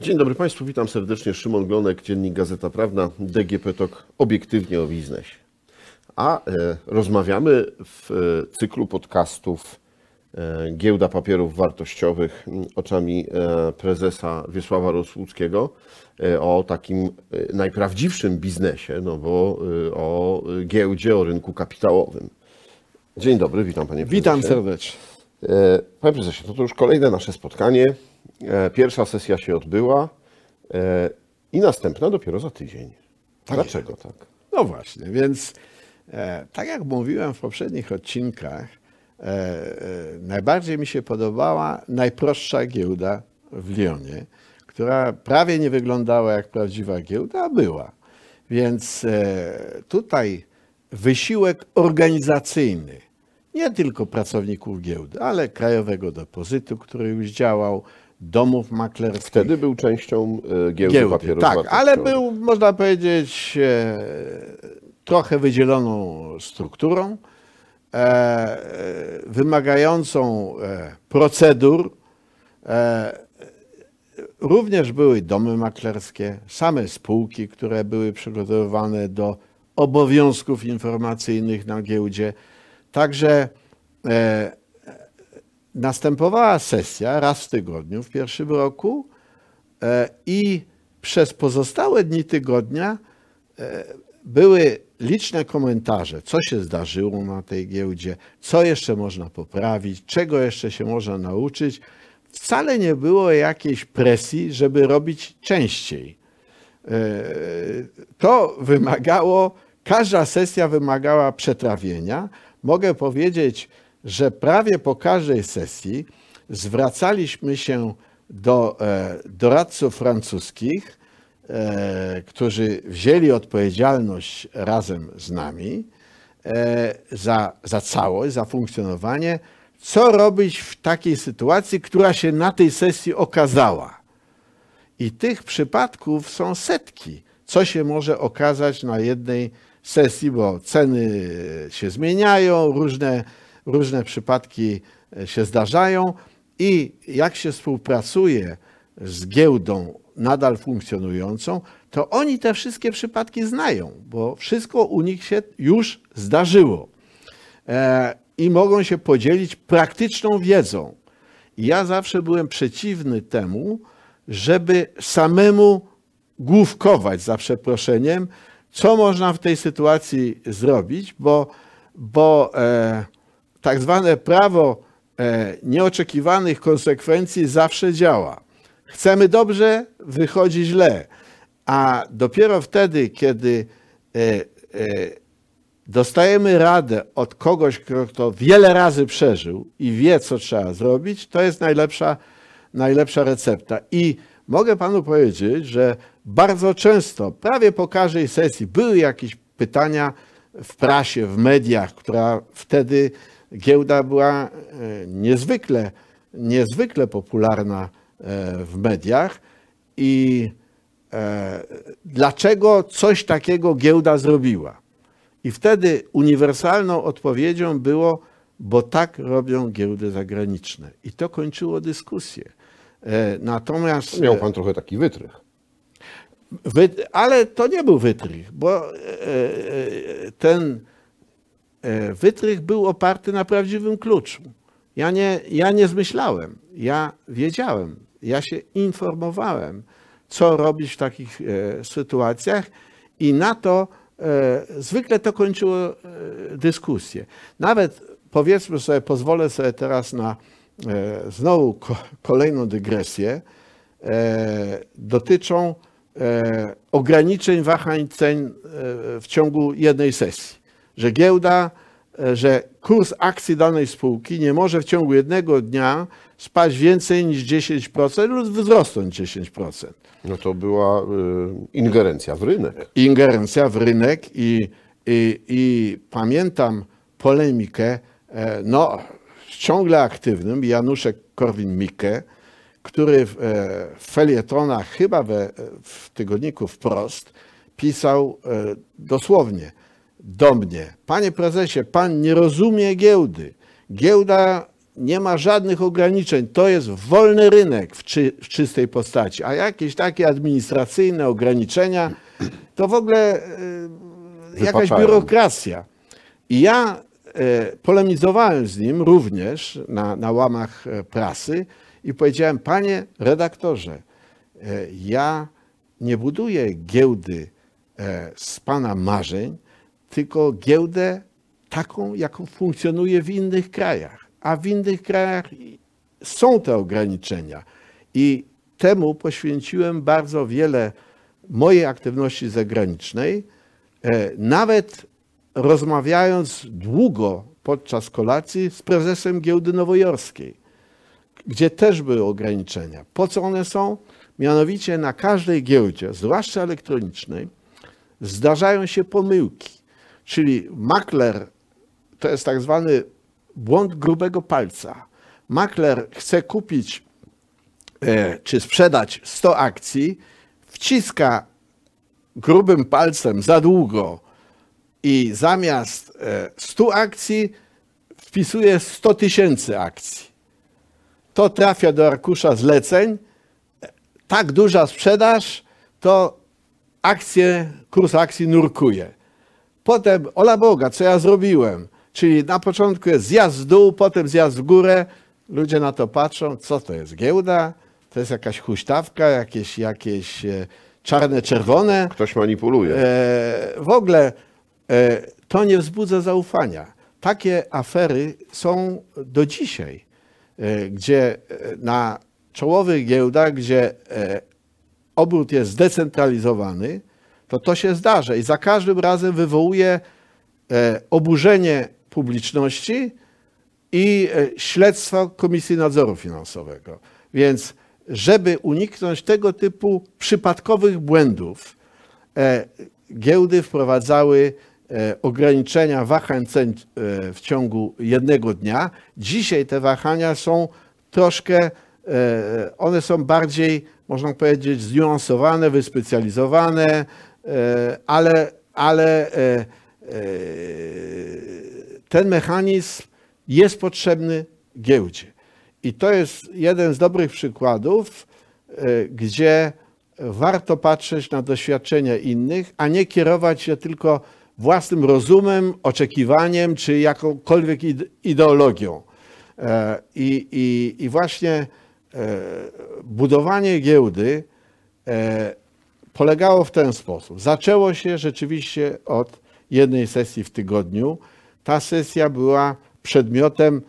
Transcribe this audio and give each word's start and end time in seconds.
Dzień 0.00 0.18
dobry 0.18 0.34
Państwu, 0.34 0.64
witam 0.64 0.88
serdecznie. 0.88 1.34
Szymon 1.34 1.66
Glonek, 1.66 2.02
Dziennik 2.02 2.34
Gazeta 2.34 2.70
Prawna, 2.70 3.10
DGP 3.18 3.72
TOK, 3.72 4.06
obiektywnie 4.18 4.80
o 4.80 4.86
biznesie. 4.86 5.36
A 6.16 6.44
e, 6.44 6.76
rozmawiamy 6.86 7.64
w 7.84 8.10
e, 8.10 8.14
cyklu 8.60 8.86
podcastów 8.86 9.80
e, 10.34 10.70
Giełda 10.76 11.08
Papierów 11.08 11.56
Wartościowych 11.56 12.46
oczami 12.76 13.26
e, 13.30 13.72
prezesa 13.72 14.44
Wiesława 14.48 14.90
Rosłuckiego 14.90 15.70
e, 16.22 16.40
o 16.40 16.64
takim 16.66 17.04
e, 17.06 17.56
najprawdziwszym 17.56 18.38
biznesie, 18.38 19.00
no 19.02 19.16
bo 19.16 19.58
o 19.92 20.42
giełdzie, 20.66 21.16
o 21.16 21.24
rynku 21.24 21.52
kapitałowym. 21.52 22.30
Dzień 23.16 23.38
dobry, 23.38 23.64
witam 23.64 23.86
Panie 23.86 24.06
Prezesie. 24.06 24.16
Witam 24.16 24.42
serdecznie. 24.42 25.09
E, 25.48 25.78
Panie 26.00 26.14
prezesie, 26.14 26.44
to, 26.44 26.54
to 26.54 26.62
już 26.62 26.74
kolejne 26.74 27.10
nasze 27.10 27.32
spotkanie. 27.32 27.94
E, 28.42 28.70
Pierwsza 28.70 29.04
sesja 29.04 29.38
się 29.38 29.56
odbyła 29.56 30.08
e, 30.74 31.10
i 31.52 31.60
następna 31.60 32.10
dopiero 32.10 32.40
za 32.40 32.50
tydzień. 32.50 32.92
Dlaczego 33.46 33.96
tak? 33.96 34.12
No 34.52 34.64
właśnie, 34.64 35.06
więc 35.06 35.54
tak 36.52 36.68
jak 36.68 36.84
mówiłem 36.84 37.34
w 37.34 37.40
poprzednich 37.40 37.92
odcinkach, 37.92 38.68
najbardziej 40.22 40.78
mi 40.78 40.86
się 40.86 41.02
podobała 41.02 41.82
najprostsza 41.88 42.66
giełda 42.66 43.22
w 43.52 43.78
Lyonie, 43.78 44.26
która 44.66 45.12
prawie 45.12 45.58
nie 45.58 45.70
wyglądała 45.70 46.32
jak 46.32 46.48
prawdziwa 46.48 47.00
giełda, 47.00 47.44
a 47.44 47.48
była. 47.48 47.92
Więc 48.50 49.06
tutaj 49.88 50.44
wysiłek 50.92 51.64
organizacyjny, 51.74 53.00
nie 53.54 53.70
tylko 53.70 54.06
pracowników 54.06 54.80
giełdy, 54.80 55.20
ale 55.20 55.48
Krajowego 55.48 56.12
Depozytu, 56.12 56.76
który 56.78 57.08
już 57.08 57.30
działał, 57.30 57.82
domów 58.20 58.70
maklerskich. 58.70 59.26
Wtedy 59.26 59.56
był 59.56 59.74
częścią 59.74 60.40
e, 60.68 60.72
giełdy, 60.72 60.94
giełdy. 60.94 61.18
papierów 61.18 61.42
Tak, 61.42 61.58
ale 61.70 61.96
był, 61.96 62.32
można 62.32 62.72
powiedzieć, 62.72 63.58
e, 63.62 64.04
trochę 65.04 65.38
wydzieloną 65.38 66.20
strukturą, 66.40 67.16
e, 67.94 68.58
wymagającą 69.26 70.54
procedur. 71.08 71.96
Również 74.40 74.92
były 74.92 75.22
domy 75.22 75.56
maklerskie, 75.56 76.38
same 76.46 76.88
spółki, 76.88 77.48
które 77.48 77.84
były 77.84 78.12
przygotowywane 78.12 79.08
do 79.08 79.36
obowiązków 79.76 80.64
informacyjnych 80.64 81.66
na 81.66 81.82
giełdzie. 81.82 82.32
Także 82.92 83.48
e, 84.06 84.52
następowała 85.74 86.58
sesja 86.58 87.20
raz 87.20 87.44
w 87.44 87.48
tygodniu 87.48 88.02
w 88.02 88.10
pierwszym 88.10 88.50
roku 88.50 89.08
e, 89.82 90.08
i 90.26 90.62
przez 91.02 91.34
pozostałe 91.34 92.04
dni 92.04 92.24
tygodnia 92.24 92.98
e, 93.58 93.84
były 94.24 94.78
liczne 95.00 95.44
komentarze, 95.44 96.22
co 96.22 96.42
się 96.42 96.60
zdarzyło 96.60 97.24
na 97.24 97.42
tej 97.42 97.68
giełdzie, 97.68 98.16
co 98.40 98.64
jeszcze 98.64 98.96
można 98.96 99.30
poprawić, 99.30 100.04
czego 100.04 100.40
jeszcze 100.40 100.70
się 100.70 100.84
można 100.84 101.18
nauczyć. 101.18 101.80
Wcale 102.30 102.78
nie 102.78 102.94
było 102.94 103.32
jakiejś 103.32 103.84
presji, 103.84 104.52
żeby 104.52 104.86
robić 104.86 105.36
częściej. 105.40 106.18
E, 106.88 106.90
To 108.18 108.56
wymagało, 108.60 109.54
każda 109.84 110.26
sesja 110.26 110.68
wymagała 110.68 111.32
przetrawienia. 111.32 112.28
Mogę 112.62 112.94
powiedzieć, 112.94 113.68
że 114.04 114.30
prawie 114.30 114.78
po 114.78 114.96
każdej 114.96 115.42
sesji 115.42 116.06
zwracaliśmy 116.50 117.56
się 117.56 117.94
do 118.30 118.76
e, 118.80 119.18
doradców 119.24 119.96
francuskich, 119.96 120.98
e, 121.48 122.22
którzy 122.22 122.82
wzięli 122.84 123.32
odpowiedzialność 123.32 124.48
razem 124.54 125.10
z 125.16 125.30
nami 125.30 125.84
e, 126.46 126.94
za, 127.12 127.52
za 127.64 127.80
całość, 127.80 128.34
za 128.34 128.44
funkcjonowanie, 128.44 129.38
co 129.78 130.12
robić 130.12 130.58
w 130.58 130.76
takiej 130.76 131.16
sytuacji, 131.16 131.80
która 131.80 132.12
się 132.12 132.32
na 132.32 132.52
tej 132.52 132.70
sesji 132.70 133.14
okazała. 133.14 134.00
I 134.98 135.10
tych 135.12 135.42
przypadków 135.42 136.30
są 136.30 136.54
setki. 136.54 137.22
Co 137.46 137.64
się 137.64 137.84
może 137.84 138.18
okazać 138.18 138.82
na 138.82 138.98
jednej 138.98 139.50
sesji, 139.82 140.30
bo 140.30 140.60
ceny 140.60 141.30
się 141.70 141.90
zmieniają, 141.90 142.72
różne, 142.72 143.24
różne 143.66 144.04
przypadki 144.04 144.80
się 145.24 145.44
zdarzają 145.44 146.14
i 146.58 146.92
jak 147.08 147.36
się 147.36 147.52
współpracuje 147.52 148.56
z 149.00 149.26
giełdą 149.26 150.00
nadal 150.16 150.56
funkcjonującą, 150.56 151.60
to 151.90 152.10
oni 152.10 152.38
te 152.38 152.54
wszystkie 152.54 152.92
przypadki 152.92 153.46
znają, 153.46 153.92
bo 154.06 154.36
wszystko 154.36 154.84
u 154.84 155.00
nich 155.00 155.24
się 155.24 155.42
już 155.58 156.00
zdarzyło. 156.14 156.88
E, 157.68 158.14
I 158.38 158.50
mogą 158.50 158.82
się 158.82 158.98
podzielić 158.98 159.56
praktyczną 159.56 160.38
wiedzą. 160.38 160.94
Ja 161.58 161.84
zawsze 161.84 162.22
byłem 162.22 162.48
przeciwny 162.48 163.22
temu, 163.22 163.80
żeby 164.28 164.86
samemu 165.00 165.86
główkować, 166.38 167.22
za 167.22 167.36
przeproszeniem, 167.36 168.28
co 168.70 168.96
można 168.96 169.32
w 169.32 169.38
tej 169.38 169.56
sytuacji 169.56 170.40
zrobić, 170.46 171.14
bo, 171.18 171.46
bo 171.94 172.50
e, 172.54 173.04
tak 173.60 173.80
zwane 173.80 174.16
prawo 174.16 174.82
e, 175.20 175.56
nieoczekiwanych 175.62 176.60
konsekwencji 176.60 177.46
zawsze 177.46 177.92
działa. 177.92 178.40
Chcemy 178.84 179.28
dobrze, 179.28 179.86
wychodzi 179.98 180.64
źle. 180.64 181.06
A 181.66 182.04
dopiero 182.10 182.60
wtedy, 182.60 183.08
kiedy 183.08 183.66
e, 184.14 184.20
e, 184.20 184.44
dostajemy 185.86 186.58
radę 186.58 187.02
od 187.14 187.34
kogoś, 187.34 187.78
kto 187.78 188.06
to 188.06 188.32
wiele 188.32 188.74
razy 188.74 189.06
przeżył 189.06 189.66
i 189.78 189.92
wie, 189.92 190.20
co 190.20 190.38
trzeba 190.38 190.74
zrobić, 190.74 191.26
to 191.26 191.42
jest 191.42 191.60
najlepsza, 191.60 192.16
najlepsza 192.74 193.24
recepta. 193.24 193.78
I 193.90 194.16
mogę 194.48 194.76
panu 194.76 195.02
powiedzieć, 195.02 195.66
że 195.66 195.96
bardzo 196.24 196.74
często, 196.74 197.32
prawie 197.32 197.72
po 197.72 197.88
każdej 197.88 198.28
sesji, 198.28 198.66
były 198.66 198.98
jakieś 198.98 199.36
pytania 199.36 200.12
w 200.64 200.76
prasie, 200.76 201.26
w 201.26 201.38
mediach, 201.38 201.94
która 201.94 202.40
wtedy 202.52 203.10
giełda 203.56 204.02
była 204.02 204.44
e, 204.44 204.48
niezwykle, 205.06 205.90
niezwykle 206.34 207.06
popularna 207.06 207.88
e, 208.20 208.64
w 208.64 208.78
mediach. 208.78 209.40
I 209.96 210.50
e, 211.12 211.64
dlaczego 212.04 212.82
coś 212.82 213.24
takiego 213.24 213.74
giełda 213.74 214.18
zrobiła? 214.18 214.80
I 215.44 215.50
wtedy 215.50 216.02
uniwersalną 216.12 217.02
odpowiedzią 217.02 217.78
było, 217.78 218.20
bo 218.58 218.82
tak 218.82 219.18
robią 219.18 219.70
giełdy 219.70 220.10
zagraniczne. 220.10 220.90
I 221.04 221.12
to 221.12 221.28
kończyło 221.28 221.80
dyskusję. 221.80 222.44
Natomiast. 223.40 224.20
Miał 224.20 224.36
Pan 224.36 224.52
trochę 224.52 224.74
taki 224.74 224.98
wytrych. 224.98 225.40
Ale 227.12 227.46
to 227.46 227.66
nie 227.66 227.84
był 227.84 227.98
wytrych, 227.98 228.52
bo 228.52 228.94
e, 228.94 228.98
e, 228.98 230.32
ten 230.38 230.80
e, 231.82 232.14
wytrych 232.14 232.60
był 232.60 232.86
oparty 232.86 233.32
na 233.32 233.44
prawdziwym 233.44 233.98
kluczu. 233.98 234.42
Ja 234.96 235.10
nie, 235.10 235.40
ja 235.50 235.70
nie 235.70 235.88
zmyślałem, 235.88 236.58
ja 236.74 237.12
wiedziałem, 237.28 237.96
ja 238.22 238.42
się 238.42 238.56
informowałem, 238.74 239.82
co 240.28 240.56
robić 240.56 240.92
w 240.92 240.96
takich 240.96 241.40
sytuacjach 241.82 242.70
i 243.20 243.32
na 243.32 243.54
to 243.54 243.88
zwykle 244.78 245.18
to 245.18 245.32
kończyło 245.32 245.94
dyskusję. 246.56 247.26
Nawet 247.60 248.00
powiedzmy 248.30 248.78
sobie, 248.78 249.00
pozwolę 249.00 249.50
sobie 249.50 249.72
teraz 249.72 250.12
na 250.12 250.36
znowu 251.28 251.74
ko, 251.74 251.96
kolejną 252.22 252.68
dygresję, 252.68 253.40
dotyczą 254.94 255.74
ograniczeń 256.92 257.62
wahań 257.62 258.08
cen 258.08 258.46
e, 258.46 258.50
w 259.20 259.26
ciągu 259.26 259.74
jednej 259.74 260.12
sesji. 260.12 260.58
Że 260.96 261.10
giełda, 261.10 261.70
e, 262.18 262.36
że 262.36 262.62
kurs 262.80 263.14
akcji 263.18 263.56
danej 263.56 263.86
spółki 263.86 264.40
nie 264.40 264.52
może 264.52 264.80
w 264.80 264.84
ciągu 264.84 265.14
jednego 265.14 265.62
dnia 265.62 266.06
spaść 266.38 266.76
więcej 266.76 267.26
niż 267.26 267.44
10% 267.44 268.28
lub 268.28 268.48
wzrosnąć 268.48 269.20
10%. 269.20 269.86
No 270.24 270.36
to 270.36 270.54
była 270.54 271.02
y, 271.02 271.04
ingerencja 271.72 272.36
w 272.36 272.42
rynek. 272.42 272.90
Ingerencja 272.94 273.68
w 273.68 273.76
rynek 273.76 274.26
i, 274.34 274.68
i, 275.06 275.40
i 275.48 275.98
pamiętam 276.10 276.84
polemikę, 277.18 277.98
e, 278.28 278.62
no 278.64 278.98
ciągle 279.48 280.02
aktywnym 280.02 280.64
Januszek 280.64 281.16
Korwin-Mikke, 281.34 282.22
który 282.82 283.26
w, 283.26 283.30
e, 283.30 283.36
w 283.98 284.10
felietonach, 284.10 284.88
chyba 284.88 285.22
we, 285.22 285.52
w 285.82 286.10
tygodniku 286.10 286.68
Wprost, 286.68 287.32
pisał 287.76 288.38
e, 288.44 288.76
dosłownie 288.98 289.72
do 290.20 290.54
mnie, 290.54 290.94
panie 291.06 291.32
prezesie, 291.32 291.84
pan 291.84 292.20
nie 292.20 292.34
rozumie 292.34 292.94
giełdy. 292.94 293.54
Giełda 293.92 294.66
nie 294.96 295.20
ma 295.20 295.36
żadnych 295.38 295.82
ograniczeń. 295.82 296.48
To 296.48 296.68
jest 296.68 296.90
wolny 296.90 297.50
rynek 297.50 297.96
w, 297.96 298.04
czy, 298.04 298.32
w 298.42 298.48
czystej 298.48 298.88
postaci. 298.88 299.44
A 299.44 299.54
jakieś 299.54 299.94
takie 299.94 300.28
administracyjne 300.28 301.28
ograniczenia 301.28 302.10
to 302.74 302.88
w 302.88 302.94
ogóle 302.94 303.34
e, 303.34 303.50
jakaś 304.52 304.88
Wypaczają. 304.88 305.00
biurokracja. 305.00 305.84
I 306.48 306.60
ja 306.60 307.02
e, 307.34 307.76
polemizowałem 307.76 308.66
z 308.66 308.78
nim 308.78 309.02
również 309.02 309.80
na, 309.88 310.16
na 310.16 310.32
łamach 310.32 310.86
e, 310.86 311.04
prasy 311.04 311.66
i 312.04 312.14
powiedziałem, 312.14 312.58
panie 312.58 313.06
redaktorze, 313.18 314.02
e, 314.62 314.86
ja 314.92 315.48
nie 316.00 316.16
buduję 316.16 316.74
giełdy 316.74 317.50
e, 317.98 318.32
z 318.36 318.60
pana 318.60 318.94
marzeń, 318.94 319.56
tylko 320.10 320.52
giełdę 320.52 321.22
taką, 321.68 322.14
jaką 322.14 322.46
funkcjonuje 322.46 323.22
w 323.22 323.30
innych 323.30 323.70
krajach. 323.70 324.26
A 324.40 324.56
w 324.56 324.66
innych 324.66 325.02
krajach 325.02 325.44
są 326.24 326.60
te 326.60 326.76
ograniczenia. 326.76 327.64
I 328.14 328.44
temu 328.78 329.14
poświęciłem 329.14 330.02
bardzo 330.02 330.46
wiele 330.46 330.92
mojej 331.48 331.84
aktywności 331.84 332.48
zagranicznej, 332.48 333.46
e, 334.02 334.30
nawet 334.38 335.06
rozmawiając 335.54 336.66
długo 336.70 337.44
podczas 337.62 338.10
kolacji 338.10 338.70
z 338.70 338.82
prezesem 338.82 339.40
giełdy 339.40 339.72
nowojorskiej, 339.72 340.56
gdzie 341.46 341.70
też 341.70 342.02
były 342.02 342.24
ograniczenia. 342.24 343.04
Po 343.14 343.28
co 343.28 343.42
one 343.42 343.64
są? 343.64 343.96
Mianowicie 344.38 344.98
na 344.98 345.12
każdej 345.12 345.62
giełdzie, 345.62 346.14
zwłaszcza 346.14 346.62
elektronicznej, 346.62 347.48
zdarzają 348.20 348.86
się 348.86 349.04
pomyłki. 349.04 349.80
Czyli 350.24 350.68
makler 350.70 351.46
to 352.18 352.28
jest 352.28 352.44
tak 352.44 352.60
zwany 352.60 353.02
błąd 353.56 353.94
grubego 353.94 354.42
palca. 354.42 355.06
Makler 355.48 356.08
chce 356.12 356.42
kupić 356.42 357.04
e, 358.00 358.38
czy 358.38 358.60
sprzedać 358.60 359.20
100 359.24 359.56
akcji, 359.56 360.18
wciska 360.66 361.46
grubym 362.36 362.84
palcem 362.84 363.42
za 363.42 363.60
długo 363.60 364.20
i 365.02 365.30
zamiast 365.34 366.12
e, 366.20 366.50
100 366.56 366.94
akcji 366.94 367.52
wpisuje 368.16 368.80
100 368.80 369.14
tysięcy 369.14 369.78
akcji. 369.78 370.29
To 371.34 371.48
trafia 371.48 371.92
do 371.92 372.06
arkusza 372.06 372.56
zleceń. 372.56 373.18
Tak 374.28 374.52
duża 374.52 374.86
sprzedaż, 374.86 375.64
to 376.00 376.40
akcje, 377.02 377.70
kurs 377.90 378.14
akcji 378.14 378.48
nurkuje. 378.48 379.14
Potem, 379.84 380.26
ola 380.34 380.56
Boga, 380.56 380.90
co 380.90 381.04
ja 381.04 381.18
zrobiłem? 381.18 381.88
Czyli 382.12 382.44
na 382.44 382.60
początku 382.60 383.08
jest 383.08 383.24
zjazd 383.24 383.58
w 383.58 383.64
dół, 383.64 383.92
potem 383.92 384.28
zjazd 384.28 384.56
w 384.56 384.62
górę. 384.62 385.06
Ludzie 385.48 385.80
na 385.80 385.92
to 385.92 386.08
patrzą, 386.08 386.56
co 386.56 386.80
to 386.80 386.92
jest 386.94 387.14
giełda? 387.14 387.72
To 388.10 388.20
jest 388.20 388.30
jakaś 388.30 388.60
huśtawka, 388.60 389.28
jakieś, 389.28 389.78
jakieś 389.78 390.44
e, 390.44 390.66
czarne, 391.02 391.42
czerwone. 391.42 392.08
Ktoś 392.10 392.36
manipuluje. 392.36 392.94
E, 392.96 393.00
w 393.76 393.88
ogóle 393.88 394.32
e, 394.90 395.22
to 395.48 395.64
nie 395.64 395.78
wzbudza 395.78 396.20
zaufania. 396.20 396.92
Takie 397.20 397.74
afery 397.74 398.34
są 398.52 399.02
do 399.16 399.46
dzisiaj, 399.46 400.04
gdzie 400.90 401.34
e, 401.34 401.38
na 401.76 402.18
czołowych 402.52 403.06
giełdach, 403.06 403.54
gdzie 403.54 403.94
e, 404.10 404.40
obrót 405.16 405.52
jest 405.52 405.70
zdecentralizowany, 405.70 407.00
to 407.48 407.58
to 407.58 407.74
się 407.74 407.94
zdarza 407.94 408.36
i 408.36 408.42
za 408.42 408.58
każdym 408.58 408.98
razem 408.98 409.32
wywołuje 409.32 410.00
e, 410.70 411.00
oburzenie 411.10 411.88
publiczności 412.10 413.12
i 413.92 414.28
e, 414.34 414.48
śledztwo 414.56 415.28
Komisji 415.28 415.76
Nadzoru 415.76 416.16
Finansowego. 416.16 417.00
Więc 417.34 417.74
żeby 418.08 418.58
uniknąć 418.62 419.22
tego 419.22 419.52
typu 419.52 420.04
przypadkowych 420.18 420.98
błędów, 420.98 421.76
e, 422.36 422.68
giełdy 423.18 423.62
wprowadzały 423.62 424.52
e, 424.56 424.69
ograniczenia 425.22 426.04
wahań 426.04 426.46
cen 426.46 426.70
e, 426.70 426.74
w 427.32 427.40
ciągu 427.40 427.94
jednego 427.98 428.54
dnia. 428.54 428.90
Dzisiaj 429.16 429.66
te 429.66 429.80
wahania 429.80 430.34
są 430.34 430.68
troszkę, 431.10 431.58
e, 431.64 431.70
one 432.78 433.02
są 433.02 433.24
bardziej, 433.24 433.84
można 434.08 434.34
powiedzieć, 434.34 434.82
zniuansowane, 434.82 435.70
wyspecjalizowane, 435.70 436.86
e, 437.44 437.98
ale, 438.06 438.52
ale 438.74 439.32
e, 439.32 439.36
e, 439.36 439.64
ten 442.08 442.28
mechanizm 442.28 443.02
jest 443.48 443.80
potrzebny 443.80 444.44
giełdzie. 444.80 445.26
I 445.82 445.94
to 445.94 446.12
jest 446.12 446.54
jeden 446.54 446.94
z 446.94 446.98
dobrych 446.98 447.30
przykładów, 447.30 448.26
e, 448.68 449.04
gdzie 449.04 449.72
warto 450.18 450.76
patrzeć 450.76 451.30
na 451.30 451.42
doświadczenia 451.42 452.16
innych, 452.16 452.74
a 452.76 452.88
nie 452.88 453.06
kierować 453.06 453.62
się 453.62 453.76
tylko 453.76 454.20
własnym 454.60 455.04
rozumem, 455.04 455.74
oczekiwaniem 455.82 456.74
czy 456.74 456.98
jakąkolwiek 456.98 457.80
ide- 457.84 458.04
ideologią. 458.24 459.02
E, 459.58 460.02
I, 460.14 460.48
i, 460.52 460.96
i 461.04 461.08
właśnie 461.08 461.50
e, 461.50 461.66
budowanie 463.04 463.78
giełdy 463.80 464.44
e, 465.08 465.54
polegało 466.12 466.64
w 466.64 466.70
ten 466.70 466.92
sposób. 466.92 467.40
Zaczęło 467.40 467.94
się 467.94 468.18
rzeczywiście 468.18 468.98
od 469.06 469.40
jednej 469.70 470.06
sesji 470.06 470.44
w 470.44 470.50
tygodniu. 470.50 471.18
Ta 471.64 471.80
sesja 471.80 472.28
była 472.28 472.76
przedmiotem 473.02 473.82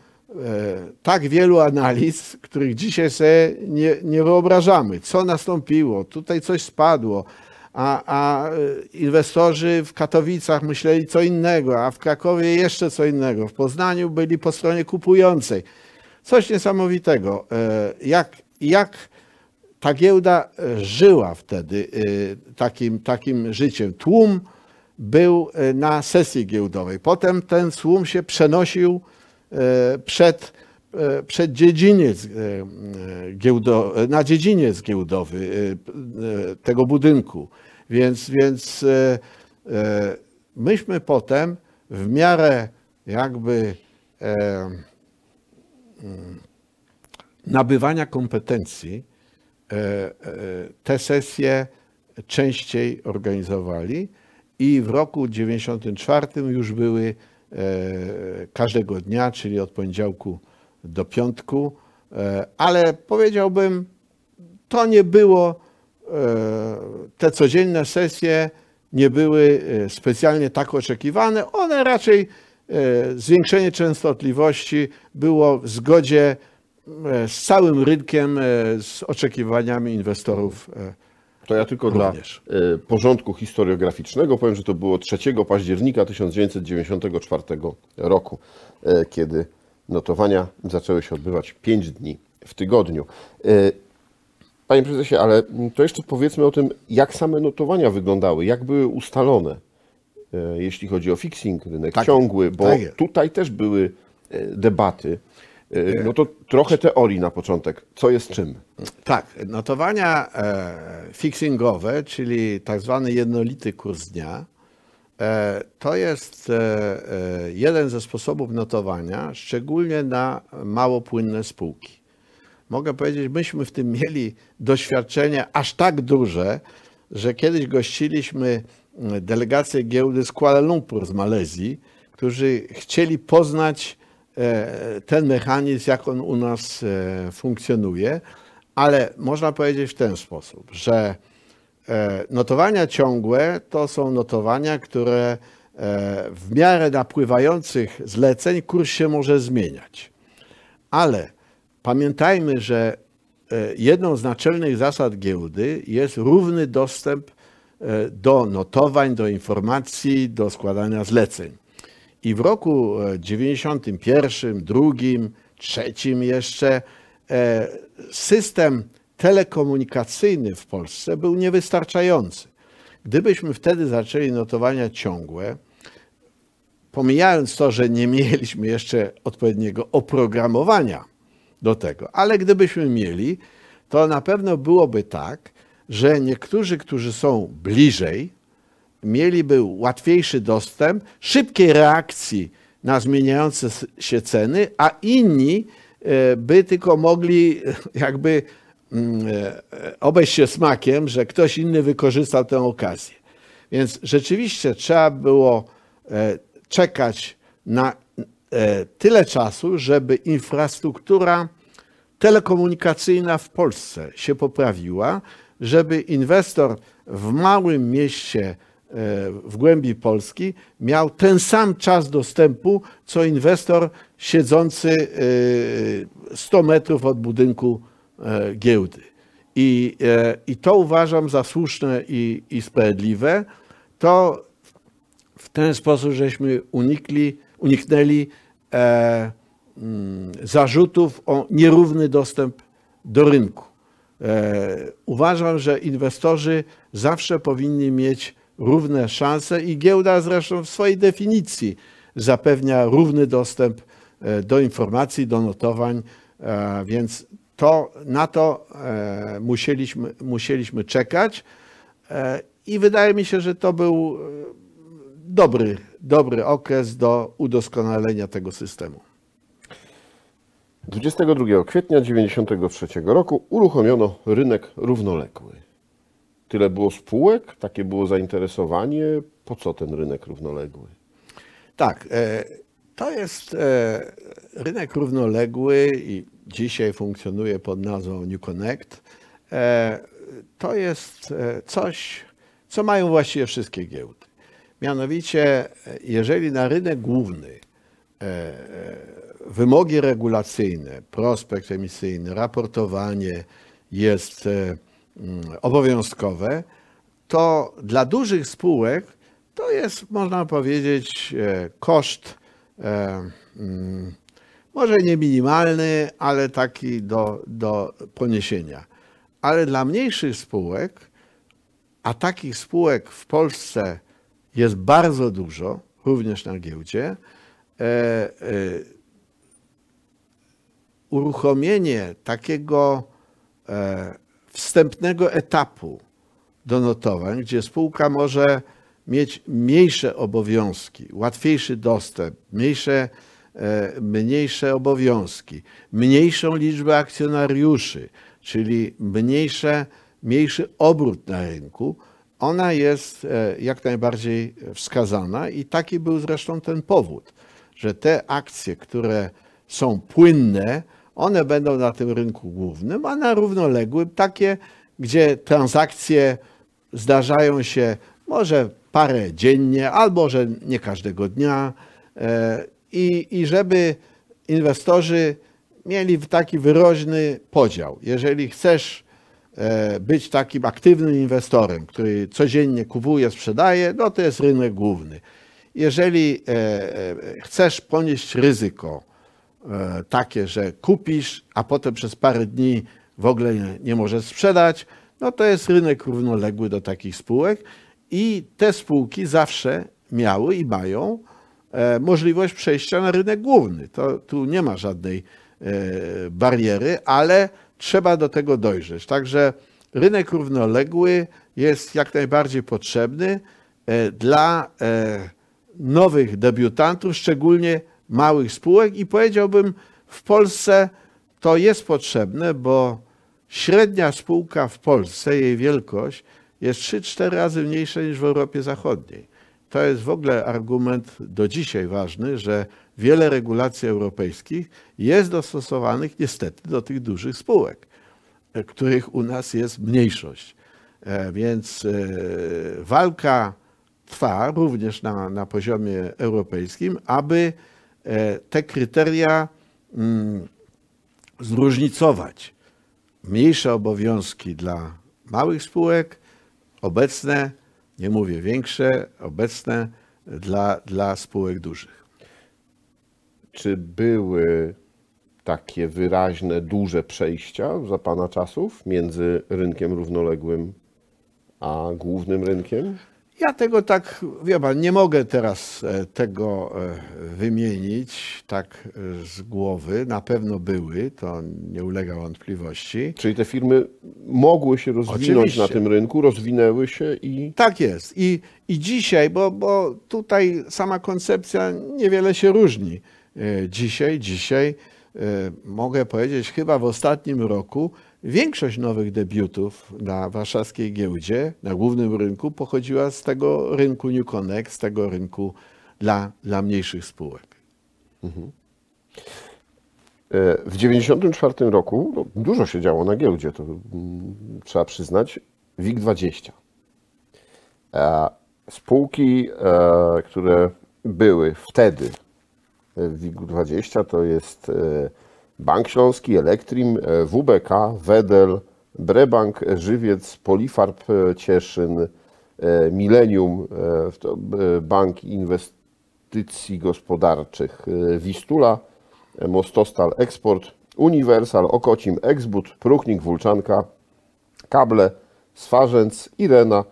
tak 1.04 1.28
wielu 1.28 1.60
analiz, 1.60 2.38
których 2.42 2.76
dzisiaj 2.76 3.10
sobie 3.10 3.56
nie, 3.68 3.96
nie 4.04 4.24
wyobrażamy. 4.24 5.00
Co 5.00 5.26
nastąpiło? 5.26 6.04
Tutaj 6.04 6.42
coś 6.42 6.62
spadło. 6.62 7.26
A, 7.74 8.04
a 8.06 8.50
e, 8.50 8.52
inwestorzy 8.94 9.84
w 9.86 9.94
Katowicach 9.94 10.64
myśleli 10.64 11.06
co 11.06 11.22
innego, 11.22 11.86
a 11.86 11.92
w 11.92 12.00
Krakowie 12.00 12.56
jeszcze 12.56 12.92
co 12.92 13.06
innego. 13.06 13.48
W 13.48 13.54
Poznaniu 13.54 14.10
byli 14.10 14.38
po 14.38 14.52
stronie 14.52 14.86
kupującej. 14.86 15.64
Coś 16.24 16.50
niesamowitego. 16.50 17.46
E, 17.52 17.94
Jak, 18.02 18.38
jak 18.62 18.98
ta 19.80 19.94
giełda 19.94 20.50
e, 20.60 20.86
żyła 20.86 21.36
wtedy 21.36 21.88
e, 21.94 22.54
takim, 22.56 23.00
takim 23.00 23.54
życiem. 23.54 23.94
Tłum 23.94 24.40
był 25.00 25.50
na 25.74 26.02
sesji 26.02 26.46
giełdowej. 26.46 27.00
Potem 27.00 27.42
ten 27.42 27.72
tłum 27.72 28.06
się 28.06 28.24
przenosił 28.24 29.02
przed, 30.06 30.54
przed 31.28 31.52
dziedziniec 31.52 32.28
giełdo, 33.38 33.94
na 34.10 34.24
dziedziniec 34.24 34.82
giełdowy 34.82 35.50
tego 36.64 36.86
budynku. 36.86 37.50
Więc, 37.92 38.30
więc 38.30 38.84
e, 38.84 39.20
e, 39.70 40.18
myśmy 40.56 41.00
potem 41.00 41.58
w 41.90 42.08
miarę 42.10 42.70
jakby 43.06 43.76
e, 44.22 44.70
nabywania 47.48 48.06
kompetencji 48.06 49.12
te 50.84 51.00
sesje 51.00 51.68
częściej 52.28 53.04
organizowali 53.04 54.10
i 54.60 54.82
w 54.82 54.90
roku 54.90 55.28
94 55.28 56.28
już 56.42 56.72
były 56.72 57.16
każdego 58.54 59.02
dnia, 59.02 59.32
czyli 59.32 59.60
od 59.60 59.72
poniedziałku 59.72 60.40
do 60.84 61.06
piątku, 61.06 61.76
ale 62.58 62.94
powiedziałbym, 62.94 63.86
to 64.68 64.86
nie 64.86 65.04
było, 65.04 65.60
te 67.18 67.32
codzienne 67.32 67.86
sesje 67.86 68.50
nie 68.94 69.10
były 69.10 69.62
e, 69.86 69.90
specjalnie 69.90 70.50
tak 70.50 70.74
oczekiwane. 70.74 71.52
One 71.52 71.84
raczej, 71.84 72.28
e, 72.70 72.74
zwiększenie 73.16 73.72
częstotliwości 73.72 74.88
było 75.16 75.60
w 75.60 75.70
zgodzie 75.70 76.36
e, 77.06 77.28
z 77.28 77.42
całym 77.44 77.84
rynkiem, 77.84 78.38
e, 78.38 78.42
z 78.82 79.04
oczekiwaniami 79.08 79.94
inwestorów. 79.94 80.70
e, 80.76 80.94
To 81.48 81.56
ja 81.56 81.66
tylko 81.66 81.90
Również. 81.90 82.42
dla 82.46 82.58
e, 82.60 82.78
porządku 82.78 83.34
historiograficznego 83.34 84.38
powiem, 84.38 84.56
że 84.56 84.64
to 84.64 84.74
było 84.74 84.98
3 84.98 85.18
października 85.48 86.06
1994 86.06 87.44
roku, 87.98 88.40
e, 88.84 89.06
kiedy 89.06 89.46
notowania 89.90 90.48
zaczęły 90.64 91.02
się 91.02 91.16
odbywać 91.16 91.54
5 91.62 91.92
dni 91.92 92.18
w 92.48 92.54
tygodniu. 92.54 93.06
Panie 94.72 94.84
prezesie, 94.84 95.16
ale 95.16 95.44
to 95.76 95.84
jeszcze 95.84 96.04
powiedzmy 96.04 96.46
o 96.46 96.52
tym, 96.52 96.70
jak 96.90 97.14
same 97.14 97.40
notowania 97.40 97.90
wyglądały, 97.90 98.46
jak 98.46 98.64
były 98.64 98.88
ustalone, 98.88 99.58
e, 100.34 100.64
jeśli 100.64 100.88
chodzi 100.88 101.12
o 101.12 101.16
fixing, 101.16 101.66
rynek 101.66 101.94
Tak, 101.94 102.06
ciągły, 102.06 102.52
bo 102.52 102.64
tak 102.64 102.80
tutaj 102.96 103.30
też 103.30 103.50
były 103.50 103.92
e, 104.30 104.46
debaty. 104.46 105.20
E, 105.72 106.04
No 106.04 106.14
to 106.14 106.28
trochę 106.48 106.78
teorii 106.78 107.20
na 107.20 107.32
początek. 107.32 107.86
Co 107.96 108.10
jest 108.10 108.30
czym? 108.30 108.56
Tak, 109.04 109.26
notowania 109.48 110.28
fixingowe, 111.14 112.04
czyli 112.04 112.62
tak 112.62 112.82
zwany 112.82 113.12
jednolity 113.12 113.74
kurs 113.74 114.08
dnia, 114.08 114.46
To 115.80 115.96
jest 115.96 116.52
jeden 117.54 117.90
ze 117.90 118.02
sposobów 118.02 118.52
notowania, 118.52 119.34
szczególnie 119.34 120.04
na 120.04 120.42
małopłynne 120.64 121.44
spółki. 121.44 122.01
Mogę 122.72 122.94
powiedzieć, 122.94 123.30
myśmy 123.30 123.66
w 123.66 123.72
tym 123.72 123.92
mieli 123.92 124.36
doświadczenie 124.60 125.46
aż 125.54 125.74
tak 125.74 126.02
duże, 126.02 126.60
że 127.12 127.34
kiedyś 127.34 127.68
gościliśmy 127.68 128.64
mm, 128.98 129.26
delegację 129.26 129.84
giełdy 129.84 130.26
z 130.26 130.32
Kuala 130.32 130.60
Lumpur 130.60 131.06
z 131.06 131.12
Malezji, 131.12 131.80
którzy 132.12 132.68
chcieli 132.72 133.20
poznać 133.20 133.98
e, 134.38 135.02
ten 135.02 135.28
mechanizm, 135.28 135.90
jak 135.90 136.08
on 136.08 136.22
u 136.22 136.36
nas 136.36 136.84
e, 136.84 137.32
funkcjonuje, 137.32 138.22
ale 138.76 139.14
można 139.18 139.52
powiedzieć 139.52 139.92
w 139.92 139.96
ten 139.96 140.18
sposób, 140.18 140.72
że 140.72 141.16
E, 141.90 142.26
Notowania 142.30 142.88
ciągłe 142.88 143.62
to 143.70 143.88
są 143.88 144.12
notowania, 144.12 144.80
które 144.80 145.38
w 146.32 146.56
miarę 146.56 146.90
napływających 146.90 148.02
zleceń 148.06 148.62
kurs 148.62 148.90
się 148.90 149.08
może 149.08 149.40
zmieniać. 149.40 150.12
Ale 150.92 151.32
pamiętajmy, 151.84 152.60
że 152.60 152.98
e, 153.52 153.76
jedną 153.78 154.16
z 154.16 154.24
naczelnych 154.24 154.78
zasad 154.78 155.20
giełdy 155.20 155.84
jest 155.88 156.18
równy 156.18 156.68
dostęp 156.68 157.32
e, 157.82 158.10
do 158.10 158.46
notowań, 158.46 159.16
do 159.16 159.28
informacji, 159.28 160.30
do 160.30 160.50
składania 160.50 161.04
zleceń. 161.04 161.58
I 162.24 162.36
w 162.36 162.40
roku 162.40 163.02
e, 163.02 163.20
91, 163.20 164.64
drugim, 164.64 165.32
trzecim 165.58 166.24
jeszcze 166.24 166.82
e, 167.32 167.68
system 168.12 168.84
telekomunikacyjny 169.18 170.56
w 170.56 170.66
Polsce 170.66 171.18
był 171.18 171.36
niewystarczający. 171.36 172.48
Gdybyśmy 173.06 173.54
wtedy 173.54 173.88
zaczęli 173.88 174.32
notowania 174.32 174.90
ciągłe, 174.90 175.58
pomijając 176.92 177.56
to, 177.56 177.72
że 177.72 177.90
nie 177.90 178.08
mieliśmy 178.08 178.68
jeszcze 178.68 179.12
odpowiedniego 179.24 179.88
oprogramowania 179.92 181.11
do 181.62 181.76
tego, 181.76 182.16
ale 182.16 182.38
gdybyśmy 182.38 182.90
mieli, 182.90 183.38
to 183.90 184.08
na 184.08 184.22
pewno 184.22 184.58
byłoby 184.58 185.04
tak, 185.04 185.52
że 185.90 186.20
niektórzy, 186.20 186.78
którzy 186.78 187.14
są 187.14 187.54
bliżej, 187.64 188.34
mieliby 189.04 189.62
łatwiejszy 189.64 190.42
dostęp, 190.42 191.04
szybkiej 191.20 191.74
reakcji 191.74 192.52
na 192.84 193.00
zmieniające 193.00 193.70
się 194.00 194.22
ceny, 194.22 194.68
a 194.78 194.90
inni 195.02 195.68
e, 196.02 196.36
by 196.38 196.64
tylko 196.64 196.98
mogli 196.98 197.62
e, 197.66 197.74
jakby 197.96 198.44
mm, 198.92 199.28
e, 199.28 200.00
obejść 200.00 200.34
się 200.34 200.48
smakiem, 200.48 201.08
że 201.08 201.26
ktoś 201.26 201.58
inny 201.58 201.84
wykorzystał 201.84 202.46
tę 202.46 202.60
okazję. 202.60 203.16
Więc 203.72 204.00
rzeczywiście 204.04 204.76
trzeba 204.76 205.12
było 205.12 205.66
czekać 206.70 207.38
na 207.66 207.96
tyle 208.98 209.26
czasu, 209.26 209.78
żeby 209.78 210.16
infrastruktura 210.16 211.50
telekomunikacyjna 212.20 213.38
w 213.38 213.50
Polsce 213.50 214.12
się 214.16 214.36
poprawiła, 214.36 215.22
żeby 215.62 216.02
inwestor 216.02 216.78
w 217.08 217.32
małym 217.32 217.92
mieście 217.92 218.50
e, 218.50 218.56
w 219.32 219.58
głębi 219.58 219.96
Polski 219.96 220.54
miał 220.80 221.10
ten 221.10 221.40
sam 221.40 221.76
czas 221.76 222.10
dostępu, 222.10 222.82
co 223.06 223.26
inwestor 223.26 223.90
siedzący 224.18 225.08
e, 226.32 226.36
100 226.36 226.64
metrów 226.64 227.06
od 227.06 227.20
budynku 227.20 227.82
e, 228.20 228.56
giełdy. 228.56 229.02
I, 229.56 229.98
e, 230.02 230.38
i 230.48 230.58
to 230.58 230.76
uważam 230.76 231.30
za 231.30 231.44
słuszne 231.44 232.04
i, 232.08 232.44
i 232.50 232.62
sprawiedliwe. 232.62 233.46
To 234.00 234.46
w 235.38 235.50
ten 235.50 235.74
sposób 235.74 236.12
żeśmy 236.12 236.62
unikli, 236.72 237.38
uniknęli 237.58 238.28
e, 238.74 239.32
mm, 239.78 240.32
zarzutów 240.44 241.22
o 241.26 241.48
nierówny 241.50 242.10
dostęp 242.10 242.62
do 243.06 243.30
rynku. 243.30 243.66
E, 244.22 244.78
uważam, 245.06 245.60
że 245.60 245.80
inwestorzy 245.80 246.64
zawsze 246.94 247.40
powinni 247.40 247.92
mieć 247.92 248.36
równe 248.58 249.10
szanse 249.10 249.62
i 249.62 249.78
giełda 249.78 250.22
zresztą 250.22 250.64
w 250.64 250.70
swojej 250.70 250.98
definicji 250.98 251.76
zapewnia 252.16 252.86
równy 252.86 253.28
dostęp 253.28 253.82
e, 254.22 254.44
do 254.44 254.60
informacji, 254.60 255.28
do 255.28 255.42
notowań, 255.42 256.02
e, 256.40 256.86
więc 256.86 257.26
to, 257.56 257.92
na 258.06 258.28
to 258.28 258.68
e, 258.76 259.40
musieliśmy, 259.40 260.14
musieliśmy 260.22 260.84
czekać 260.84 261.44
i 262.68 262.80
wydaje 262.80 263.14
mi 263.14 263.26
się, 263.26 263.42
że 263.42 263.56
to 263.56 263.74
był 263.74 264.18
dobry, 265.34 265.78
dobry 266.02 266.46
okres 266.46 266.98
do 266.98 267.34
udoskonalenia 267.38 268.28
tego 268.28 268.52
systemu. 268.52 269.00
22 270.88 271.64
kwietnia 271.64 272.02
1993 272.02 273.02
roku 273.06 273.46
uruchomiono 273.50 274.16
rynek 274.26 274.72
równoległy. 274.78 275.54
Tyle 276.48 276.70
było 276.70 276.92
spółek, 276.92 277.56
takie 277.56 277.84
było 277.84 278.08
zainteresowanie. 278.08 279.04
Po 279.46 279.56
co 279.56 279.74
ten 279.74 279.94
rynek 279.94 280.28
równoległy? 280.28 280.88
Tak, 281.76 282.08
e, 282.12 282.44
to 282.96 283.12
jest 283.12 283.54
e, 283.54 284.12
rynek 284.54 284.96
równoległy 284.96 285.92
i 285.96 286.26
dzisiaj 286.48 286.94
funkcjonuje 286.94 287.60
pod 287.60 287.86
nazwą 287.86 288.26
New 288.26 288.42
Connect. 288.42 289.02
E, 289.52 290.00
To 290.58 290.76
jest 290.76 291.34
coś, 291.66 292.26
co 292.70 292.84
mają 292.84 293.08
właściwie 293.08 293.46
wszystkie 293.46 293.86
giełdy. 293.86 294.21
Mianowicie, 294.82 295.70
jeżeli 296.04 296.52
na 296.52 296.68
rynek 296.68 297.02
główny 297.02 297.50
e, 297.50 298.26
e, 298.26 298.54
wymogi 299.48 300.02
regulacyjne, 300.02 301.02
prospekt 301.12 301.72
emisyjny, 301.72 302.34
raportowanie 302.34 303.44
jest 303.92 304.48
e, 304.48 304.78
mm, 305.18 305.42
obowiązkowe, 305.62 306.64
to 307.28 307.74
dla 307.84 308.06
dużych 308.06 308.48
spółek 308.48 309.06
to 309.56 309.72
jest, 309.72 310.12
można 310.12 310.46
powiedzieć, 310.46 311.36
koszt 311.80 312.36
mm, 312.80 314.14
może 314.74 314.98
nie 314.98 315.18
minimalny, 315.18 316.10
ale 316.20 316.50
taki 316.50 317.02
do, 317.02 317.44
do 317.48 317.94
poniesienia. 318.16 318.86
Ale 319.42 319.66
dla 319.66 319.86
mniejszych 319.86 320.36
spółek, 320.36 321.00
a 322.04 322.14
takich 322.14 322.58
spółek 322.58 323.10
w 323.10 323.26
Polsce 323.26 324.00
jest 324.56 324.76
bardzo 324.76 325.32
dużo, 325.32 325.80
również 326.06 326.46
na 326.46 326.60
giełdzie, 326.60 327.04
e, 327.06 327.84
e, 327.84 328.30
uruchomienie 331.10 332.16
takiego 332.24 333.04
e, 333.70 334.16
wstępnego 334.48 335.34
etapu 335.34 336.00
do 336.66 336.80
notowań, 336.80 337.42
gdzie 337.42 337.62
spółka 337.62 338.10
może 338.10 338.62
mieć 339.08 339.44
mniejsze 339.48 340.16
obowiązki, 340.16 341.08
łatwiejszy 341.14 341.78
dostęp, 341.78 342.36
mniejsze, 342.52 343.10
e, 343.56 344.02
mniejsze 344.02 344.76
obowiązki, 344.76 345.62
mniejszą 345.92 346.56
liczbę 346.56 346.98
akcjonariuszy, 346.98 348.10
czyli 348.42 348.96
mniejsze, 349.00 349.86
mniejszy 350.24 350.70
obrót 350.78 351.28
na 351.28 351.42
rynku, 351.46 351.96
ona 352.42 352.74
jest 352.74 353.26
e, 353.26 353.56
jak 353.60 353.84
najbardziej 353.84 354.56
wskazana 354.74 355.50
i 355.50 355.66
taki 355.66 356.00
był 356.00 356.20
zresztą 356.20 356.62
ten 356.62 356.82
powód, 356.82 357.34
że 357.76 357.94
te 357.94 358.24
akcje, 358.28 358.76
które 358.76 359.30
są 359.68 360.00
płynne, 360.00 360.84
one 361.16 361.46
będą 361.46 361.78
na 361.78 361.92
tym 361.92 362.12
rynku 362.12 362.50
głównym, 362.50 363.06
a 363.06 363.16
na 363.16 363.34
równoległym 363.34 364.10
takie, 364.10 364.58
gdzie 365.00 365.38
transakcje 365.38 366.38
zdarzają 366.94 367.64
się 367.64 367.98
może 368.28 368.70
parę 368.92 369.34
dziennie, 369.34 369.92
albo 369.92 370.30
że 370.30 370.48
nie 370.66 370.80
każdego 370.80 371.30
dnia. 371.30 371.74
e, 372.18 372.66
I, 372.92 373.28
I 373.32 373.46
żeby 373.46 373.96
inwestorzy 374.48 375.36
mieli 375.86 376.18
taki 376.18 376.60
wyraźny 376.60 377.40
podział. 377.52 378.00
Jeżeli 378.02 378.50
chcesz 378.50 379.04
być 380.00 380.30
takim 380.30 380.66
aktywnym 380.66 381.16
inwestorem, 381.16 381.86
który 381.86 382.28
codziennie 382.28 382.86
kupuje, 382.86 383.32
sprzedaje, 383.32 383.94
no 383.98 384.10
to 384.12 384.22
jest 384.22 384.40
rynek 384.40 384.74
główny. 384.74 385.22
Jeżeli 385.76 386.44
e, 386.48 386.52
e, 386.52 387.16
chcesz 387.42 387.82
ponieść 387.82 388.36
ryzyko 388.36 389.04
e, 389.66 390.04
takie, 390.10 390.48
że 390.48 390.72
kupisz, 390.72 391.46
a 391.56 391.64
potem 391.64 391.94
przez 391.94 392.16
parę 392.16 392.46
dni 392.46 392.84
w 393.18 393.26
ogóle 393.26 393.54
nie, 393.84 393.96
możesz 393.96 394.26
sprzedać, 394.26 394.86
no 395.22 395.32
to 395.32 395.44
jest 395.44 395.70
rynek 395.70 396.06
równoległy 396.06 396.70
do 396.70 396.82
takich 396.82 397.16
spółek 397.16 397.64
i 398.12 398.44
te 398.58 398.74
spółki 398.74 399.26
zawsze 399.26 399.86
miały 400.12 400.56
i 400.56 400.66
mają 400.66 401.20
e, 401.72 402.00
możliwość 402.00 402.54
przejścia 402.54 403.02
na 403.02 403.12
rynek 403.12 403.42
główny. 403.42 403.88
To, 403.88 404.20
tu 404.20 404.46
nie 404.46 404.62
ma 404.62 404.78
żadnej 404.78 405.24
e, 405.62 405.74
bariery, 406.30 406.98
ale 407.06 407.50
trzeba 407.82 408.18
do 408.18 408.30
tego 408.30 408.58
dojrzeć. 408.58 409.06
Także 409.06 409.54
rynek 409.94 410.32
równoległy 410.32 411.28
jest 411.56 411.96
jak 411.96 412.14
najbardziej 412.14 412.64
potrzebny. 412.64 413.40
e, 413.86 414.12
dla 414.12 414.72
e, 414.82 415.30
nowych 415.80 416.38
debiutantów, 416.38 417.18
szczególnie 417.18 417.82
małych 418.10 418.52
spółek 418.52 418.98
i 418.98 419.06
powiedziałbym 419.06 419.74
w 420.08 420.24
Polsce 420.24 420.90
to 421.40 421.58
jest 421.58 421.88
potrzebne, 421.88 422.54
bo 422.54 423.02
średnia 423.48 424.12
spółka 424.12 424.68
w 424.68 424.80
Polsce, 424.80 425.40
jej 425.40 425.58
wielkość 425.58 426.24
jest 426.62 426.80
3-4 426.80 427.30
razy 427.30 427.64
mniejsza 427.64 428.02
niż 428.02 428.20
w 428.20 428.24
Europie 428.24 428.64
Zachodniej. 428.64 429.28
To 429.72 429.82
jest 429.82 430.02
w 430.02 430.10
ogóle 430.10 430.46
argument 430.46 431.16
do 431.20 431.48
dzisiaj 431.48 431.88
ważny, 431.88 432.38
że 432.38 432.66
wiele 432.98 433.30
regulacji 433.30 433.88
europejskich 433.88 434.70
jest 434.98 435.32
dostosowanych 435.32 436.20
niestety 436.20 436.70
do 436.70 436.82
tych 436.82 437.00
dużych 437.00 437.38
spółek, 437.38 437.88
e, 438.54 438.64
których 438.64 439.16
u 439.16 439.24
nas 439.24 439.54
jest 439.54 439.80
mniejszość. 439.80 440.56
E, 441.02 441.32
Więc 441.32 441.86
e, 441.86 441.92
walka 442.80 443.54
trwa 444.06 444.52
również 444.52 445.02
na, 445.02 445.30
na 445.30 445.46
poziomie 445.46 446.18
europejskim, 446.18 446.98
aby 447.06 447.54
te 448.50 448.64
kryteria 448.64 449.48
mm, 449.94 450.48
zróżnicować. 451.40 452.54
Mniejsze 453.24 453.74
obowiązki 453.74 454.56
dla 454.56 454.94
małych 455.26 455.64
spółek, 455.64 456.20
obecne, 456.82 457.52
nie 458.02 458.10
mówię 458.10 458.42
większe, 458.42 458.90
obecne 459.20 459.88
dla, 460.28 460.82
dla 460.86 461.16
spółek 461.16 461.60
dużych. 461.60 462.06
Czy 463.52 463.78
były 463.78 464.76
takie 465.44 465.88
wyraźne, 465.88 466.62
duże 466.62 467.04
przejścia 467.04 467.86
za 467.90 467.98
Pana 467.98 468.30
czasów 468.30 468.86
między 468.86 469.42
rynkiem 469.50 469.94
równoległym 469.94 470.74
a 471.60 471.90
głównym 471.98 472.44
rynkiem? 472.44 472.98
Ja 473.42 473.54
tego 473.54 473.82
tak, 473.82 474.26
wie 474.44 474.60
pan, 474.60 474.80
nie 474.80 474.92
mogę 474.92 475.26
teraz 475.26 475.84
e, 475.84 476.06
tego 476.06 476.72
e, 476.82 477.36
wymienić 477.36 478.44
tak 478.48 478.88
e, 478.88 478.92
z 479.26 479.42
głowy. 479.42 480.06
Na 480.06 480.22
pewno 480.22 480.60
były, 480.60 481.12
to 481.12 481.42
nie 481.72 481.84
ulega 481.84 482.16
wątpliwości. 482.16 483.14
Czyli 483.18 483.36
te 483.36 483.46
firmy 483.46 483.88
mogły 484.28 484.78
się 484.78 484.92
rozwinąć 484.92 485.30
Oczywiście. 485.30 485.62
na 485.62 485.68
tym 485.68 485.88
rynku, 485.88 486.22
rozwinęły 486.22 486.88
się 486.88 487.18
i 487.22 487.54
Tak 487.56 487.80
jest. 487.80 488.14
I, 488.18 488.40
i 488.68 488.80
dzisiaj, 488.80 489.30
bo, 489.30 489.52
bo 489.52 489.96
tutaj 490.08 490.64
sama 490.70 491.00
koncepcja 491.00 491.72
niewiele 491.96 492.34
się 492.34 492.52
różni. 492.52 493.02
Dzisiaj, 493.70 494.20
dzisiaj 494.20 494.76
mogę 495.66 496.06
powiedzieć, 496.06 496.52
chyba 496.52 496.80
w 496.80 496.84
ostatnim 496.84 497.42
roku 497.42 497.92
większość 498.24 498.78
nowych 498.78 499.12
debiutów 499.12 499.94
na 500.02 500.30
warszawskiej 500.30 500.94
giełdzie, 500.94 501.54
na 501.64 501.76
głównym 501.76 502.16
rynku, 502.16 502.52
pochodziła 502.52 503.12
z 503.12 503.24
tego 503.24 503.76
rynku 503.76 504.12
New 504.12 504.26
Connect, 504.26 504.74
z 504.74 504.78
tego 504.78 505.10
rynku 505.10 505.54
dla, 506.00 506.32
dla 506.44 506.62
mniejszych 506.62 507.06
spółek. 507.06 507.56
E, 510.32 510.58
W 510.66 510.72
1994 510.72 511.70
roku 511.72 512.14
no, 512.16 512.26
dużo 512.36 512.66
się 512.66 512.82
działo 512.82 513.06
na 513.06 513.16
giełdzie, 513.16 513.52
to 513.52 513.64
mm, 513.64 514.36
trzeba 514.64 514.86
przyznać. 514.86 515.40
WIG20. 515.80 516.52
E, 517.94 518.30
Spółki, 518.70 519.50
e, 519.50 520.22
które 520.22 520.70
były 521.06 521.56
wtedy 521.56 522.10
w 522.96 523.24
WIG20 523.24 524.06
to 524.06 524.24
jest 524.24 524.70
e, 524.70 525.10
Bank 525.62 525.88
Śląski, 525.88 526.38
Elektrim, 526.38 526.98
e, 526.98 527.26
WBK, 527.26 527.70
Wedel, 527.98 528.60
Brebank, 529.00 529.60
Żywiec, 529.76 530.38
Polifarb 530.38 531.04
e, 531.10 531.36
Cieszyn, 531.36 532.00
e, 532.00 532.08
Millennium, 532.92 533.68
Bank 534.82 535.24
Inwestycji 535.24 536.80
Gospodarczych 536.80 537.86
Wistula, 538.18 538.80
Mostostal 539.48 540.14
Eksport, 540.18 540.72
Uniwersal, 540.98 541.66
Okocim, 541.66 542.18
Exbut, 542.22 542.76
Pruchnik, 542.80 543.22
Wulczanka, 543.22 543.84
Kable, 544.70 545.12
Swarzęc, 545.54 546.30
Irena, 546.38 546.84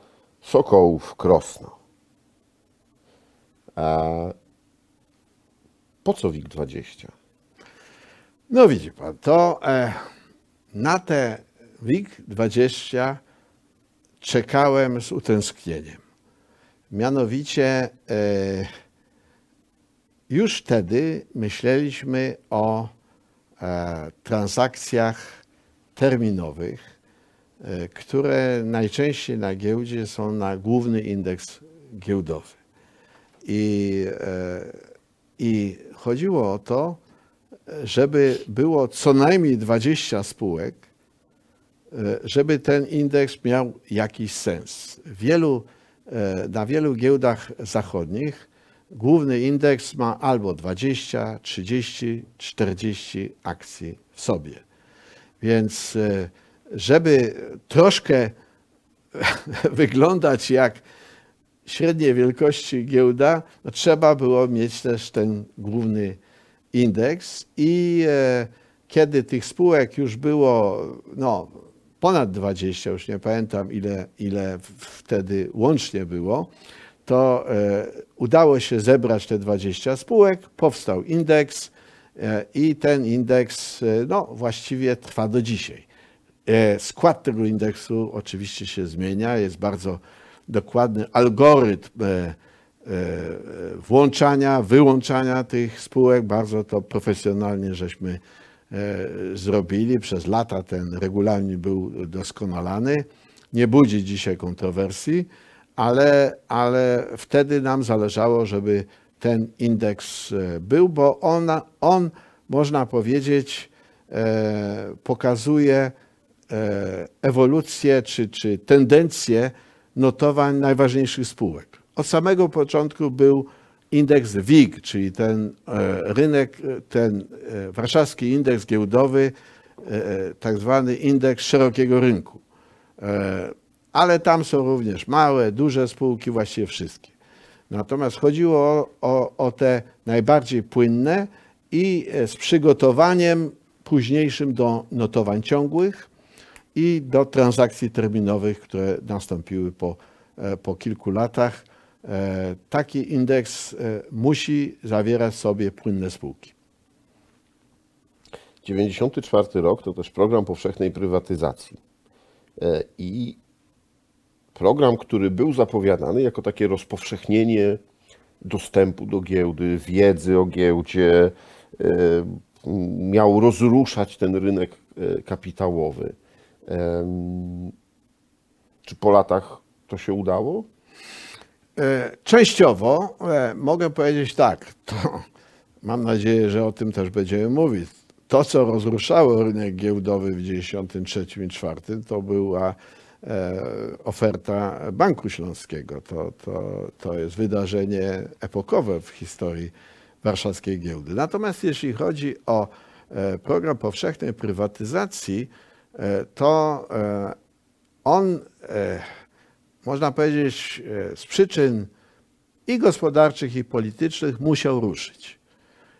Sokołów, 0.41 1.15
Krosno. 1.15 1.75
Po 6.03 6.13
co 6.13 6.29
WIG20? 6.29 7.18
No 8.51 8.67
widzi 8.67 8.91
pan, 8.91 9.17
to 9.17 9.59
e, 9.63 9.93
na 10.73 10.99
te 10.99 11.37
WIG-20 11.81 13.15
czekałem 14.19 15.01
z 15.01 15.11
utęsknieniem. 15.11 15.97
Mianowicie 16.91 17.65
e, 17.65 17.89
już 20.29 20.57
wtedy 20.57 21.25
myśleliśmy 21.35 22.37
o 22.49 22.89
e, 23.61 24.11
transakcjach 24.23 25.43
terminowych, 25.95 26.99
które 27.93 28.61
najczęściej 28.65 29.37
na 29.37 29.55
giełdzie 29.55 30.07
są 30.07 30.31
na 30.31 30.57
główny 30.57 31.01
indeks 31.01 31.59
giełdowy. 31.99 32.53
I, 33.43 34.05
I 35.39 35.77
chodziło 35.93 36.53
o 36.53 36.59
to, 36.59 36.97
żeby 37.83 38.37
było 38.47 38.87
co 38.87 39.13
najmniej 39.13 39.57
20 39.57 40.23
spółek, 40.23 40.75
e, 41.93 42.19
żeby 42.23 42.59
ten 42.59 42.85
indeks 42.85 43.43
miał 43.43 43.73
jakiś 43.91 44.31
sens. 44.31 45.01
Wielu, 45.05 45.63
e, 46.05 46.47
na 46.49 46.65
wielu 46.65 46.95
giełdach 46.95 47.51
zachodnich 47.59 48.49
główny 48.91 49.39
indeks 49.39 49.95
ma 49.95 50.19
albo 50.19 50.53
20, 50.53 51.39
30, 51.41 52.23
40 52.37 53.35
akcji 53.43 53.97
w 54.11 54.21
sobie. 54.21 54.53
Więc 55.41 55.95
e, 55.95 56.29
żeby 56.71 57.33
troszkę 57.67 58.29
wyglądać 59.71 60.51
jak 60.51 60.81
średniej 61.65 62.13
wielkości 62.13 62.85
giełda, 62.85 63.41
no 63.63 63.71
trzeba 63.71 64.15
było 64.15 64.47
mieć 64.47 64.81
też 64.81 65.11
ten 65.11 65.45
główny 65.57 66.05
indeks 66.05 66.28
i 66.73 68.05
e, 68.07 68.47
kiedy 68.87 69.23
tych 69.23 69.45
spółek 69.45 69.97
już 69.97 70.15
było 70.15 70.81
no, 71.15 71.47
ponad 71.99 72.31
20, 72.31 72.89
już 72.89 73.07
nie 73.07 73.19
pamiętam 73.19 73.71
ile, 73.71 74.07
ile 74.19 74.57
wtedy 74.77 75.49
łącznie 75.53 76.05
było, 76.05 76.49
to 77.05 77.45
e, 77.49 77.87
udało 78.15 78.59
się 78.59 78.79
zebrać 78.79 79.27
te 79.27 79.39
20 79.39 79.97
spółek, 79.97 80.49
powstał 80.49 81.03
indeks 81.03 81.71
e, 82.19 82.45
i 82.53 82.75
ten 82.75 83.05
indeks 83.05 83.83
no, 84.07 84.25
właściwie 84.25 84.95
trwa 84.95 85.27
do 85.27 85.41
dzisiaj. 85.41 85.89
Skład 86.79 87.23
tego 87.23 87.45
indeksu 87.45 88.09
oczywiście 88.13 88.67
się 88.67 88.87
zmienia, 88.87 89.37
jest 89.37 89.57
bardzo 89.57 89.99
dokładny 90.47 91.05
algorytm 91.11 91.99
włączania, 93.87 94.61
wyłączania 94.61 95.43
tych 95.43 95.81
spółek. 95.81 96.25
Bardzo 96.25 96.63
to 96.63 96.81
profesjonalnie 96.81 97.73
żeśmy 97.73 98.19
e, 98.71 98.77
zrobili. 99.33 99.99
Przez 99.99 100.27
lata 100.27 100.63
ten 100.63 100.93
regulamin 101.01 101.57
był 101.57 101.91
doskonalany. 102.07 103.03
Nie 103.53 103.67
budzi 103.67 104.03
dzisiaj 104.03 104.37
kontrowersji, 104.37 105.27
ale, 105.75 106.35
ale 106.47 107.07
wtedy 107.17 107.61
nam 107.61 107.83
zależało, 107.83 108.45
żeby 108.45 108.85
ten 109.19 109.47
indeks 109.59 110.31
e, 110.31 110.59
był, 110.59 110.89
bo 110.89 111.19
ona, 111.19 111.61
on, 111.81 112.09
można 112.49 112.85
powiedzieć, 112.85 113.69
e, 114.11 114.95
pokazuje 115.03 115.91
e, 116.51 117.07
ewolucję 117.21 118.01
czy, 118.01 118.29
czy 118.29 118.57
tendencję 118.57 119.51
notowań 119.95 120.55
najważniejszych 120.55 121.27
spółek. 121.27 121.78
Od 121.99 122.07
samego 122.07 122.49
początku 122.49 123.11
był 123.11 123.45
indeks 123.91 124.31
WIG, 124.31 124.81
czyli 124.81 125.11
ten 125.11 125.55
e, 125.67 126.13
rynek, 126.13 126.57
e, 126.59 126.81
ten 126.81 127.25
e, 127.49 127.71
warszawski 127.71 128.29
indeks 128.31 128.65
giełdowy, 128.65 129.31
tak 130.39 130.57
zwany 130.57 130.95
indeks 130.95 131.43
szerokiego 131.43 131.99
rynku. 131.99 132.39
Ale 133.93 134.19
tam 134.19 134.43
są 134.43 134.57
również 134.57 135.07
małe, 135.07 135.51
duże 135.51 135.87
spółki, 135.87 136.31
właściwie 136.31 136.67
wszystkie. 136.67 137.11
Natomiast 137.71 138.17
chodziło 138.17 138.57
o, 138.57 138.89
o, 139.01 139.37
o 139.37 139.51
te 139.51 139.81
najbardziej 140.05 140.63
płynne 140.63 141.27
i 141.71 142.07
z 142.25 142.35
przygotowaniem 142.35 143.51
późniejszym 143.83 144.53
do 144.53 144.85
notowań 144.91 145.43
ciągłych 145.43 146.09
i 146.75 147.01
do 147.05 147.25
transakcji 147.25 147.91
terminowych, 147.91 148.59
które 148.59 148.97
nastąpiły 149.07 149.71
po, 149.71 149.95
po 150.63 150.75
kilku 150.75 151.11
latach. 151.11 151.68
E, 152.07 152.55
Taki 152.69 153.13
indeks 153.13 153.73
e, 153.73 153.77
musi 154.11 154.77
zawierać 154.83 155.35
sobie 155.35 155.71
płynne 155.71 156.11
spółki. 156.11 156.53
94 158.63 159.61
rok 159.61 159.83
to 159.83 159.93
też 159.93 160.09
program 160.09 160.45
powszechnej 160.45 160.91
prywatyzacji. 160.91 161.77
E, 162.61 162.83
I 162.97 163.37
program, 164.53 164.97
który 164.97 165.31
był 165.31 165.53
zapowiadany 165.53 166.21
jako 166.21 166.41
takie 166.41 166.67
rozpowszechnienie 166.67 167.77
dostępu 168.41 169.05
do 169.05 169.21
giełdy, 169.21 169.77
wiedzy 169.77 170.39
o 170.39 170.45
giełdzie, 170.45 171.31
miał 172.97 173.39
rozruszać 173.39 174.17
ten 174.17 174.35
rynek 174.35 174.71
kapitałowy. 175.25 176.15
Czy 178.81 178.95
po 178.95 179.11
latach 179.11 179.57
to 179.87 179.97
się 179.97 180.13
udało? 180.13 180.63
E, 181.79 182.17
Częściowo 182.23 183.17
e, 183.21 183.53
mogę 183.55 183.89
powiedzieć 183.89 184.35
tak, 184.35 184.73
to 184.85 184.95
mam 185.83 186.03
nadzieję, 186.03 186.49
że 186.49 186.65
o 186.65 186.71
tym 186.71 186.91
też 186.91 187.09
będziemy 187.09 187.49
mówić. 187.49 187.89
To, 188.27 188.43
co 188.43 188.65
rozruszało 188.65 189.43
rynek 189.43 189.75
giełdowy 189.75 190.31
w 190.31 190.37
1993 190.37 191.19
i 191.19 191.25
1994, 191.25 192.03
to 192.03 192.21
była 192.21 192.75
e, 193.23 193.61
oferta 194.03 194.79
Banku 194.91 195.29
Śląskiego. 195.29 196.01
To, 196.01 196.31
to, 196.31 196.87
to 196.97 197.19
jest 197.19 197.35
wydarzenie 197.35 198.23
epokowe 198.39 199.01
w 199.01 199.09
historii 199.09 199.71
warszawskiej 200.23 200.79
giełdy. 200.79 201.13
Natomiast 201.13 201.63
jeśli 201.63 201.93
chodzi 201.93 202.35
o 202.45 202.67
program 203.43 203.77
powszechnej 203.77 204.33
prywatyzacji, 204.33 205.49
to 206.35 206.87
on 208.03 208.39
można 209.85 210.11
powiedzieć, 210.11 210.83
e, 211.11 211.15
z 211.15 211.25
przyczyn 211.25 211.87
i 212.67 212.79
gospodarczych, 212.79 213.55
i 213.55 213.63
politycznych 213.63 214.39
musiał 214.39 214.79
ruszyć. 214.79 215.39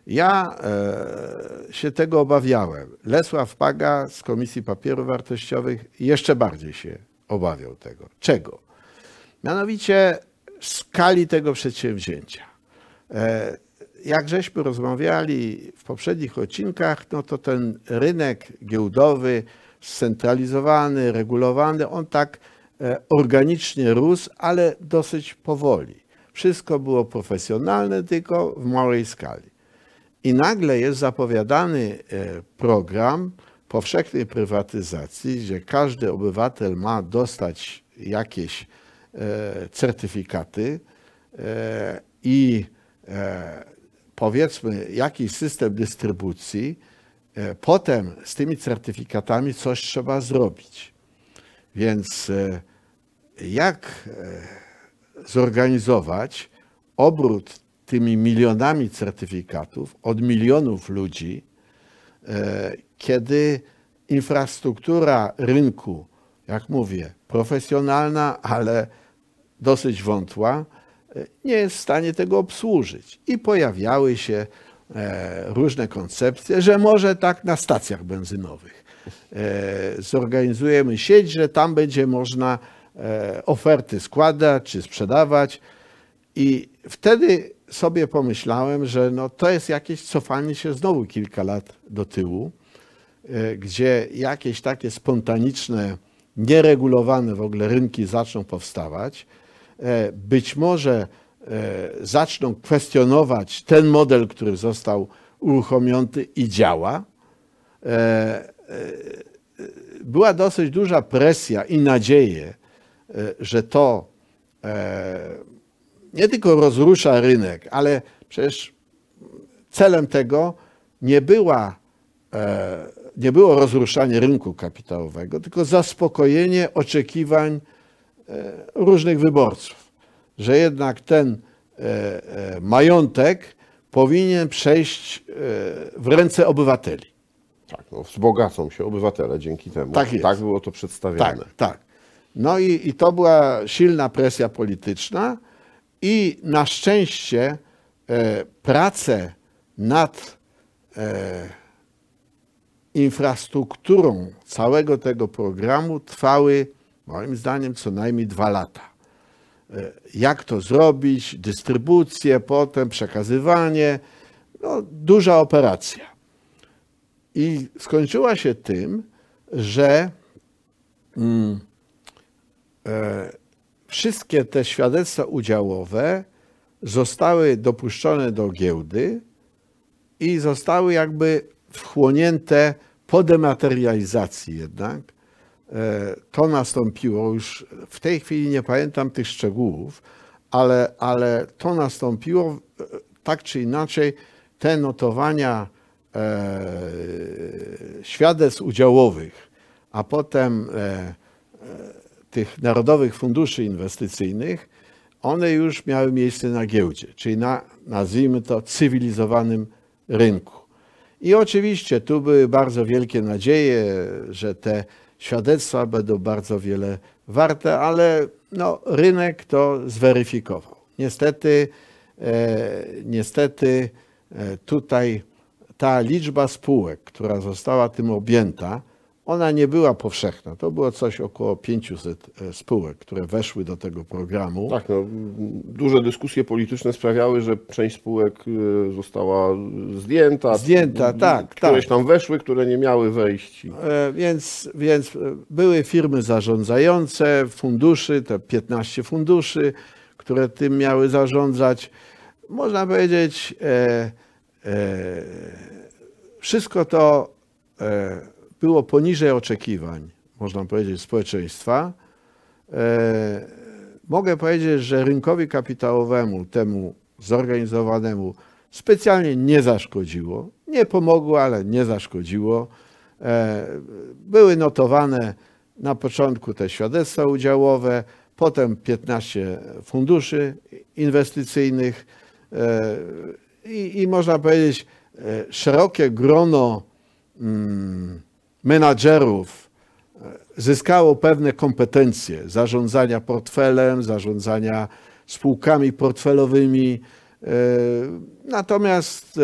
Ja 0.08 0.56
e, 0.64 1.74
się 1.74 1.92
tego 1.92 2.20
obawiałem. 2.20 2.90
Lesław 3.06 3.56
Paga 3.56 4.08
z 4.08 4.24
Komisji 4.24 4.64
Papierów 4.64 5.08
Wartościowych 5.08 5.86
jeszcze 6.00 6.36
bardziej 6.36 6.74
się 6.74 6.98
obawiał 7.28 7.76
tego. 7.76 8.10
Czego? 8.20 8.60
Mianowicie 9.44 10.18
skali 10.62 11.28
tego 11.28 11.54
przedsięwzięcia. 11.54 12.44
E, 13.12 13.58
jak 14.06 14.30
żeśmy 14.30 14.64
rozmawiali 14.64 15.72
w 15.78 15.84
poprzednich 15.84 16.38
odcinkach, 16.38 17.06
no 17.12 17.24
to 17.24 17.38
ten 17.38 17.80
rynek 17.90 18.48
giełdowy 18.66 19.44
scentralizowany, 19.82 21.12
regulowany, 21.12 21.90
on 21.90 22.06
tak 22.06 22.40
organicznie 23.10 23.94
rósł, 23.94 24.30
ale 24.38 24.76
dosyć 24.82 25.34
powoli. 25.34 25.96
Wszystko 26.34 26.80
było 26.80 27.06
profesjonalne, 27.06 28.04
tylko 28.04 28.52
w 28.58 28.66
małej 28.66 29.06
skali. 29.06 29.50
I 30.24 30.34
nagle 30.34 30.80
jest 30.80 31.00
zapowiadany 31.00 32.00
e, 32.12 32.42
program 32.58 33.32
powszechnej 33.68 34.26
prywatyzacji, 34.26 35.40
gdzie 35.40 35.62
każdy 35.62 36.12
obywatel 36.12 36.76
ma 36.76 37.02
dostać 37.02 37.84
jakieś 37.98 38.68
e, 39.14 39.70
certyfikaty 39.72 40.80
e, 41.40 42.02
i 42.24 42.66
e, 43.08 43.64
powiedzmy 44.16 44.88
jakiś 44.92 45.32
system 45.32 45.76
dystrybucji. 45.76 46.80
E, 47.36 47.56
Potem 47.56 48.16
z 48.26 48.36
tymi 48.36 48.58
certyfikatami 48.58 49.54
coś 49.54 49.82
trzeba 49.82 50.22
zrobić. 50.22 50.94
Więc 51.76 52.30
e, 52.30 52.62
jak 53.46 53.86
e, 54.08 55.28
zorganizować 55.28 56.50
obrót 56.98 57.60
tymi 57.86 58.18
milionami 58.18 58.90
certyfikatów 58.90 59.96
od 60.02 60.22
milionów 60.22 60.90
ludzi, 60.90 61.44
e, 62.28 62.74
kiedy 62.98 63.62
infrastruktura 64.10 65.34
rynku, 65.38 66.06
jak 66.48 66.70
mówię, 66.70 67.14
profesjonalna, 67.28 68.42
ale 68.42 68.88
dosyć 69.60 70.04
wątła, 70.04 70.66
nie 71.46 71.54
jest 71.54 71.76
w 71.76 71.80
stanie 71.80 72.14
tego 72.14 72.38
obsłużyć. 72.38 73.22
I 73.28 73.38
pojawiały 73.38 74.18
się 74.18 74.48
różne 75.46 75.88
koncepcje, 75.88 76.62
że 76.62 76.78
może 76.78 77.16
tak 77.16 77.44
na 77.44 77.56
stacjach 77.56 78.04
benzynowych. 78.04 78.79
E, 79.36 80.02
Zorganizujemy 80.02 80.98
sieć, 80.98 81.32
że 81.32 81.50
tam 81.50 81.76
będzie 81.76 82.08
można 82.08 82.60
e, 82.96 83.42
oferty 83.46 84.00
składać 84.00 84.64
czy 84.64 84.82
sprzedawać. 84.82 85.62
I 86.36 86.70
wtedy 86.90 87.52
sobie 87.70 88.08
pomyślałem, 88.08 88.86
że 88.86 89.12
no 89.12 89.30
to 89.30 89.50
jest 89.50 89.70
jakieś 89.70 90.02
cofanie 90.02 90.56
się 90.56 90.74
znowu 90.74 91.06
kilka 91.06 91.44
lat 91.44 91.74
do 91.90 92.06
tyłu, 92.06 92.52
e, 93.30 93.58
gdzie 93.58 94.08
jakieś 94.14 94.62
takie 94.62 94.92
spontaniczne, 94.92 95.98
nieregulowane 96.38 97.36
w 97.36 97.42
ogóle 97.42 97.68
rynki 97.68 98.06
zaczną 98.06 98.44
powstawać. 98.44 99.26
Być 100.14 100.56
może 100.56 101.08
zaczną 102.02 102.56
kwestionować 102.56 103.64
ten 103.64 103.88
model, 103.88 104.28
który 104.28 104.58
został 104.58 105.08
uruchomiony 105.40 106.24
i 106.36 106.50
działa. 106.50 107.04
Była 110.04 110.34
dosyć 110.34 110.70
duża 110.70 111.02
presja 111.02 111.64
i 111.64 111.78
nadzieje, 111.78 112.48
e, 112.48 113.14
że 113.40 113.64
to 113.64 114.08
e, 114.64 115.20
nie 116.14 116.28
tylko 116.28 116.56
rozrusza 116.56 117.22
rynek, 117.22 117.68
ale 117.72 118.02
przecież 118.30 118.74
celem 119.72 120.08
tego 120.08 120.54
nie, 121.02 121.22
była, 121.22 121.76
e, 122.34 122.86
nie 123.18 123.32
było 123.32 123.56
rozruszanie 123.56 124.20
rynku 124.20 124.54
kapitałowego, 124.54 125.40
tylko 125.40 125.66
zaspokojenie 125.66 126.74
oczekiwań 126.74 127.62
różnych 128.76 129.20
wyborców, 129.20 129.92
że 130.38 130.58
jednak 130.58 131.02
ten 131.02 131.38
majątek 132.62 133.56
powinien 133.92 134.50
przejść 134.50 135.24
w 135.98 136.08
ręce 136.08 136.48
obywateli. 136.48 137.19
Tak, 137.70 137.86
no, 137.92 138.04
wzbogacą 138.04 138.70
się 138.70 138.86
obywatele 138.86 139.40
dzięki 139.40 139.72
temu. 139.72 139.92
Tak 139.92 140.14
jest. 140.14 140.24
tak 140.24 140.38
było 140.38 140.60
to 140.60 140.72
przedstawiane. 140.72 141.38
Tak, 141.38 141.54
tak. 141.56 141.80
No 142.36 142.60
i, 142.60 142.90
i 142.90 142.94
to 142.94 143.12
była 143.12 143.68
silna 143.68 144.10
presja 144.10 144.50
polityczna 144.50 145.38
i 146.02 146.40
na 146.44 146.66
szczęście 146.66 147.58
e, 148.08 148.46
prace 148.46 149.34
nad 149.78 150.38
e, 150.98 151.50
infrastrukturą 152.94 154.32
całego 154.46 154.98
tego 154.98 155.28
programu 155.28 156.00
trwały 156.00 156.68
moim 157.08 157.36
zdaniem 157.36 157.76
co 157.76 157.92
najmniej 157.92 158.28
dwa 158.28 158.50
lata. 158.50 158.82
E, 159.74 159.92
jak 160.14 160.44
to 160.44 160.62
zrobić, 160.62 161.36
dystrybucję, 161.36 162.40
potem 162.40 162.90
przekazywanie, 162.90 164.00
no, 164.62 164.82
duża 164.82 165.38
operacja. 165.38 166.19
I 167.36 167.68
skończyła 167.80 168.36
się 168.36 168.56
tym, 168.56 169.04
że 169.52 170.12
mm, 171.18 171.60
e, 172.88 173.32
wszystkie 173.88 174.46
te 174.46 174.66
świadectwa 174.66 175.24
udziałowe 175.24 176.24
zostały 176.84 177.58
dopuszczone 177.58 178.32
do 178.32 178.50
giełdy 178.50 179.22
i 180.20 180.40
zostały 180.40 180.94
jakby 180.94 181.48
wchłonięte 181.70 182.74
po 183.08 183.24
dematerializacji 183.24 184.58
jednak. 184.58 185.02
E, 185.72 186.16
To 186.32 186.48
nastąpiło 186.48 187.34
już, 187.34 187.66
w 187.90 188.00
tej 188.00 188.20
chwili 188.20 188.50
nie 188.50 188.64
pamiętam 188.64 189.12
tych 189.12 189.28
szczegółów, 189.28 190.02
ale, 190.52 190.94
ale 191.00 191.48
to 191.58 191.76
nastąpiło 191.76 192.60
e, 192.80 192.84
tak 193.24 193.44
czy 193.44 193.62
inaczej, 193.62 194.14
te 194.60 194.78
notowania 194.78 195.68
świadectw 198.04 198.62
udziałowych, 198.62 199.50
a 199.92 200.04
potem 200.04 200.70
e, 200.76 201.14
tych 202.32 202.62
narodowych 202.62 203.16
funduszy 203.16 203.64
inwestycyjnych, 203.64 204.70
one 205.22 205.52
już 205.52 205.86
miały 205.86 206.12
miejsce 206.12 206.50
na 206.50 206.66
giełdzie, 206.66 207.08
czyli 207.16 207.38
na, 207.38 207.62
nazwijmy 207.88 208.42
to, 208.42 208.62
cywilizowanym 208.62 209.68
rynku. 210.08 210.60
I 211.22 211.34
oczywiście 211.34 212.02
tu 212.02 212.22
były 212.22 212.48
bardzo 212.48 212.86
wielkie 212.86 213.22
nadzieje, 213.22 213.86
że 214.30 214.56
te 214.56 214.84
świadectwa 215.18 215.86
będą 215.86 216.18
bardzo 216.18 216.60
wiele 216.60 216.98
warte, 217.28 217.80
ale 217.80 218.28
no, 218.52 218.82
rynek 218.86 219.46
to 219.46 219.80
zweryfikował. 219.90 220.76
Niestety, 221.00 221.68
e, 222.22 222.86
niestety 223.06 223.90
e, 224.32 224.58
tutaj 224.58 225.24
ta 225.80 226.00
liczba 226.02 226.48
spółek, 226.48 227.00
która 227.04 227.42
została 227.42 227.90
tym 227.90 228.12
objęta, 228.12 228.82
ona 229.26 229.52
nie 229.52 229.68
była 229.68 229.94
powszechna. 229.94 230.56
To 230.56 230.72
było 230.72 230.92
coś 230.92 231.22
około 231.22 231.56
500 231.56 232.30
e, 232.42 232.54
spółek, 232.54 232.98
które 232.98 233.26
weszły 233.26 233.64
do 233.64 233.78
tego 233.78 234.04
programu. 234.04 234.70
Tak, 234.70 234.90
no, 234.90 235.06
duże 235.64 236.02
dyskusje 236.04 236.44
polityczne 236.44 236.94
sprawiały, 236.94 237.42
że 237.42 237.58
część 237.72 237.96
spółek 237.96 238.48
y, 238.48 238.94
została 238.96 239.56
zdjęta. 239.96 240.58
Zdjęta, 240.58 241.10
m, 241.10 241.20
tak, 241.20 241.50
Któreś 241.50 241.86
tak. 241.86 241.98
tam 241.98 242.08
weszły, 242.08 242.40
które 242.40 242.66
nie 242.66 242.78
miały 242.78 243.12
wejść. 243.12 243.66
E, 243.66 244.14
Więc, 244.14 244.70
więc 244.76 245.16
e, 245.16 245.20
były 245.50 245.84
firmy 245.84 246.22
zarządzające 246.22 247.46
funduszy, 247.50 248.22
te 248.22 248.40
15 248.40 249.04
funduszy, 249.04 249.74
które 250.18 250.50
tym 250.50 250.78
miały 250.78 251.10
zarządzać. 251.10 251.90
Można 252.50 252.88
powiedzieć, 252.88 253.56
e, 253.62 253.66
e, 253.66 254.12
wszystko 256.40 256.86
to 256.86 257.34
e, 257.82 258.22
było 258.62 258.84
poniżej 258.84 259.32
oczekiwań, 259.32 260.10
można 260.40 260.66
powiedzieć, 260.66 261.02
społeczeństwa. 261.02 261.94
E, 262.74 263.48
mogę 264.10 264.38
powiedzieć, 264.38 264.84
że 264.84 265.04
rynkowi 265.06 265.48
kapitałowemu, 265.48 266.46
temu 266.46 266.94
zorganizowanemu, 267.20 268.36
specjalnie 268.72 269.36
nie 269.36 269.62
zaszkodziło. 269.62 270.50
Nie 270.68 270.86
pomogło, 270.86 271.42
ale 271.42 271.66
nie 271.66 271.86
zaszkodziło. 271.86 272.68
E, 273.22 273.66
Były 274.16 274.56
notowane 274.56 275.34
na 275.78 275.96
początku 275.96 276.54
te 276.54 276.70
świadectwa 276.70 277.26
udziałowe, 277.26 278.04
potem 278.36 278.76
15 278.76 279.60
funduszy 279.84 280.58
inwestycyjnych 280.96 282.06
e, 282.54 282.80
i, 283.70 284.02
i 284.02 284.08
można 284.08 284.40
powiedzieć 284.40 284.86
e, 285.18 285.46
szerokie 285.50 286.12
grono 286.12 286.84
mm, 287.42 288.22
menadżerów 288.64 289.70
e, 290.16 290.20
zyskało 290.58 291.16
pewne 291.16 291.54
kompetencje 291.54 292.50
zarządzania 292.50 293.22
portfelem, 293.22 294.04
zarządzania 294.04 294.88
spółkami 295.28 295.94
portfelowymi. 295.94 297.02
E, 297.44 297.48
Natomiast 298.46 299.40